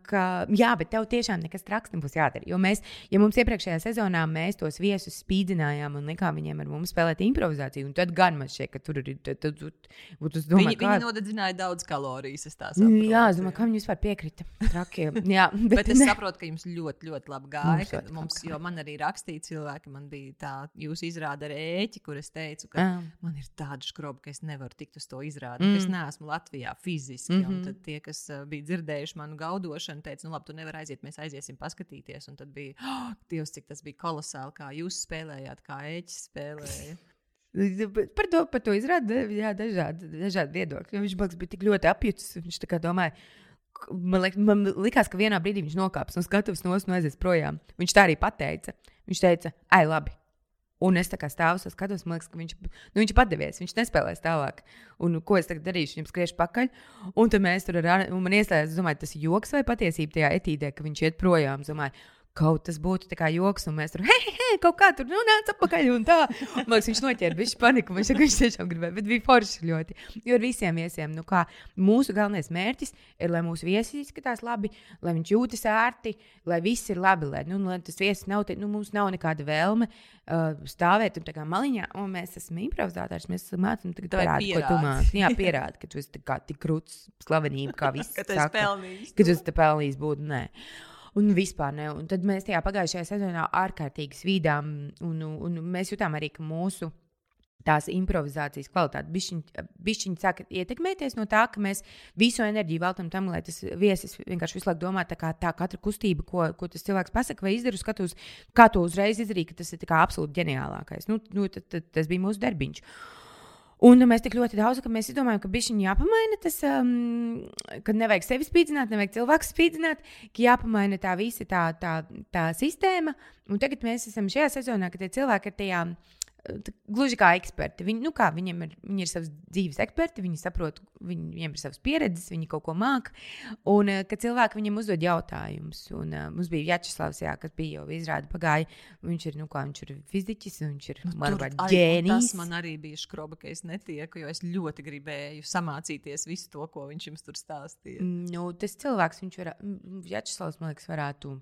[0.08, 0.24] ka
[0.54, 2.46] jā, bet tev tiešām nekas traks nebūs jādara.
[2.48, 6.94] Jo mēs, ja mums iepriekšējā sezonā mēs tos viesus spīdinājām un likām viņiem ar mums
[6.94, 9.12] spēlēt improvizāciju, tad gan man šķiet, ka tur ir.
[9.24, 10.94] Tad, tad, tad, tad, domāju, viņi, kā...
[10.94, 12.48] viņi nodedzināja daudz kalorijas.
[12.54, 14.48] Jā, es domāju, kā viņi vispār piekrita.
[14.64, 15.20] Trakiem.
[15.38, 16.10] jā, bet, bet es ne.
[16.12, 18.04] saprotu, ka jums ļoti, ļoti labi gāja.
[18.04, 22.18] Mums, mums, jo man arī rakstīja cilvēki, man bija tā, jūs izrāda ar ēķi, kur
[22.20, 23.06] es teicu, ka ah.
[23.24, 25.80] man ir tāda skroba, ka es nevaru tikt uz to izrādi, mm.
[25.80, 25.96] es mm.
[25.96, 27.40] neesmu Latvijā fiziski.
[27.40, 27.64] Mm -hmm.
[27.68, 31.20] Tad tie, kas uh, bija dzirdējuši manu gaudošanu, teica, nu labi, tu nevari aiziet, mēs
[31.20, 32.30] aiziesim paskatīties.
[32.30, 36.98] Un tad bija, oh, Dievs, cik tas bija kolosāli, kā jūs spēlējāt, kā ēķis spēlēja.
[38.18, 41.02] Par to, par to izrāda jā, dažādi, dažādi viedokļi.
[41.04, 42.40] Viņš Baks bija tik ļoti apjucis.
[42.42, 43.14] Viņš tā kā domāja,
[43.92, 47.60] man, liek, man likās, ka vienā brīdī viņš nokāps no skatuves no un aizies projām.
[47.82, 48.74] Viņš tā arī pateica.
[49.10, 50.14] Viņš teica, ai, labi,
[50.84, 54.24] Un es tā kā stāvu, skatos, man liekas, ka viņš, nu, viņš padevies, viņš nespēlēs
[54.24, 54.60] tālāk.
[55.04, 55.96] Un ko es tagad darīšu?
[55.96, 56.68] Viņam skriešu pakaļ.
[57.16, 60.34] Un tad mēs tur ar, un man ieslēdzas, domāju, tas ir joks vai patiesība tajā
[60.42, 61.64] etīdē, ka viņš iet projām.
[61.64, 61.96] Domāju,
[62.38, 65.90] kaut tas būtu kā joks, un mēs tur hei, hei, kaut kā tur nonāca atpakaļ.
[66.08, 66.18] Tā.
[66.64, 67.96] Un, liekas, viņš noķēra bišķi paniku.
[67.98, 69.98] Viņš, viņš tiešām gribēja, bet bija forši ļoti.
[70.26, 71.44] Jo ar visiem viesiem, nu kā
[71.78, 74.72] mūsu galvenais mērķis ir, lai mūsu viesis izskatās labi,
[75.06, 76.16] lai viņš jūtas ērti,
[76.50, 79.46] lai viss ir labi, lai, nu, lai tas viesis nav, te, nu, mums nav nekāda
[79.46, 84.56] vēlme uh, stāvēt un tā kā maliņā, un mēs esam improvizētāji, mēs mācām tagad parādīt,
[84.58, 85.20] ko tu māci.
[85.22, 88.16] Jā, pierādi, ka tu esi tik krūts slavenība, kā viss.
[88.18, 89.14] ka tu esi pelnījis.
[89.14, 90.42] Ka tu esi pelnījis būt, nē
[91.20, 91.92] un vispār ne.
[91.94, 94.74] Un tad mēs tajā pagājušajā sezonā ārkārtīgi svīdām,
[95.06, 96.92] un, un mēs jutām arī, ka mūsu
[97.68, 99.14] tās improvizācijas kvalitāti.
[99.88, 101.84] Bišķiņi sāk ietekmēties no tā, ka mēs
[102.20, 105.80] visu enerģiju veltam tam, lai tas viesis vienkārši visu laiku domā, tā kā tā katra
[105.80, 108.18] kustība, ko, ko tas cilvēks pasaka vai izdara, skatos,
[108.58, 111.10] kā to uzreiz izdarīja, ka tas ir absolūti ģeniālākais.
[111.12, 112.84] Nu, nu, tad, tad, tas bija mūsu darbiņš.
[113.84, 117.42] Un mēs tik ļoti daudz, ka mēs domājam, ka bija jāpamaina tas, um,
[117.84, 121.98] ka nevajag sevi spīdzināt, nevajag cilvēku spīdzināt, ka jāpamaina tā visa tā, tā,
[122.32, 123.12] tā sistēma.
[123.52, 125.86] Un tagad mēs esam šajā sezonā, kad cilvēki ir tajā
[126.92, 127.86] Gluži kā eksperti.
[127.88, 131.62] Viņi, nu kā, viņiem ir, viņi ir savs dzīves eksperti, viņi saprot, viņi, viņiem ir
[131.62, 133.14] savas pieredzes, viņi kaut ko māca.
[133.72, 137.86] Un kad cilvēki viņam uzdod jautājumus, un uh, mums bija Jačeslavs, jā, kas bija jau
[137.96, 138.68] izrāda pagāja,
[139.08, 142.12] viņš ir, nu kā, viņš ir fiziķis, viņš ir, nu, manuprāt, ģēnijs.
[142.12, 146.68] Tas man arī bija škroba, ka es netieku, jo es ļoti gribēju samācīties visu to,
[146.76, 148.04] ko viņš jums tur stāstīja.
[148.04, 149.56] Nu, tas cilvēks, viņš var,
[150.12, 151.38] Jačeslavs, man liekas, varētu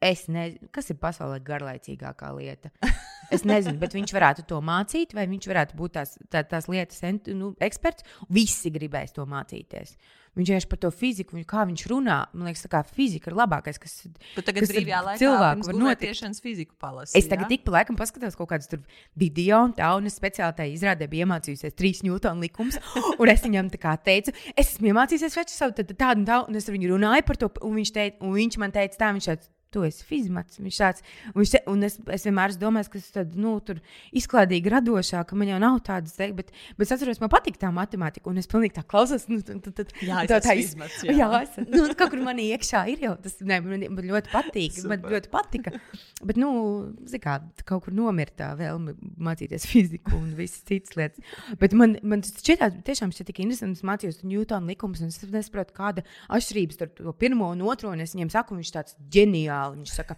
[0.00, 2.72] Es nezinu, kas ir pasaulē garlaicīgākā lieta.
[3.34, 7.02] Es nezinu, bet viņš varētu to mācīt, vai viņš varētu būt tās, tā, tās lietas
[7.36, 8.06] nu, eksperts.
[8.32, 9.96] Visi gribēs to mācīties.
[10.38, 12.18] Viņš vienkārši par to fiziku, kā viņš runā.
[12.36, 16.40] Man liekas, tā fizika ir labākais, kas, tu tagad kas brīvajā laikā cilvēku var notikt.
[16.44, 17.18] fiziku palasīt.
[17.18, 18.84] Es tagad tik pa laikam paskatos kaut kādus tur
[19.18, 22.78] video, un tā, un es speciāli tajā izrādē biju iemācījusies trīs Newtonu likumus,
[23.20, 26.60] un es viņam tā kā teicu, es esmu iemācījies veču savu tādu, tādu, tā, un
[26.60, 29.30] es ar viņu runāju par to, un viņš, teica, un viņš man teica tā, viņš
[29.32, 30.58] teica, tu esi fizmats.
[30.62, 33.80] Viņš tāds, un, viņš, un es, es vienmēr domājis, ka tas nu, ir
[34.16, 37.70] izklaidīgi radošāk, ka man jau nav tādas teikt, bet, bet es atceros, man patīk tā
[37.74, 39.26] matemātika, un es pilnīgi tā klausos.
[39.28, 41.18] Nu, tad, tad, jā, tā tā izmats, jā.
[41.20, 44.80] jā es, nu, kaut kur manī iekšā ir jau tas, ne, man, man ļoti patīk,
[44.88, 45.74] man ļoti patika.
[46.24, 46.50] Bet, nu,
[47.20, 47.38] kā,
[47.68, 48.96] kaut kur nomira tā vēlme
[49.28, 51.36] mācīties fiziku un visas citas lietas.
[51.60, 55.20] Bet man, man tas šķiet, tiešām šķiet tik interesanti, es mācījos Newtona likumus, un es
[55.28, 59.57] nesaprotu, kāda atšķirības starp to pirmo un otro, un es viņiem saku, viņš tāds ģeniāls
[59.58, 59.82] reāli.
[59.82, 60.16] Viņš saka,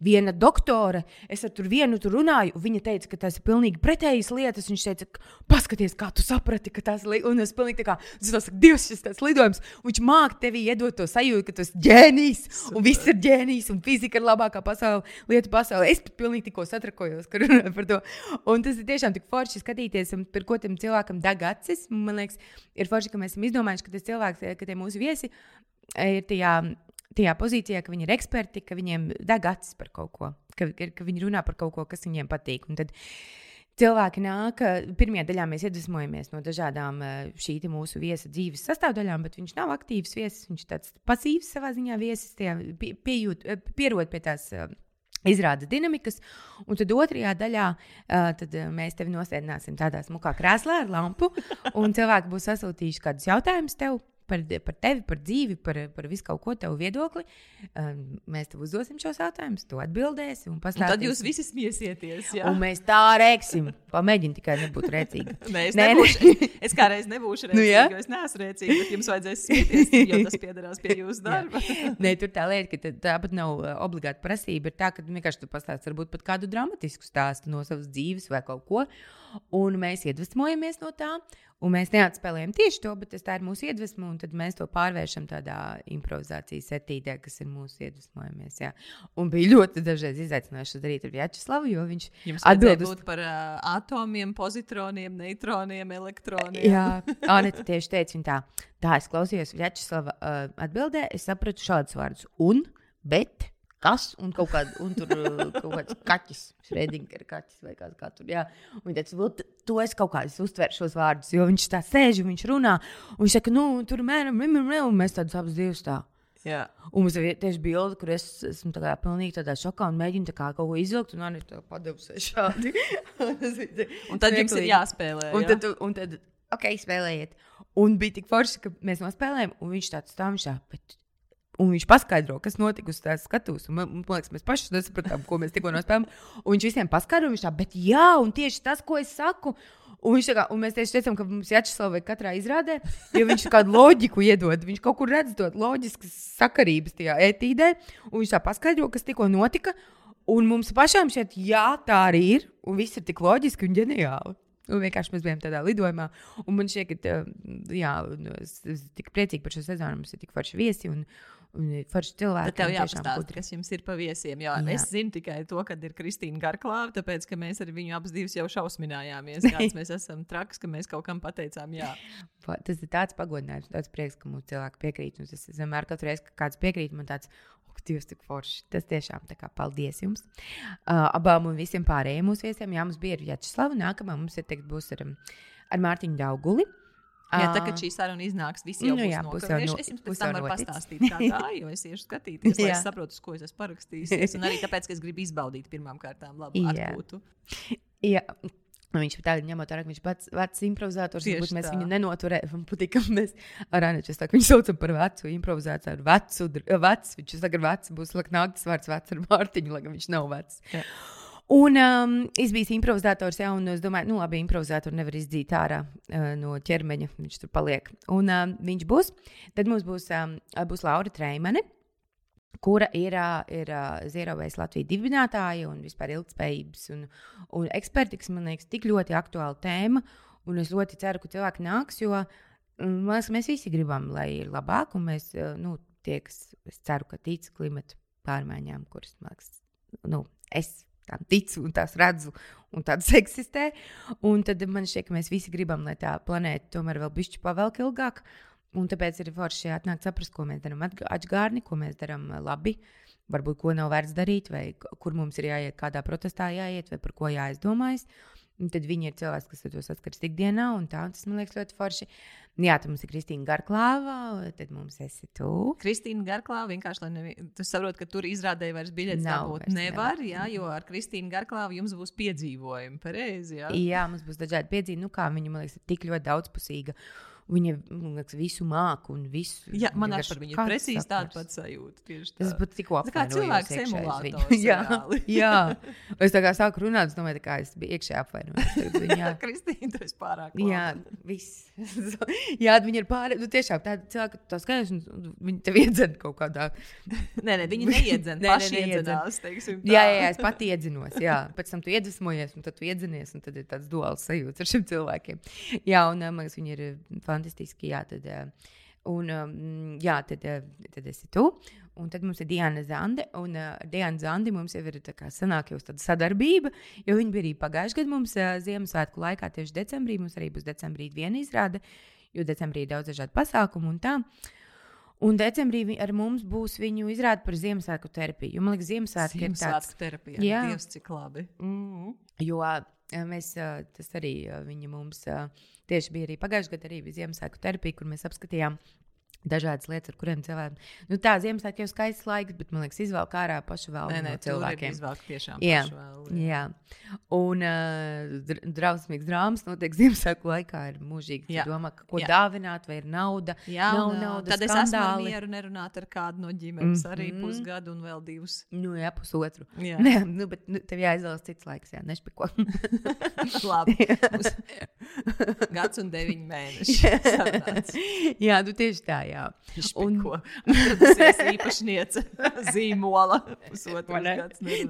[0.00, 4.68] viena doktore, es ar vienu tur runāju, viņa teica, ka tas ir pilnīgi pretējas lietas.
[4.70, 5.06] Viņš teica,
[5.50, 7.26] paskaties, kā tu saprati, ka tas ir.
[7.28, 10.96] Un es pilnīgi tā kā, es saku, Dievs, šis tas lidojums, viņš māca tevi iedot
[10.96, 12.42] to sajūtu, ka tas ir ģēnijs,
[12.74, 15.90] un viss ir ģēnijs, un fizika ir labākā pasaule, lieta pasaulē.
[15.90, 18.00] Es pat pilnīgi tikko satrakojos, ka runāju par to.
[18.50, 21.88] Un tas ir tiešām tik forši skatīties, par ko tam cilvēkam deg acis.
[21.90, 22.40] Man liekas,
[22.78, 25.30] ir forši, ka mēs esam izdomājuši, ka tas cilvēks, ka tie mūsu viesi
[25.98, 26.54] ir tajā
[27.16, 31.06] tajā pozīcijā, ka viņi ir eksperti, ka viņiem deg acis par kaut ko, ka, ka
[31.06, 32.68] viņi runā par kaut ko, kas viņiem patīk.
[32.70, 32.92] Un tad
[33.80, 34.62] cilvēki nāk,
[35.00, 37.00] pirmajā daļā mēs iedvesmojamies no dažādām
[37.40, 41.72] šī mūsu viesa dzīves sastāvdaļām, bet viņš nav aktīvs viesis, viņš ir tāds pasīvs savā
[41.76, 42.36] ziņā viesis,
[42.80, 43.48] pie, piejūt,
[43.78, 44.52] pierod pie tās.
[45.28, 46.14] Izrāda dinamikas,
[46.64, 47.64] un tad otrajā daļā
[48.40, 51.28] tad, mēs tevi nosēdināsim tādā smukā krēslā ar lampu,
[51.76, 53.98] un cilvēki būs sasūtījuši kādus jautājumus tev
[54.30, 57.24] par, par tevi, par dzīvi, par, par visu kaut ko tavu viedokli.
[57.74, 58.00] Um,
[58.30, 60.48] mēs tev uzdosim šos jautājumus, tu atbildēsi.
[60.52, 62.32] Un un tad jūs visi smiesieties.
[62.38, 62.46] Jā.
[62.50, 63.70] Un mēs tā rēksim.
[63.90, 65.36] Pamēģini tikai nebūt rēcīgi.
[65.54, 66.50] Nē, es, Nē, nebūšu, ne.
[66.66, 70.40] es, kādreiz nebūšu rēcīgi, nu, jo es neesmu rēcīgi, bet jums vajadzēs smieties, jo tas
[70.44, 71.62] piederās pie jūsu darba.
[71.98, 74.70] Nē, tur tā lieta, ka tā pat nav uh, obligāta prasība.
[74.70, 78.44] Ir tā, ka vienkārši tu pastāsti varbūt pat kādu dramatisku stāstu no savas dzīves vai
[78.46, 78.86] kaut ko.
[79.56, 81.16] Un mēs iedvesmojamies no tā.
[81.60, 85.26] Un mēs neatspēlējam tieši to, bet tā ir mūsu iedvesma, un tad mēs to pārvēršam
[85.28, 85.56] tādā
[85.92, 88.62] improvizācijas etīdē, kas ir mūsu iedvesmojamies.
[88.62, 88.70] Jā.
[89.20, 92.08] Un bija ļoti dažreiz izaicinoši darīt ar Vjačeslavu, jo viņš
[92.48, 93.04] atbild uz...
[93.04, 96.64] par uh, atomiem, pozitroniem, neitroniem, elektroniem.
[96.64, 96.88] Jā,
[97.36, 102.28] Anita tieši teica, viņa tā, tā es klausījos Vjačeslava uh, atbildē, es sapratu šādus vārdus
[102.40, 102.64] un,
[103.04, 103.50] bet
[103.84, 108.10] kas un kaut, kād, un tur, uh, kaut kāds kaķis, Šrēdiņš, kaķis vai kāds kā
[108.12, 108.28] tur.
[108.30, 108.44] Jā.
[108.82, 112.32] Un viņš teica, to es kaut kā uztveru šos vārdus, jo viņš tā sēž un
[112.34, 112.76] viņš runā.
[113.16, 116.02] Un viņš saka, nu, tur mēram, un mēs tādus abus divus tā.
[116.46, 116.62] Jā.
[116.90, 120.32] Un mums ir tieši bilde, kur es esmu tā kā pilnīgi tādā šokā un mēģinu
[120.32, 122.72] kā kaut ko izvilkt, un arī tā padevusies šādi.
[124.12, 125.34] un tad jums ir jāspēlē.
[125.36, 125.52] Un, jā?
[125.52, 126.16] tad, un tad,
[126.56, 127.36] ok, spēlējiet.
[127.80, 130.96] Un bija tik forši, ka mēs nospēlējām, un viņš tāds stāv, tā, bet
[131.60, 133.66] Un viņš paskaidro, kas notika uz tās skatuves.
[133.68, 136.06] Man, man liekas, mēs paši nesapratām, ko mēs tikko nospēlējām.
[136.40, 139.52] Un viņš visiem paskaidro, viņš tā, bet jā, un tieši tas, ko es saku.
[140.00, 142.78] Un, kā, un mēs tieši teicām, ka mums jāatšķiras katrā izrādē,
[143.12, 144.62] jo viņš kādu loģiku iedod.
[144.64, 147.74] Viņš kaut kur redz to loģiskas sakarības tajā etīdē,
[148.08, 149.76] un viņš tā paskaidro, kas tikko notika.
[150.30, 154.36] Un mums pašām šeit, jā, tā arī ir, un viss ir tik loģiski un ģeniāli.
[154.70, 156.06] Un vienkārši mēs bijām tādā lidojumā,
[156.46, 157.16] un man šķiet, ka
[157.74, 157.94] jā,
[158.38, 159.98] es esmu tik priecīga par šo sezonu.
[159.98, 160.92] Mums ir tik forši viesi.
[160.92, 161.02] Un
[161.90, 162.52] forši cilvēki.
[162.52, 164.42] Tad tev jāpastāsta, kas jums ir pa viesiem.
[164.44, 164.64] Jo Jā.
[164.74, 168.36] es zinu tikai to, ka ir Kristīna Garklāva, tāpēc, ka mēs ar viņu abas divas
[168.38, 169.46] jau šausminājāmies.
[169.54, 171.92] Kāds mēs esam traks, ka mēs kaut kam pateicām jā.
[172.46, 175.22] Tas ir tāds pagodinājums, tāds prieks, ka mums cilvēki piekrīt.
[175.22, 177.30] Un tas vienmēr, katru reizi, kad kāds piekrīt, man tāds,
[177.86, 178.64] Dievs, cik forši.
[178.72, 180.26] Tas tiešām tā kā paldies jums.
[180.84, 182.74] Uh, abām un visiem pārējiem mūsu viesiem.
[182.76, 183.78] Jā, mums bija ar Vjačeslavu.
[183.80, 185.14] Nākamā mums ir teikt, būs ar, um,
[185.72, 186.66] ar Mārtiņu Dauguli.
[187.30, 189.70] Jā, tā Ā, kā šī saruna iznāks, visi jau Nu jā, būs nokavējuši.
[189.70, 192.82] no- Es jums pēc tam varu pastāstīt, kā tā, jo es iešu skatīties, lai es
[192.82, 194.34] saprotu, uz ko es esmu parakstījis.
[194.34, 196.90] Un arī tāpēc, ka es gribu izbaudīt pirmām kārtām labu Jā.
[196.90, 197.20] atpūtu.
[198.02, 198.24] Jā.
[198.90, 201.22] Nu, viņš tā ņemot vērā, ka viņš pats vecs improvizators.
[201.30, 201.74] Varbūt mēs tā.
[201.76, 202.64] viņu nenoturējām.
[202.66, 203.36] Patīk, ka mēs
[203.70, 206.02] ar Aneču tā, viņu saucam par vecu improvizāciju.
[206.02, 206.48] Vecu,
[206.82, 210.26] vecs, viņš tagad vecs būs lak nāktas vārds vecs ar Mārtiņu, lai gan viņš nav
[210.34, 210.58] vecs.
[210.74, 210.82] Jā.
[211.50, 215.80] Un um, es biju improvizators, jā, un es domāju, nu, labi, improvizatori nevar izdzīt ārā
[215.82, 217.08] uh, no ķermeņa.
[217.18, 217.88] Viņš tur paliek.
[218.14, 219.10] Un um, viņš būs.
[219.58, 220.36] Tad mums būs, um,
[220.70, 221.64] būs Laura Treimane,
[222.62, 223.72] kura ir, ā, ir
[224.12, 227.00] Zero Waste Latvijas dibinātāja un vispār ilgspējības un,
[227.58, 230.04] un eksperti, kas man liekas tik ļoti aktuāla tēma.
[230.46, 234.06] Un es ļoti ceru, ka cilvēki nāks, jo mm, man liekas, ka mēs visi gribam,
[234.14, 234.94] lai ir labāk.
[234.94, 235.74] Un mēs, ā, nu,
[236.06, 237.98] tie, kas es ceru, ka tic klimata
[238.28, 239.50] pārmaiņām, kuras man liekas,
[240.14, 240.22] nu,
[240.54, 242.32] es tam ticu un tās redzu,
[242.76, 243.70] un tādas eksistē.
[244.26, 247.82] Un tad man šķiet, ka mēs visi gribam, lai tā planēta tomēr vēl bišķi pavelk
[247.84, 248.24] ilgāk.
[248.78, 252.76] Un tāpēc ir forši atnākt saprast, ko mēs darām atgādni, ko mēs darām labi,
[253.30, 257.16] varbūt ko nav vērts darīt, vai kur mums ir jāiet, kādā protestā jāiet, vai par
[257.18, 258.06] ko jāizdomājas.
[258.60, 261.40] Un tad viņi ir cilvēki, kas ar to saskaras ikdienā, un tā un tas man
[261.40, 262.06] liekas ļoti forši.
[262.60, 264.16] Jā, tad mums ir Kristīna Garklāva,
[264.58, 265.48] tad mums esi tu.
[265.80, 267.32] Kristīna Garklā vienkārši, lai nevi...
[267.56, 270.22] tu saproti, ka tur izrādēji vairs biļetes dabūt nevar, nevar.
[270.26, 273.72] jā, jo ar Kristīnu Garklāvu jums būs piedzīvojumi, pareizi, jā?
[273.72, 275.06] Jā, mums būs dažādi piedzīvumi.
[275.06, 276.96] Nu, kā viņa, man liekas, ir tik ļoti daudzpusīga.
[277.50, 279.72] Viņa liekas, visu māku un visu.
[279.74, 282.04] Jā, man arī par viņu ir precīzi tāda pati sajūta.
[282.06, 282.50] Tieši tā.
[282.60, 284.78] būtu tikko Tā kā cilvēks emulators, jā,
[285.40, 285.54] jā.
[286.22, 288.94] Es tā kā sāku runāt, es domāju, kā es biju iekšā apvainojis.
[288.94, 291.18] Viņa, Kristīna, tu esi pārāk jā, laba.
[291.26, 291.66] viss.
[292.66, 293.42] jā, viņa ir pārāk.
[293.42, 296.70] Nu, tiešām tāda cilvēka, ka tā skaidrs, un viņa tev iedzen kaut kādā.
[297.42, 299.90] Nē, nē, viņi neiedzen, Nē, nē, iedzenās, teiksim tā.
[299.90, 301.18] Jā, jā, jā, es pati iedzinos.
[301.22, 301.40] Jā.
[301.56, 304.70] Pēc tam tu iedvesmojies, un tad tu iedzinies, un tad ir tāds duāls sajūta ar
[304.70, 305.40] šiem cilvēkiem.
[305.88, 307.90] Jā, un eh, man liekas, viņi ir eh, fantastiski.
[307.94, 308.70] Jā, tad, eh,
[309.10, 310.60] un, um, jā, tad, eh,
[310.92, 311.48] tad esi tu.
[312.00, 313.26] Un tad mums ir Diana Zande.
[313.34, 316.70] Un uh, Diana Zande mums jau ir tā kā sanāk jau tāda sadarbība,
[317.04, 320.16] jo viņa bija arī pagājušajā gadā mums uh, Ziemassvētku laikā, tieši decembrī.
[320.22, 321.82] Mums arī būs decembrī viena izrāde,
[322.32, 324.16] jo decembrī ir daudz dažādu pasākumu un tā.
[325.20, 328.54] Un decembrī ar mums būs viņu izrāde par Ziemassvētku terapiju.
[328.56, 329.60] Jo man liekas, Ziemassvētku ir tāds.
[329.60, 330.44] Ziemassvētku terapija.
[330.46, 330.62] Jā.
[330.70, 331.44] Dievs, cik labi.
[331.60, 332.14] Mm.
[332.46, 332.78] Jo ā,
[333.30, 335.24] mēs, ā, tas arī ā, viņa mums
[335.90, 338.78] tieši bija arī pagājušajā gadā, arī bija Ziemassvētku terapija, kur mēs apskatījām.
[339.48, 340.74] Dažādas lietas, ar kuriem cilvēkiem.
[341.08, 344.34] Nu, tā Ziemassvētku jau skaists laiks, bet man liekas, izvēlēt ārā pašu vēl Nē, nē,
[344.36, 344.92] no cilvēkiem.
[344.92, 346.58] Izvēlēt tiešām Jā, pašu vēl, Jā,
[347.32, 350.82] un uh, dr drausmīgs drāmas notiek Ziemassvētku laikā.
[350.92, 351.62] Ir mūžīgi Jā.
[351.62, 351.64] jā.
[351.70, 352.26] domā, ko Jā.
[352.26, 352.28] jā.
[352.34, 353.56] dāvināt, vai ir nauda.
[353.66, 355.24] Jā, nav un, naudas, tad es esmu skandāli.
[355.32, 357.12] mieru nerunāt ar kādu no ģimenes, mm -hmm.
[357.16, 357.40] arī Mhm.
[357.46, 358.66] pusgadu un vēl divus.
[358.70, 359.64] Nu, jā, pusotru.
[359.78, 359.96] Jā.
[360.06, 362.48] Nē, nu, bet nu, tev jāizvēlas cits laiks, jā, nešpiko.
[363.72, 363.96] Labi.
[365.72, 368.36] Gads un deviņi mēneši.
[368.40, 369.28] Jā, nu tieši tā, jā.
[370.00, 370.36] Un ko?
[370.66, 372.24] Atradusies īpašniece
[372.74, 373.40] zīmola.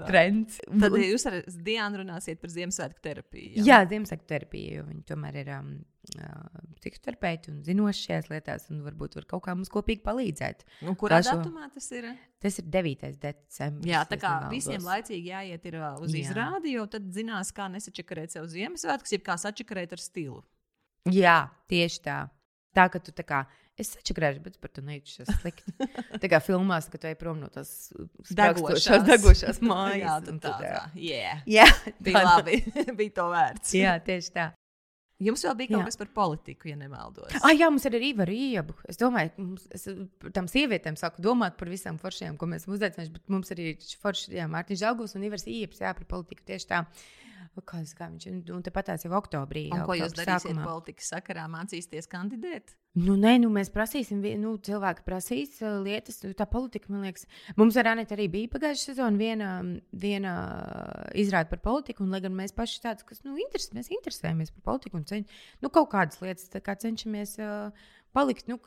[0.09, 0.59] Trends.
[0.67, 3.53] Tad jūs ar Diānu runāsiet par Ziemassvētku terapiju.
[3.61, 5.71] Jā, jā Ziemassvētku terapija, jo viņi tomēr ir um,
[6.17, 10.65] uh, psihoterapeiti un zinoši šajās lietās, un varbūt var kaut kā mums kopīgi palīdzēt.
[10.89, 12.11] Un kurā Kā šo- datumā tas ir?
[12.41, 13.11] Tas ir 9.
[13.21, 13.91] decembris.
[13.91, 16.25] Jā, tā ja kā visiem laicīgi jāiet ir, uh, uz Jā.
[16.25, 20.41] izrādi, jo tad zinās, kā nesačakarēt sev Ziemassvētkus, jeb kā sačakarēt ar stilu.
[21.11, 21.39] Jā,
[21.69, 22.19] tieši tā.
[22.77, 23.45] Tā kā tu tā kā.
[23.81, 25.73] Es sačakarēju, bet par to nejūtos slikti.
[26.21, 27.71] Tā kā filmās, ka tu ej prom no tās
[28.29, 30.03] sprāgstošās, degošās mājas.
[30.05, 30.81] Jā, tā, tad, tā.
[31.01, 31.41] Yeah.
[31.49, 31.67] Jā,
[31.99, 32.59] Bija tā- labi.
[33.01, 33.77] Bija to vērts.
[33.81, 34.51] Jā, tieši tā.
[35.21, 35.89] Jums vēl bija kaut Jā.
[35.91, 37.35] kas par politiku, ja nemaldos.
[37.45, 38.73] Ah, jā, mums ir arī Iva Riebu.
[38.89, 39.83] Es domāju, mums, es
[40.33, 43.13] tām sievietēm sāku domāt par visām foršajām, ko mēs esam uzaicinājuši.
[43.19, 43.67] Bet mums arī
[44.01, 46.79] forši, jā, Mārtiņš Žalgos un Ivars Ieps, jā, par politiku tieši tā.
[46.89, 49.69] Kā, kā viņš un tepat tās jau oktobrī.
[49.75, 50.67] Un ko jūs darīsiet sākumā.
[50.67, 51.47] politikas sakarā?
[51.53, 52.75] Mācīsieties kandidēt?
[52.99, 56.19] Nu, nē, nu, mēs prasīsim, nu, cilvēki prasīs uh, lietas.
[56.25, 57.29] nu, Tā politika, man liekas,
[57.61, 59.53] mums ar Anētu arī bija pagājušā sezona viena,
[59.95, 60.35] viena
[61.15, 62.03] izrāde par politiku.
[62.03, 65.27] Un, lai gan mēs paši tādi, kas nu, interes, mēs interesējamies par politiku un ceņ,
[65.63, 68.59] nu, kaut kādas lietas kā cenšamies uh, palikt nu,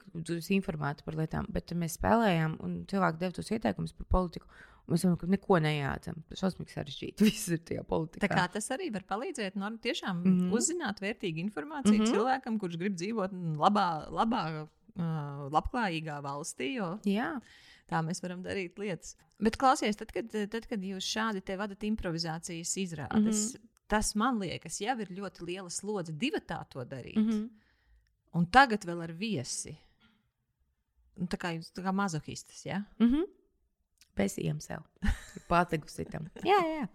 [0.56, 4.48] informēti par lietām, bet mēs spēlējām un cilvēki deva tos ieteikumus par politiku.
[4.84, 6.18] Un Mēs domājam, ka neko nejācam.
[6.36, 7.24] Šausmīgi sarežģīti.
[7.28, 8.26] Viss ir tajā politikā.
[8.26, 10.34] Tā kā tas arī var palīdzēt nu, tiešām mm.
[10.40, 10.56] -hmm.
[10.58, 12.04] uzzināt vērtīgu informāciju mm.
[12.04, 12.16] -hmm.
[12.16, 16.74] cilvēkam, kurš grib dzīvot mm, labā, labā uh, labklājīgā valstī.
[16.76, 17.32] Jo Jā,
[17.88, 19.16] tā mēs varam darīt lietas.
[19.40, 23.70] Bet klausies, tad, kad, tad, kad jūs šādi te vadat improvizācijas izrādes, mm -hmm.
[23.88, 27.16] tas man liekas, jau ir ļoti liela slodze divi tā to darīt.
[27.16, 27.30] Mm.
[27.30, 27.50] -hmm.
[28.34, 29.78] Un tagad vēl ar viesi.
[31.18, 32.84] Nu, tā kā jūs tā kā mazohistas, ja?
[33.00, 33.24] Mhm.
[34.18, 34.84] Pēsījām sev.
[35.52, 36.28] Pārteikusi tam.
[36.46, 36.88] Jā, jā.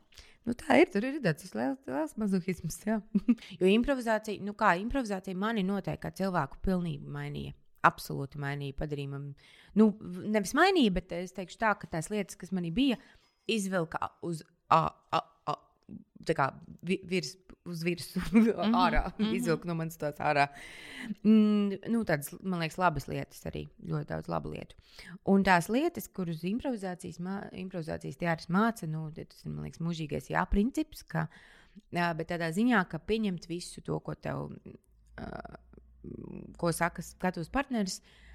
[0.48, 0.88] Nu, tā ir.
[0.92, 2.80] Tur ir tāds liels, liels mazohisms.
[2.86, 2.98] Jā.
[3.60, 7.54] jo improvizācija, nu kā improvizācija mani noteikti kā cilvēku pilnībā mainīja.
[7.86, 9.28] Absolūti mainīja, padarīja man,
[9.78, 9.92] nu,
[10.26, 12.98] nevis mainīja, bet es teikšu tā, ka tās lietas, kas manī bija,
[13.48, 14.42] izvilka uz
[14.74, 14.80] a,
[15.14, 15.54] a, a,
[16.36, 16.48] kā,
[16.82, 17.36] virs,
[17.68, 19.36] uz virsmu, mm -hmm, ārā, mm -hmm.
[19.36, 20.48] izvilkt no manas tās ārā.
[21.22, 23.68] Mm, nu, tādas, man liekas, labas lietas arī.
[23.84, 24.76] Ļoti daudz labu lietu.
[25.24, 30.30] Un tās lietas, kuras improvizācijas, mā, improvizācijas teātris māca, nu, tas ir, man liekas, mūžīgais
[30.30, 31.28] jā, princips, ka,
[31.90, 34.50] jā, bet tādā ziņā, ka pieņemt visu to, ko tev,
[35.20, 35.54] uh,
[36.56, 38.27] ko saka katrs partneris, uh,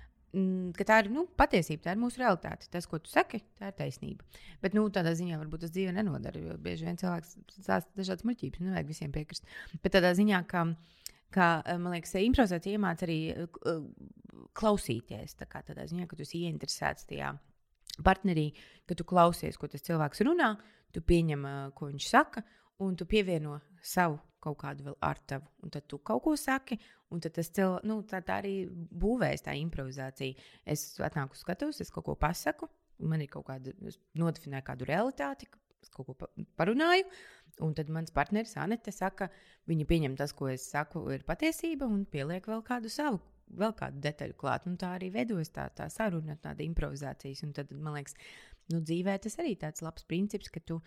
[0.78, 2.68] ka tā ir nu, patiesība, tā ir mūsu realitāte.
[2.74, 4.26] Tas, ko tu saki, tā ir taisnība.
[4.64, 6.42] Bet nu, tādā ziņā varbūt tas dzīve nenodara.
[6.42, 9.48] Jo bieži vien cilvēks stāsta dažādas muļķības, nevajag visiem piekrist.
[9.84, 10.66] Bet tādā ziņā, ka,
[11.34, 13.86] ka man liekas, improvizācija iemāca arī uh,
[14.58, 15.38] klausīties.
[15.38, 17.34] Tā kā tādā ziņā, ka tu esi ieinteresēts tajā
[18.06, 18.50] partnerī,
[18.90, 20.56] ka tu klausies, ko tas cilvēks runā,
[20.94, 21.46] tu pieņem,
[21.78, 22.42] ko viņš saka,
[22.82, 25.48] un tu pievieno savu kaut kādu vēl ar tavu.
[25.64, 26.78] Un tad tu kaut ko saki,
[27.14, 30.48] un tas cil, nu, tā, tā arī būvēs tā improvizācija.
[30.66, 32.70] Es atnāku skatos, es kaut ko pasaku,
[33.04, 35.50] man ir kaut kāda, es nodefinēju kādu realitāti,
[35.84, 37.06] es kaut ko parunāju.
[37.62, 39.28] Un tad mans partneris Anete saka,
[39.70, 43.22] viņa pieņem tas, ko es saku, ir patiesība, un pieliek vēl kādu savu
[43.58, 44.68] vēl kādu detaļu klāt.
[44.70, 47.44] Un tā arī veidojas tā, tā saruna, tāda improvizācijas.
[47.46, 48.16] Un tad, man liekas,
[48.74, 50.80] nu, dzīvē tas arī tāds labs princips, ka tu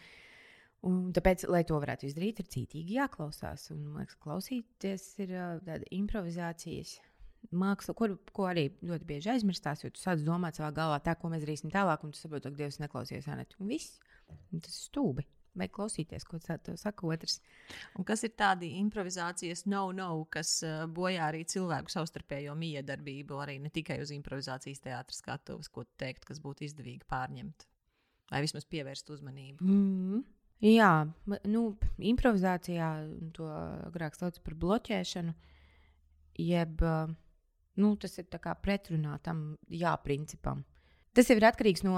[0.87, 3.71] Un tāpēc, lai to varētu izdarīt, ir cītīgi jāklausās.
[3.75, 5.33] Un, man liekas, klausīties ir
[5.67, 6.99] tāda improvizācijas
[7.57, 11.31] māksla, ko, ko arī ļoti bieži aizmirstās, jo tu sāc domāt savā galvā, tā, ko
[11.33, 13.59] mēs darīsim tālāk, un tu saproti, ka Dievs neklausies Anetu.
[13.63, 13.97] Un viss.
[14.53, 15.27] Un tas ir stūbi.
[15.57, 17.39] Vai klausīties, ko saka otrs?
[17.97, 20.59] Un kas ir tādi improvizācijas no-no, kas
[20.93, 26.43] bojā arī cilvēku savstarpējo miedarbību, arī ne tikai uz improvizācijas teātras skatuves, ko teikt, kas
[26.45, 27.65] būtu izdevīgi pārņemt?
[28.35, 29.65] Vai vismaz pievērst uzmanību?
[29.65, 30.21] Mm.
[30.65, 30.93] Jā,
[31.45, 31.63] nu,
[32.01, 32.89] improvizācijā
[33.37, 33.49] to
[33.91, 35.35] agrāk sauc par bloķēšanu,
[36.41, 36.81] jeb
[37.77, 40.65] nu, tas ir pretrunā tam jā, principam.
[41.17, 41.97] Tas ir atkarīgs no,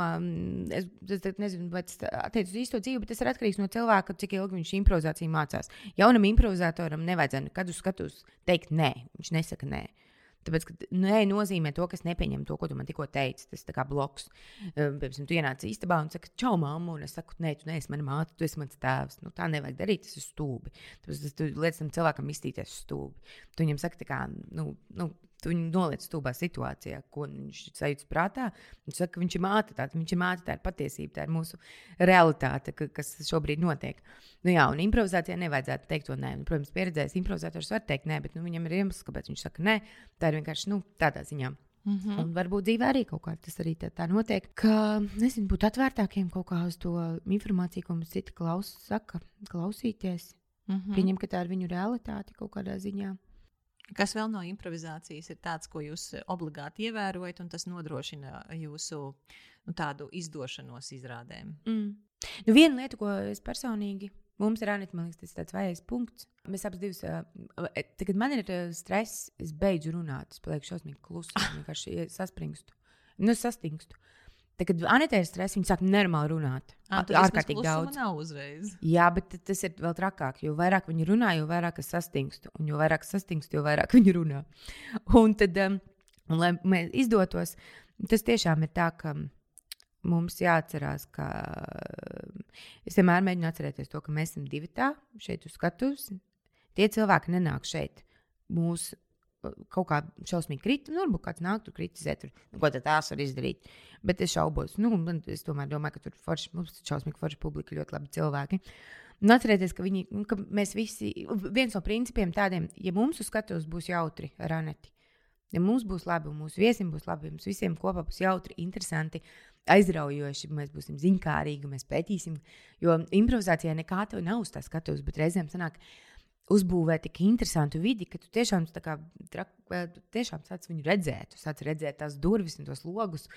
[0.75, 4.15] es, es nezinu, vai tas attiecas uz īsto dzīvi, bet tas ir atkarīgs no cilvēka,
[4.15, 5.71] cik ilgi viņš improvizāciju mācās.
[5.99, 9.83] Jaunam improvizatoram nevajadzētu nekad uz skatuves teikt nē, viņš nesaka nē.
[9.89, 10.08] Uh,
[10.49, 13.47] Tāpēc, ka nē, nozīmē to, kas nepieņem to, ko tu man tikko teici.
[13.53, 14.29] Tas ir kā bloks.
[14.75, 18.07] Piemēram, tu ienāc istabā un saki, čau, mamma, un es saku, nē, tu neesi mana
[18.07, 19.21] māte, tu esi mans tēvs.
[19.25, 20.75] Nu, tā nevajag darīt, tas ir stūbi.
[21.05, 23.39] Tāpēc tas, liec tam cilvēkam iztīties stūbi.
[23.55, 24.25] Tu viņam saki, kā,
[24.57, 28.49] nu, nu, Tu viņu noliec stūbā situācijā, ko viņš sajūt prātā.
[28.89, 31.31] Viņš saka, ka viņš ir māte, tā, viņš ir māte, tā ir patiesība, tā ir
[31.31, 31.61] mūsu
[32.11, 34.03] realitāte, ka, kas šobrīd notiek.
[34.43, 36.35] Nu, jā, un improvizācijā nevajadzētu teikt to nē.
[36.41, 39.63] Un, protams, pieredzējis improvizators var teikt nē, bet nu, viņam ir iemesls, kāpēc viņš saka
[39.63, 39.79] nē.
[40.19, 41.55] Tā ir vienkārši nu, tādā ziņā.
[41.89, 42.19] Mm -hmm.
[42.21, 44.51] Un varbūt dzīvē arī kaut kā tas arī tā, tā notiek.
[44.55, 50.35] Ka, nezinu, būt atvērtākiem kaut kā uz to informāciju, ko mums citi klaus, saka, klausīties.
[50.67, 50.95] Mm -hmm.
[50.95, 53.17] Pieņemt, ka tā ir viņu realitāte kaut kādā ziņā.
[53.97, 59.75] Kas vēl no improvizācijas ir tāds, ko jūs obligāti ievērojat, un tas nodrošina jūsu nu,
[59.77, 61.55] tādu izdošanos izrādēm?
[61.69, 61.93] Mm.
[62.49, 64.11] Nu, viena lieta, ko es personīgi.
[64.39, 66.29] Mums ir Anita, man liekas, tas ir tāds vājais punkts.
[66.47, 68.45] Mēs abas divas, uh, kad man ir
[68.77, 72.77] stress, es beidzu runāt, es palieku šausmīgi klusa, vienkārši saspringstu.
[73.19, 73.99] Nu, sastingstu.
[74.59, 76.73] Tad, kad Anita ir stress, viņa sāk nenormāli runāt.
[76.91, 77.95] Ārkārtīgi daudz.
[77.95, 78.73] Nav uzreiz.
[78.83, 80.41] Jā, bet tas ir vēl trakāk.
[80.43, 82.51] Jo vairāk viņi runā, jo vairāk es sastingstu.
[82.59, 84.43] Un jo vairāk sastingstu, jo vairāk viņi runā.
[85.21, 85.79] Un tad, um,
[86.27, 87.55] un, lai mēs izdotos,
[88.11, 89.15] tas tiešām ir tā, ka
[90.09, 91.29] mums jāatcerās, ka
[92.83, 94.91] es vienmēr mēģinu atcerēties to, ka mēs esam divi tā,
[95.23, 96.11] šeit uz skatuves.
[96.75, 98.03] Tie cilvēki nenāk šeit
[98.51, 98.99] mūsu
[99.75, 100.95] kaut kā šausmīgi kriti.
[100.95, 103.69] Nu, varbūt kāds nāk tur kritizēt, tur, nu, ko tās var izdarīt.
[104.07, 104.77] Bet es šaubos.
[104.79, 104.93] Nu,
[105.27, 108.61] es tomēr domāju, ka tur forši, mums ir šausmīgi forši publika, ļoti labi cilvēki.
[109.19, 111.11] Un atcerieties, ka, viņi, ka mēs visi,
[111.51, 114.93] viens no principiem tādiem, ja mums uz skatuves būs jautri ar Aneti,
[115.51, 119.19] ja mums būs labi, un mūsu viesiem būs labi, mums visiem kopā būs jautri, interesanti,
[119.75, 122.39] aizraujoši, mēs būsim ziņkārīgi, mēs pētīsim.
[122.85, 125.81] Jo improvizācijā nekā tev nav uz tā skatuves, bet reizēm sanāk,
[126.55, 128.97] uzbūvēt tik interesantu vidi, ka tu tiešām, kā,
[129.33, 129.51] trak,
[129.95, 131.35] tu tiešām sāc viņu redzēt.
[131.35, 133.29] Tu sāc redzēt tās durvis un tos logus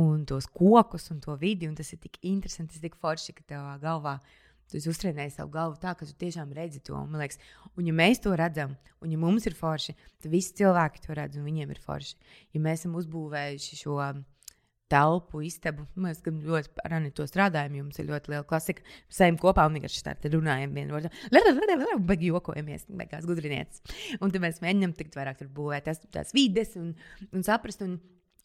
[0.00, 1.68] un tos kokus un to vidi.
[1.70, 4.18] Un tas ir tik interesanti, tas tik forši, ka tavā galvā
[4.70, 6.96] tu uztrenēji savu galvu tā, ka tu tiešām redzi to.
[6.96, 7.40] Un, liekas,
[7.78, 11.38] un ja mēs to redzam, un ja mums ir forši, tad visi cilvēki to redz
[11.38, 12.16] un viņiem ir forši.
[12.56, 13.98] Ja mēs esam uzbūvējuši šo
[14.94, 15.86] telpu, istabu.
[16.00, 18.84] Mēs ļoti ar Anitu strādājam, jums ir ļoti liela klasika.
[19.10, 21.12] Mēs ejam kopā un vienkārši tā runājam, viena otru,
[22.10, 23.82] bet jokojamies, kā gudrinieces.
[24.20, 26.92] Un tad mēs mēģinām tikt vairāk tur būvēt tās, tās vides un,
[27.32, 27.82] un saprast.
[27.86, 27.98] Un,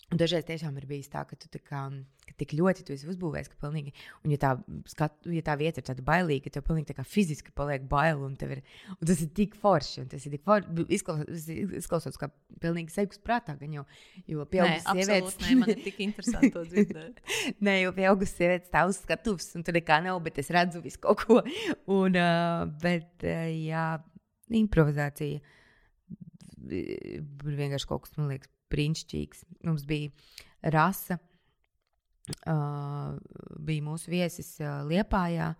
[0.10, 1.84] Un dažreiz tiešām ir bijis tā, ka tu tā kā,
[2.26, 3.92] ka tik ļoti tu esi uzbūvējis, ka pilnīgi,
[4.26, 4.50] un ja tā,
[4.90, 8.24] skat, ja tā vieta ir tāda bailīga, ka tev pilnīgi tā kā fiziski paliek bail,
[8.26, 8.64] un, ir,
[8.96, 11.46] un tas ir tik forši, un tas ir tik forši, izklausās,
[11.84, 12.32] izklausās kā
[12.64, 13.86] pilnīgi sejus prātā, gan jau,
[14.34, 15.38] jo pieaugušas sievietes.
[15.46, 17.22] Nē, man ir tik interesanti to dzirdēt.
[17.70, 21.06] Nē, jo pieaugušas sievietes tā uz skatuves, un tur nekā nav, bet es redzu visu
[21.06, 21.44] kaut ko.
[21.86, 23.92] Un, uh, bet, uh, jā,
[24.58, 25.38] improvizācija
[26.70, 29.44] ir vienkārši kaut kas, man liekas, brīnišķīgs.
[29.68, 30.12] Mums bija
[30.76, 31.20] rasa,
[32.46, 33.18] uh,
[33.60, 35.54] bija mūsu viesis uh, Liepājā.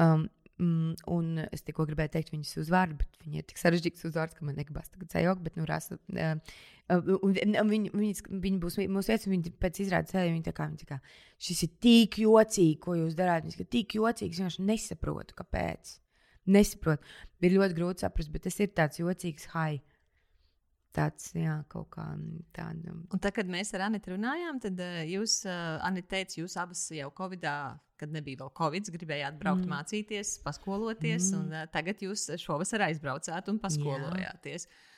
[0.00, 0.28] Um,
[0.62, 4.54] un es tikko gribēju teikt viņas uzvārdu, bet viņa ir tik sarežģīts uzvārds, ka man
[4.58, 5.42] negribas tagad sajaukt.
[5.42, 6.60] Bet, nu, rasa, uh,
[6.92, 10.30] viņi, viņas, viņi būs mūsu vietas, un viņi pēc izrādes sēž.
[10.30, 11.00] Viņi tā kā, viņi tā kā,
[11.42, 13.48] šis ir tik jocīgi, ko jūs darāt.
[13.48, 15.96] Viņš ir tik jocīgs, es vienkārši nesaprotu, kāpēc.
[16.52, 17.16] Nesaprotu.
[17.42, 19.82] Ir ļoti grūti saprast, bet tas ir tāds jocīgs high
[20.96, 22.04] tāds, jā, kaut kā
[22.56, 22.94] tāda.
[22.94, 26.84] Un tad, kad mēs ar Anitu runājām, tad uh, jūs, uh, Anita teica, jūs abas
[26.94, 27.56] jau Covidā,
[28.00, 29.72] kad nebija vēl Covid, gribējāt braukt mm.
[29.72, 31.42] mācīties, paskoloties, mm.
[31.42, 34.68] un uh, tagad jūs šovasar aizbraucāt un paskolojāties.
[34.68, 34.88] Jā.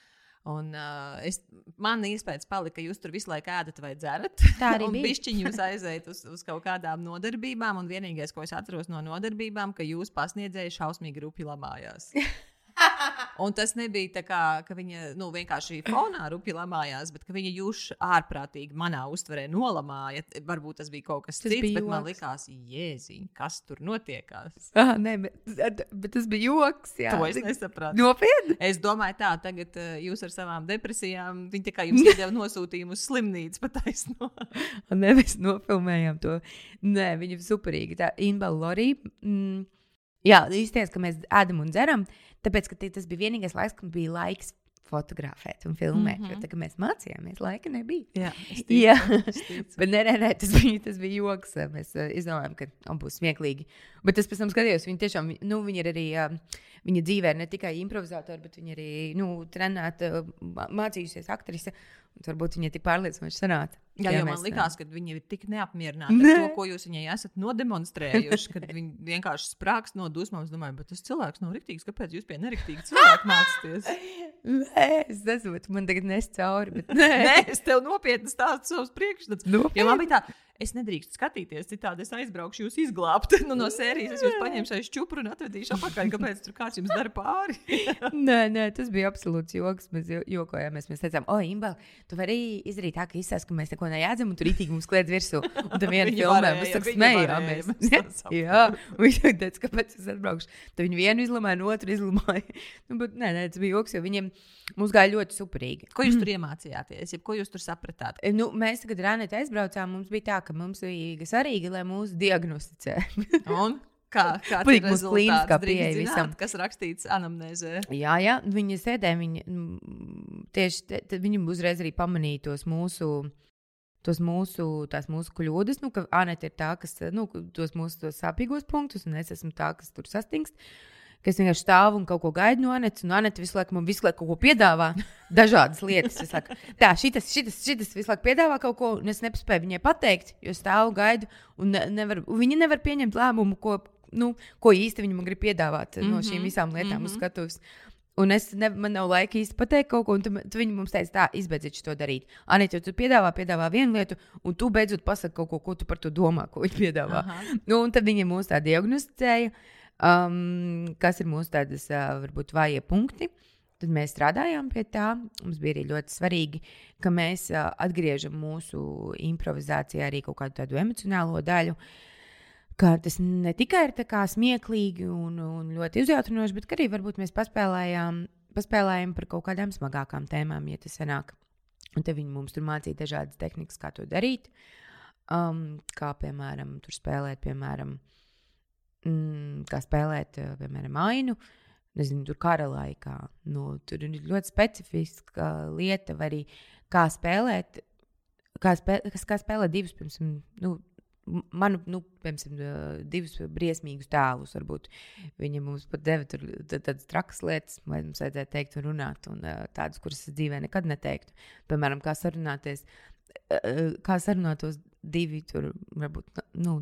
[0.45, 1.39] Un, uh, es,
[1.81, 4.43] man iespējas palika, ka jūs tur visu laiku ēdat vai dzerat.
[4.61, 5.07] Tā arī bija.
[5.09, 9.73] Pišķiņi jūs aiziet uz, uz kaut kādām nodarbībām, un vienīgais, ko es atceros no nodarbībām,
[9.77, 12.13] ka jūs pasniedzēji šausmīgi rupi lamājās.
[13.43, 17.81] Un tas nebija tā, kā, ka viņa nu, vienkārši fonā rupji lamājās, bet viņa jūs
[17.99, 20.23] ārprātīgi manā uztverē nolamāja.
[20.47, 21.91] Varbūt tas bija kaut kas tas cits, bet joks.
[21.91, 24.71] man likās, jēziņ, kas tur notiekās.
[24.79, 26.95] Ah, nē, bet, bet tas bija joks.
[27.01, 27.17] Jā.
[27.17, 27.99] To es nesapratu.
[27.99, 28.59] Nopietni.
[28.63, 33.05] Es domāju, tā, tagad uh, jūs ar savām depresijām, viņi kā jums iedeva nosūtījumu uz
[33.09, 34.31] slimnīcu pataisno.
[34.95, 36.39] nē, mēs nofilmējām to.
[36.87, 38.01] Nē, viņa superīga.
[38.05, 39.01] Tā Inba Lorija.
[39.25, 39.65] Mm,
[40.27, 42.07] jā, īstenībā, ka mēs ēdam un dzeram.
[42.45, 44.53] Tāpēc, ka tas bija vienīgais laiks, kad bija laiks
[44.89, 46.19] fotografēt un filmēt.
[46.21, 46.35] Mm -hmm.
[46.35, 48.05] Jo tā kā mēs mācījāmies, laika nebija.
[48.15, 48.97] Jā, ticu, Jā.
[49.81, 51.57] bet nē, nē, nē, tas bija, tas bija joks.
[51.73, 53.67] Mēs uh, izdomājām, ka он būs smieklīgi.
[54.05, 57.47] Bet es pēc tam skatījos, viņi tiešām, nu, viņi ir arī, uh, viņa dzīvē ne
[57.47, 60.27] tikai improvizatori, bet viņi arī, nu, trenēta, uh,
[60.71, 61.73] mācījusies aktrise.
[62.27, 63.81] Varbūt viņa ir tik pārliecinoša sanāca.
[63.95, 66.33] Jā, jā, man liekas, ka viņi ir tik neapmierināti ne.
[66.33, 70.43] ar to, ko jūs viņai esat nodemonstrējuši, ka viņi vienkārši sprāgst no dusmām.
[70.43, 71.87] Es domāju, bet tas cilvēks nav rīktīgs.
[71.87, 73.91] Kāpēc jūs pie nerīktīga cilvēka mācāties?
[74.45, 76.81] Nē, es nesaprotu, man tagad nes cauri.
[76.81, 76.91] Bet...
[76.91, 77.11] Nē.
[77.23, 79.47] Nē, es tev nopietni stāstu savus priekšstats.
[79.47, 84.19] Jo man bija tā, es nedrīkstu skatīties, citādi es aizbraukšu jūs izglābt nu, no sērijas.
[84.19, 87.57] Es jūs paņemšu aiz čupru un atvedīšu atpakaļ, kāpēc tur kāds jums dara pāri.
[88.29, 89.91] nē, nē, tas bija absolūts joks.
[89.95, 90.91] Mēs jokojāmies.
[90.93, 91.79] Mēs teicām, o, Imbal,
[92.11, 92.39] tu vari
[92.69, 95.41] izdarīt tā, ka izsaka, ka mēs neko nejēdzam, un tur rītīgi mums kliedz virsū.
[95.45, 97.71] Un tam viena filmē mēs tā smējāmies.
[98.35, 98.65] Jā,
[99.01, 100.51] viņi teica, kāpēc es atbraukšu.
[100.75, 102.45] Tad viņi vienu izlamāja, no otru izlamāja.
[102.89, 104.31] nu, bet, nē, nē, tas bija joks, jo viņiem
[104.81, 105.91] mums gāja ļoti superīgi.
[105.95, 107.17] Ko jūs tur iemācījāties?
[107.25, 108.21] Ko jūs tur sapratāt?
[108.37, 113.01] Nu, mēs tagad Rānēta aizbraucām, mums bija tā, ka mums bija svarīgi, lai mūsu diagnosticē.
[113.63, 113.81] Un?
[114.15, 116.35] Kā, kā Plīk mums klīniskā pieeja visam.
[116.39, 117.81] Kas rakstīts anamnēzē.
[117.95, 119.43] Jā, jā, viņi sēdēja, viņi
[120.55, 123.09] tieši, te, viņi uzreiz arī pamanīja tos mūsu,
[124.05, 127.27] tos mūsu, tās mūsu kļūdas, nu, ka Anete ir tā, kas, nu,
[127.57, 130.57] tos mūsu tos sāpīgos punktus, un es esmu tā, kas tur sastingst.
[131.25, 133.87] ka es vienkārši stāvu un kaut ko gaidu no Anetes, un Anete visu laiku man
[133.89, 134.91] visu laiku kaut ko piedāvā,
[135.39, 136.19] dažādas lietas.
[136.29, 140.35] Saku, tā, šitas, šitas, šitas visu laiku piedāvā kaut ko, un es nespēju viņai pateikt,
[140.45, 143.79] jo stāvu gaidu, un ne, nevar, viņi nevar pieņemt lēmumu, ko,
[144.13, 146.13] nu, ko īsti viņi man grib piedāvāt mm -hmm.
[146.13, 147.11] no šīm mhm, visām lietām mm -hmm.
[147.11, 147.61] uz skatuves.
[148.23, 150.93] Un es ne, man nav laika īsti pateikt kaut ko, un tu, tu viņi mums
[150.95, 152.29] teica, tā, izbeidziet to darīt.
[152.47, 154.15] Anita, tu piedāvā, piedāvā vienu lietu,
[154.47, 157.25] un tu beidzot pasaki kaut ko, ko tu par to domā, ko viņi piedāvā.
[157.25, 157.57] Aha.
[157.67, 159.51] Nu, un tad viņi mūs tā diagnosticēja.
[160.05, 163.31] Um, kas ir mūsu tādas, uh, varbūt, vājie punkti?
[163.83, 165.11] Tad mēs strādājām pie tā.
[165.43, 166.63] Mums bija arī ļoti svarīgi,
[167.03, 168.81] ka mēs uh, atgriežam mūsu
[169.27, 171.75] improvizācijā arī kaut kādu tādu emocionālo daļu.
[172.81, 178.25] Ka tas ne tikai ir smieklīgi un, un ļoti uzjautrinoši, bet arī varbūt mēs paspēlējām,
[178.57, 181.37] paspēlējām par kaut kādām smagākām tēmām, ja tas sanāk.
[181.95, 184.51] Un te viņi mums tur mācīja dažādas tehnikas, kā to darīt.
[185.31, 187.95] Um, kā piemēram, tur spēlēt, piemēram,
[189.07, 191.37] mm, kā spēlēt, eh, piemēram, ainu.
[191.95, 193.15] Nezinu, tur kara laikā.
[193.55, 196.41] Nu, tur ir ļoti specifiska lieta, vai arī
[196.91, 197.79] kā spēlēt,
[198.59, 200.81] kā, spē, kas, kā spēlēt divus, piemēram, nu,
[201.27, 204.55] manu, nu, piemēram, divus briesmīgus tēlus.
[204.59, 204.91] Varbūt
[205.43, 209.45] viņi mums pat deva tur tādas trakas lietas, lai mums vajadzēja teikt un runāt, un
[209.77, 211.37] tādas, kuras es dzīvē nekad neteiktu.
[211.71, 212.85] Piemēram, kā sarunāties,
[214.05, 215.69] kā sarunātos divi tur,
[216.01, 216.79] varbūt, nu,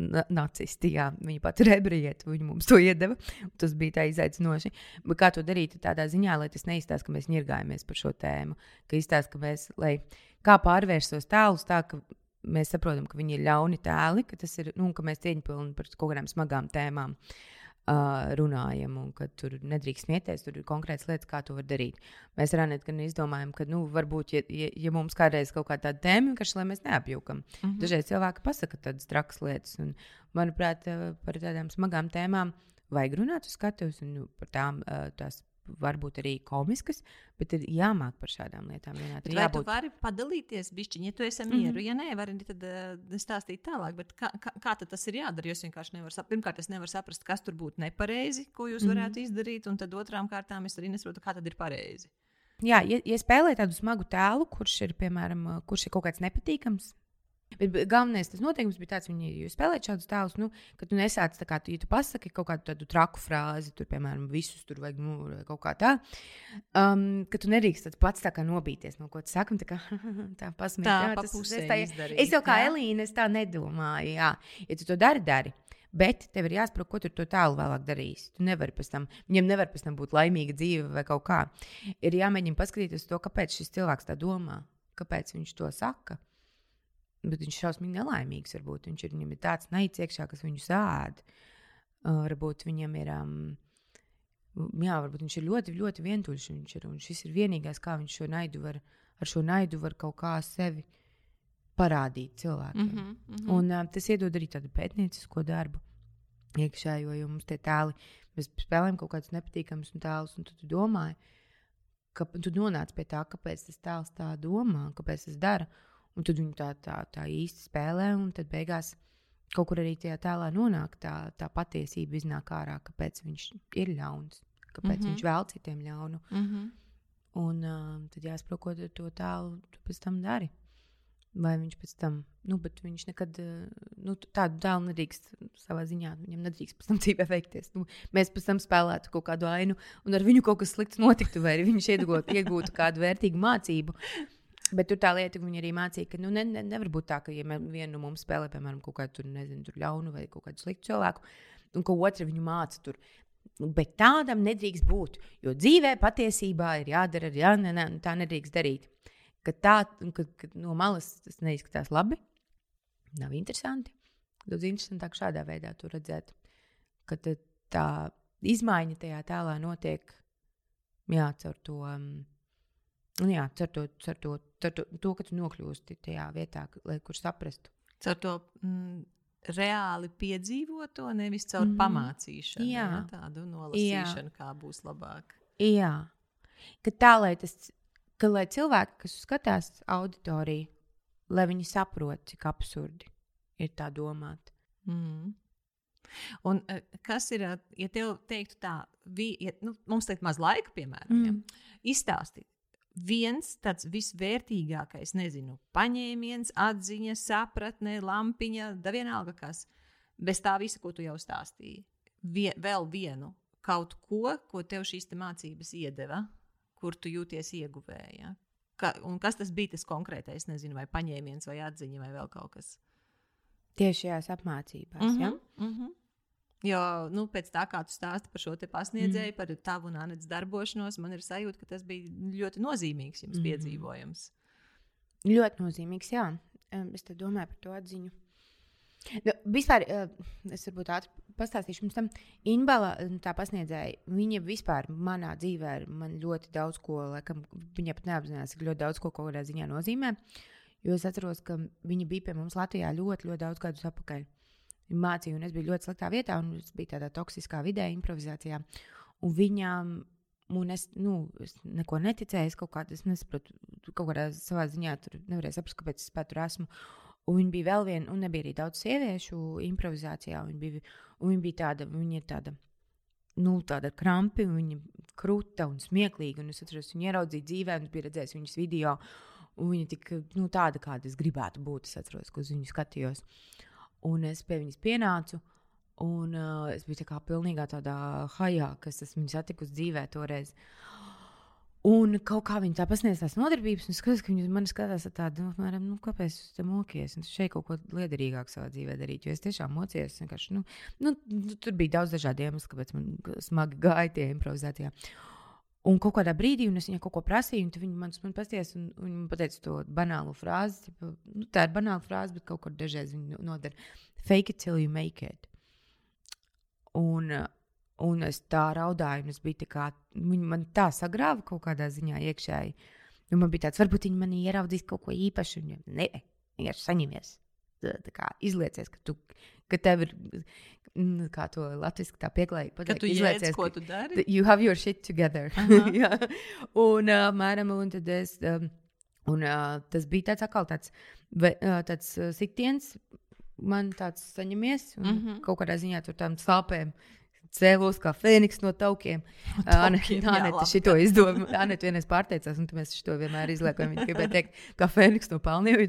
[0.00, 0.92] na nacisti.
[0.96, 1.10] Jā.
[1.18, 3.16] Viņa pat ir ebrejieta, viņa mums to iedeva.
[3.60, 4.72] Tas bija tā izaicinoši.
[5.06, 8.58] Bet kā to darīt tādā ziņā, lai tas neizstāsta, ka mēs ņirgājamies par šo tēmu,
[8.90, 9.98] ka izstāsta, ka mēs, lai
[10.46, 12.00] kā pārvērst tos tēlus tā, ka
[12.46, 16.12] mēs saprotam, ka viņi ir ļauni tēli, ka, ir, nu, ka mēs cieņpilni par kaut
[16.12, 21.42] kādām smagām tēmām uh, runājam, un ka tur nedrīkst smieties, tur ir konkrēts lietas, kā
[21.46, 22.00] to var darīt.
[22.38, 26.04] Mēs ar Anētu izdomājam, ka, nu, varbūt, ja, ja, ja mums kādreiz kaut kāda tāda
[26.06, 27.42] tēma, vienkārši lai mēs neapjūkam.
[27.42, 27.78] Mm -hmm.
[27.82, 29.94] Dažreiz cilvēki pasaka tādas trakas lietas, un,
[30.34, 30.88] manuprāt,
[31.24, 32.52] par tādām smagām tēmām
[32.90, 34.82] vajag runāt uz skatuves, un nu, par tām
[35.16, 35.42] tās
[35.80, 37.02] varbūt arī komiskas,
[37.38, 38.98] bet ir jāmāk par šādām lietām.
[38.98, 39.64] Vienā, vai jābūt...
[39.64, 41.74] tu vari padalīties, bišķiņ, ja tu esi mieru?
[41.74, 41.86] Mm -hmm.
[41.86, 45.46] Ja nē, vari tad uh, stāstīt tālāk, bet kā, kā, kā tas ir jādara?
[45.46, 46.30] Jo es vienkārši nevaru saprast.
[46.30, 49.30] Pirmkārt, es nevaru saprast, kas tur būtu nepareizi, ko jūs varētu mm -hmm.
[49.30, 52.08] izdarīt, un tad otrām kārtām es arī nesaprotu, kā tad ir pareizi.
[52.60, 56.94] Jā, ja, ja spēlē tādu smagu tēlu, kurš ir, piemēram, kurš ir kaut kāds nepatīkams,
[57.58, 61.34] Bet galvenais tas noteikums bija tāds, ka jūs spēlējat šādus tēlus, nu, ka tu nesāc
[61.36, 64.78] tā kā tu, ja tu pasaki kaut kādu tādu traku frāzi, tur, piemēram, visus tur
[64.82, 65.16] vajag nu,
[65.48, 65.96] kaut kā tā,
[66.78, 69.80] um, ka tu nedrīkst pats tā kā nobīties no ko tu saki, tā kā
[70.40, 70.86] tā pasmīt.
[70.86, 72.70] Tā, jā, tas, es, tā, izdarīt, es jau kā jā.
[72.70, 74.30] Elīna, es tā nedomāju, jā.
[74.68, 75.54] Ja tu to dari, dari.
[75.90, 78.28] Bet tev ir jāsaprot, ko tu to tālu vēlāk darīsi.
[78.36, 81.40] Tu nevari pēc tam, viņam nevar pēc tam būt laimīga dzīve vai kaut kā.
[81.98, 84.60] Ir jāmēģina paskatīties to, kāpēc šis cilvēks tā domā,
[85.00, 86.20] kāpēc viņš to saka.
[87.22, 88.54] Bet viņš ir šausmīgi nelaimīgs.
[88.56, 91.26] Varbūt viņš ir, ir tāds naids iekšā, kas viņu sāda.
[92.00, 93.10] Uh, varbūt viņam ir.
[93.12, 93.34] Um,
[94.56, 96.48] jā, varbūt viņš ir ļoti, ļoti vientuļš.
[96.54, 98.80] Viņš ir, un šis ir vienīgais, kā viņš šo naidu var,
[99.20, 100.86] ar šo naidu var kaut kā sevi
[101.80, 102.86] parādīt cilvēkiem.
[102.86, 103.52] Mm -hmm, mm -hmm.
[103.56, 105.80] Un, um, tas iedod arī tādu pētniecisko darbu
[106.58, 107.94] iekšā, jo mums tie tēli,
[108.36, 111.14] mēs spēlējam kaut kādus nepatīkamus tēlus, un tu, tu domā,
[112.12, 115.66] ka tu nonāc pie tā, kāpēc tas tēls tā domā, kāpēc tas dara.
[116.20, 118.92] Un tad viņi tā, tā, tā īsti spēlē, un tad beigās
[119.54, 123.46] kaut kur arī tajā tēlā nonāk tā, tā patiesība, iznāk ārā, kāpēc viņš
[123.80, 125.08] ir ļauns, kāpēc mm -hmm.
[125.08, 126.20] viņš vēl citiem ļaunu.
[126.30, 126.70] Mm -hmm.
[127.40, 130.50] Un uh, tad jāsaprot, ko to tēlu tu pēc tam dari.
[131.34, 133.38] Vai viņš pēc tam, nu, bet viņš nekad
[134.02, 135.28] nu, tādu dēlu nedrīkst
[135.62, 137.70] savā ziņā, viņam nedrīkst pēc tam dzīvē veikties.
[137.74, 141.40] Nu, mēs pēc tam spēlētu kaut kādu ainu, un ar viņu kaut kas slikts notiktu,
[141.40, 143.94] vai viņš iegūtu, iegūtu kādu vērtīgu mācību.
[144.76, 147.18] Bet tur tā lieta, ka viņi arī mācīja, ka nu, ne, ne, nevar būt tā,
[147.26, 150.92] ka ja viena no mums spēlē, piemēram, kaut kādu nezinu, ļaunu vai kaut kādu sliktu
[150.92, 151.24] cilvēku,
[151.74, 153.00] un ka otra viņu māca tur.
[153.60, 155.18] Nu, bet tādam nedrīkst būt.
[155.44, 158.86] Jo dzīvē patiesībā ir jādara, jā, ne, ne, tā nedrīkst darīt.
[159.44, 159.76] Ka tā,
[160.14, 162.20] ka, ka no malas tas neizskatās labi,
[163.18, 163.92] nav interesanti.
[164.46, 166.32] Daudz interesantāk šādā veidā to redzēt.
[167.08, 167.86] Ka tā
[168.40, 170.04] izmaiņa tajā tēlā notiek
[171.10, 171.80] jā, caur to.
[171.88, 172.10] Um,
[173.20, 177.00] Un jā, ar to, ar to, ar to, to, ka tu nokļūsti tajā vietā, lai
[177.04, 177.72] kur saprastu.
[178.08, 179.02] Ar to mm,
[179.56, 181.76] reāli piedzīvoto, nevis caur mm.
[181.80, 182.68] pamācīšanu.
[182.70, 182.86] Jā.
[182.86, 184.36] jā, tādu nolasīšanu, jā.
[184.38, 185.36] kā būs labāk.
[185.60, 185.92] Jā,
[186.84, 187.56] ka tā, lai tas,
[188.20, 190.70] ka lai cilvēki, kas skatās auditoriju,
[191.36, 193.10] lai viņi saprot, cik absurdi
[193.60, 194.52] ir tā domāt.
[194.88, 195.34] Mm.
[196.48, 197.44] Un eh, kas ir,
[197.78, 201.28] ja tev teiktu tā, vi, ja, nu, mums teikt maz laika, piemēram, mm.
[201.28, 202.48] ja, izstāstīt,
[202.96, 209.66] viens tāds visvērtīgākais, nezinu, paņēmiens, atziņa, sapratne, lampiņa, da vienalga kas.
[210.20, 211.84] Bez tā visa, ko tu jau stāstīji.
[212.22, 213.32] Vie, vēl vienu
[213.64, 216.20] kaut ko, ko tev šīs te mācības iedeva,
[216.80, 218.34] kur tu jūties ieguvēja.
[218.80, 222.56] Ka, un kas tas bija tas konkrētais, nezinu, vai paņēmiens, vai atziņa, vai vēl kaut
[222.56, 222.74] kas.
[223.80, 225.02] Tieši šajās apmācībās.
[225.02, 225.30] Mm -hmm, ja?
[225.30, 225.90] mm -hmm.
[226.66, 229.36] Jo nu, pēc tā, kā tu stāsti par šo pasniedzēju, mm.
[229.38, 233.46] par tavu un Anētas darbošanos, man ir sajūta, ka tas bija ļoti nozīmīgs jums mm.
[233.46, 234.24] piedzīvojums.
[235.30, 236.26] Ļoti nozīmīgs, jā.
[236.70, 238.10] Es domāju par to atziņu.
[239.24, 239.86] Nu, vispār,
[240.52, 242.10] es varbūt ātri pastāstīšu, pirms tam
[242.52, 242.90] Inbala,
[243.24, 247.46] tā pasniedzēja, viņa vispār manā dzīvē man ļoti daudz ko, laikam,
[247.78, 250.12] viņa pat neapzinās, cik ļoti daudz ko kaut kādā ziņā nozīmē.
[250.84, 251.56] Jo es atceros, ka
[251.88, 254.28] viņa bija pie mums Latvijā ļoti, ļoti daudz gadus atpakaļ
[254.90, 258.60] mācīju, un es biju ļoti sliktā vietā, un es biju tādā toksiskā vidē, improvizācijā.
[259.26, 259.92] Un viņām,
[260.60, 263.54] un es, nu, es neko neticēju, es kaut kādā, es nesaprotu,
[263.92, 266.66] kaut kādā savā ziņā tur nevarēju saprast, kāpēc es pat tur esmu.
[267.28, 270.40] Un viņa bija vēl viena, un nebija arī daudz sieviešu improvizācijā.
[270.48, 270.82] Viņa bija,
[271.22, 272.54] viņa bija tāda, viņa ir tāda,
[273.44, 274.80] nu, tāda krampi, viņa
[275.20, 276.42] krūta un smieklīga.
[276.42, 278.96] Un es atceros, viņa ieraudzīja dzīvē, un bija redzējis viņas video.
[279.60, 280.10] Viņa tik,
[280.40, 281.86] nu, tāda, kāda es gribētu būt.
[281.86, 283.20] Es atceros, ka uz viņu skatījos.
[283.20, 283.69] Uh,
[284.08, 285.40] Un es pie viņas pienācu.
[286.00, 287.94] Un uh, es biju tā kā pilnīgā tādā
[288.38, 290.54] hajā, kas es viņu satiku dzīvē toreiz.
[291.88, 295.46] Un kaut kā viņi tā pasniedz tās nodarbības, un skatās, ka viņi man skatās tādu,
[295.46, 297.16] nu, apmēram, nu, kāpēc tu te mokies?
[297.16, 299.24] Un šeit kaut ko liederīgāku savā dzīvē darīt.
[299.24, 300.64] Jo es tiešām mocījos, vienkārši, nu,
[301.00, 301.14] nu,
[301.56, 303.08] tur bija daudz dažādu iemeslu, kāpēc man
[303.44, 304.92] smagi gāja tie improvizētie.
[305.88, 308.74] Un kaut kādā brīdī, un es viņai kaut ko prasīju, un viņa man, man pasties,
[308.76, 310.82] un, un viņa pateica to banālu frāzi.
[310.88, 313.88] Tipa, nu, tā ir banāla frāze, bet kaut kur dažreiz viņa nodara.
[314.28, 315.48] Fake it till you make it.
[316.98, 317.32] Un,
[318.00, 321.90] Un es tā raudāju, un es biju tā kā, viņi man tā sagrāva kaut kādā
[321.92, 322.72] ziņā iekšēji.
[323.34, 326.08] Un man bija tāds, varbūt viņi manī ieraudzīs kaut ko īpašu, un nē,
[326.58, 327.34] vienkārši saņemies.
[328.14, 329.16] Kā izliecies, ka, tu,
[329.70, 330.14] ka tev ir,
[331.34, 334.24] kā to latviešu tā pieklājīgi pateikt, ka tu izliecies, ko tu dari.
[334.26, 335.50] You have your shit together.
[336.02, 336.12] Jā.
[336.74, 338.68] un, uh, mēram, un tad es, um,
[339.30, 340.92] un uh, tas bija tāds atkal tāds,
[341.30, 342.92] ve, uh, tāds uh, sitiens,
[343.60, 345.40] man tāds saņemies, un mm -hmm.
[345.44, 346.92] kaut kādā ziņā tur tām sāpēm
[347.54, 349.22] cēlos kā fēniks no taukiem.
[349.66, 351.62] Anita šito izdomāja.
[351.64, 353.94] Anita vienreiz pārteicās, un mēs šo vienmēr izliekam.
[353.94, 355.80] Viņa gribēja teikt, kā fēniks no palniem.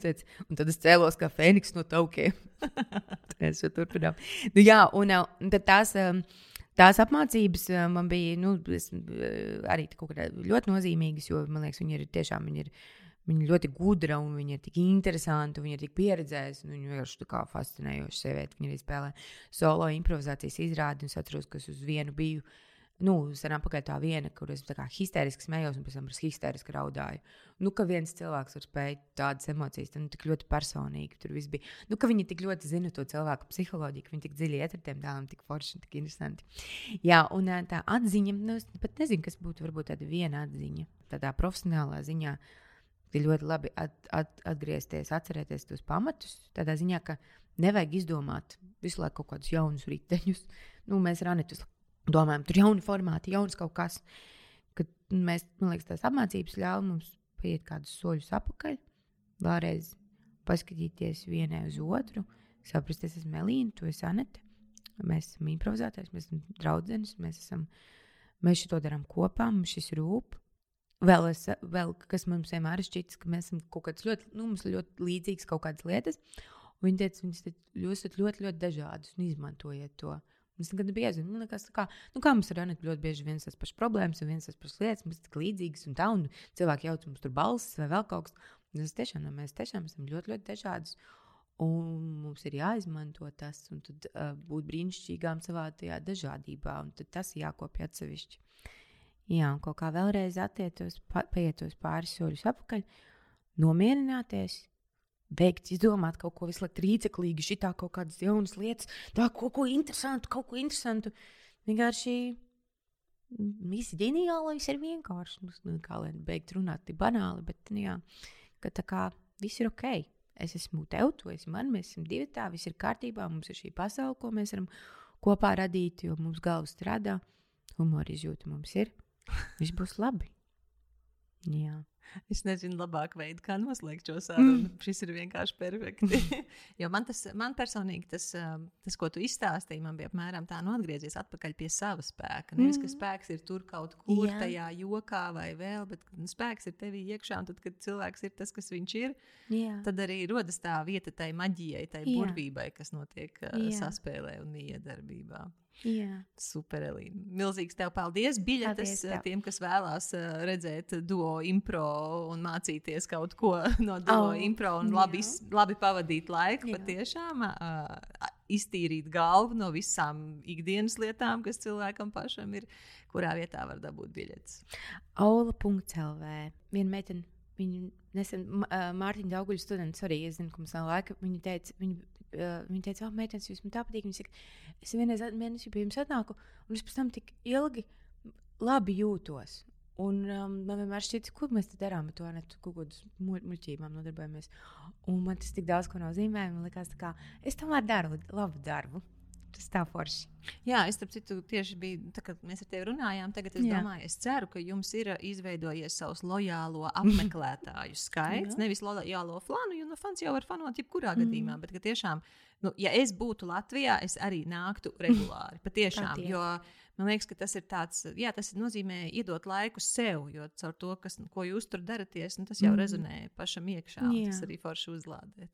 [0.47, 2.33] Un tad es cēlos kā fēniks no taukiem.
[3.41, 4.17] Mēs turpinām.
[4.55, 5.97] Nu, jā, un, un tās.
[6.79, 8.85] Tās apmācības man bija nu, es,
[9.69, 12.69] arī ļoti nozīmīgas, jo man liekas, viņi ir tiešām viņi ir
[13.30, 16.72] Viņa ļoti gudra un viņa ir tik interesanta, viņa ir tik pieredzējusi.
[16.72, 18.57] Viņa vienkārši tā kā fascinējoša sieviete.
[18.57, 19.14] Viņa arī spēlē
[19.53, 21.10] solo improvizācijas izrādi.
[21.10, 22.41] Es atceros, ka es uz vienu biju.
[23.02, 24.61] Nu, sen apakaļ tā viena, kur es
[24.93, 27.18] histēriski smējos, un pēc tam histēriski raudāju.
[27.65, 31.49] Nu, ka viens cilvēks var spēt tādas emocijas, tad nu, tik ļoti personīgi tur viss
[31.49, 31.65] bija.
[31.89, 34.85] Nu, ka viņi tik ļoti zina to cilvēku psiholoģiju, ka viņi tik dziļi iet ar
[34.85, 36.45] tiem tēliem, tik forši un tik interesanti.
[37.02, 40.85] Jā, un tā atziņa, nu, es pat nezinu, kas būtu varbūt tāda viena atziņa,
[41.15, 42.38] tādā profesionālā ziņā.
[42.38, 42.70] Uh,
[43.17, 46.35] ir ļoti labi at, at, atgriezties, atcerēties tos pamatus.
[46.55, 47.17] Tādā ziņā, ka
[47.61, 50.43] nevajag izdomāt visu laiku kaut kādus jaunus riteņus.
[50.89, 51.59] Nu, mēs ar Anitu
[52.09, 53.99] domājam, tur ir jauni formāti, jauns kaut kas.
[54.77, 57.11] Kad mēs, man liekas, tās apmācības ļauj mums
[57.41, 58.77] paiet kādus soļus atpakaļ,
[59.45, 59.91] vēlreiz
[60.47, 62.23] paskatīties vienai uz otru,
[62.67, 64.41] saprast, es esmu Melīna, tu esi Anita.
[65.01, 67.65] Mēs esam improvizētājs, mēs esam draugs, mēs, esam,
[68.45, 70.38] mēs šo darām kopā, mums šis rūp
[71.05, 74.49] vēl, es, vēl kas mums vienmēr ir šķits, ka mēs esam kaut kādas ļoti, nu,
[74.55, 76.19] ļoti līdzīgas kaut kādas lietas.
[76.81, 80.15] Viņi teica, viņas te, jūs esat ļoti, ļoti dažādas un izmantojiet to.
[80.57, 83.47] Mums nekad nebija jāzina, nu, kas, kā, nu, kā mums ar Anitu ļoti bieži viens
[83.47, 86.27] tas pašs problēmas un viens tas pašs lietas, mums tik līdzīgas un tā, un
[86.59, 88.51] cilvēki jauc mums tur balsis vai vēl kaut kas.
[88.77, 90.93] Mēs tiešām, mēs tiešām esam ļoti, ļoti dažādas.
[91.61, 97.33] Un mums ir jāizmanto tas, un tad uh, būt brīnišķīgām savā tajā dažādībā, un tas
[97.37, 98.39] jākopja atsevišķi.
[99.31, 102.83] Jā, un kaut kā vēlreiz attietos, pa, paietos pāris soļus atpakaļ,
[103.63, 104.57] nomierināties,
[105.31, 109.67] beigt izdomāt kaut ko visu laiku rīceklīgi, šitā kaut kādas jaunas lietas, tā kaut ko
[109.71, 111.13] interesantu, kaut ko interesantu.
[111.69, 112.15] Vienkārši
[113.71, 115.51] viss ģeniālais ir vienkārši.
[115.63, 117.97] Nu, kā lai beigt runāt, tik banāli, bet nu, jā,
[118.59, 119.05] ka tā kā
[119.41, 119.85] viss ir ok.
[120.41, 123.59] Es esmu tev, tu esi man, mēs esam divi tā, viss ir kārtībā, mums ir
[123.59, 124.67] šī pasaule, ko mēs varam
[125.21, 127.19] kopā radīt, jo mums galva strādā,
[127.77, 128.91] humora izjūta mums ir.
[129.60, 130.31] Viss būs labi.
[131.48, 131.80] Jā.
[132.31, 134.65] Es nezinu, labāk veidu, kā noslēgt šo sarunu.
[134.65, 134.80] Mm.
[134.84, 136.19] Šis ir vienkārši perfekti.
[136.81, 140.60] jo man, tas, man personīgi tas, um, tas, ko tu izstāstīji, man bija apmēram tā,
[140.65, 142.57] nu, atgriezies atpakaļ pie sava spēka.
[142.60, 142.84] Nevis, mm.
[142.84, 144.41] ka spēks ir tur kaut kur Jā.
[144.43, 146.03] tajā jokā vai vēl, bet
[146.34, 147.39] spēks ir tevī iekšā.
[147.39, 149.15] Un tad, kad cilvēks ir tas, kas viņš ir,
[149.53, 149.80] Jā.
[149.88, 153.85] tad arī rodas tā vieta tai maģijai, tai burvībai, kas notiek uh, Jā.
[153.85, 155.48] saspēlē un iedarbībā.
[155.81, 156.19] Jā.
[156.38, 157.23] Super, Elīna.
[157.34, 158.38] Milzīgs tev paldies.
[158.45, 159.22] Biļetes paldies tev.
[159.26, 161.85] tiem, kas vēlās uh, redzēt duo impro
[162.30, 163.56] un mācīties kaut ko
[163.88, 165.49] no duo oh, impro un labi, jā.
[165.57, 166.69] labi pavadīt laiku.
[166.69, 166.77] Jā.
[166.77, 172.68] Patiešām uh, iztīrīt galvu no visām ikdienas lietām, kas cilvēkam pašam ir,
[173.11, 174.61] kurā vietā var dabūt biļetes.
[175.23, 176.35] Aula.CLV.
[176.76, 177.26] Viena meitene.
[177.61, 178.45] Viņa nesen,
[178.98, 181.18] Mārtiņa Dauguļa students, arī es zinu, ka mums nav laika.
[181.22, 184.07] Viņa teica, viņa viņa teica, oh, meitenes, jūs man tā patīk.
[184.07, 184.45] Viņa saka,
[184.81, 186.37] es vienreiz mēnesī pie jums atnāku,
[186.67, 187.85] un es pēc tam tik ilgi
[188.61, 189.61] labi jūtos.
[190.01, 193.97] Un um, man vienmēr šķiet, ko mēs te darām ar to netu, kaut kādas muļķībām
[193.99, 194.49] nodarbojamies.
[195.11, 196.47] Un man tas tik daudz ko nozīmē.
[196.53, 197.13] Man liekas, ka
[197.45, 199.03] es tomēr daru labu darbu.
[199.55, 200.27] Tas tā forši.
[200.65, 203.33] Jā, es tam citu tieši biju, tā, kad mēs ar tevi runājām.
[203.35, 203.77] Tagad es Jā.
[203.77, 208.57] domāju, es ceru, ka jums ir izveidojies savs lojālo apmeklētāju skaits.
[208.61, 211.25] Nevis lojālo fanu, jo no fans jau var fanot jebkurā mm.
[211.25, 212.23] gadījumā, bet ka tiešām,
[212.65, 215.61] nu, ja es būtu Latvijā, es arī nāktu regulāri.
[215.65, 216.45] Patiešām, jo
[217.01, 220.91] Man liekas, ka tas ir tāds, jā, tas nozīmē iedot laiku sev, jo caur to,
[221.01, 222.77] kas, ko jūs tur daraties, nu, tas jau mm.
[222.77, 224.05] rezonē pašam iekšā.
[224.05, 225.49] Tas arī forši uzlādē.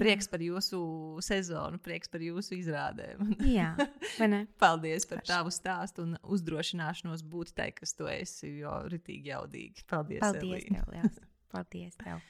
[0.00, 0.78] Prieks par jūsu
[1.24, 3.32] sezonu, prieks par jūsu izrādēm.
[3.48, 3.70] jā,
[4.62, 9.88] Paldies par tavu stāstu un uzdrošināšanos būt tai, kas tu esi, jo ritīgi jaudīgi.
[9.88, 10.20] Paldies!
[10.24, 10.68] Paldies!
[10.68, 11.96] Tev, Paldies!
[12.04, 12.20] Tev.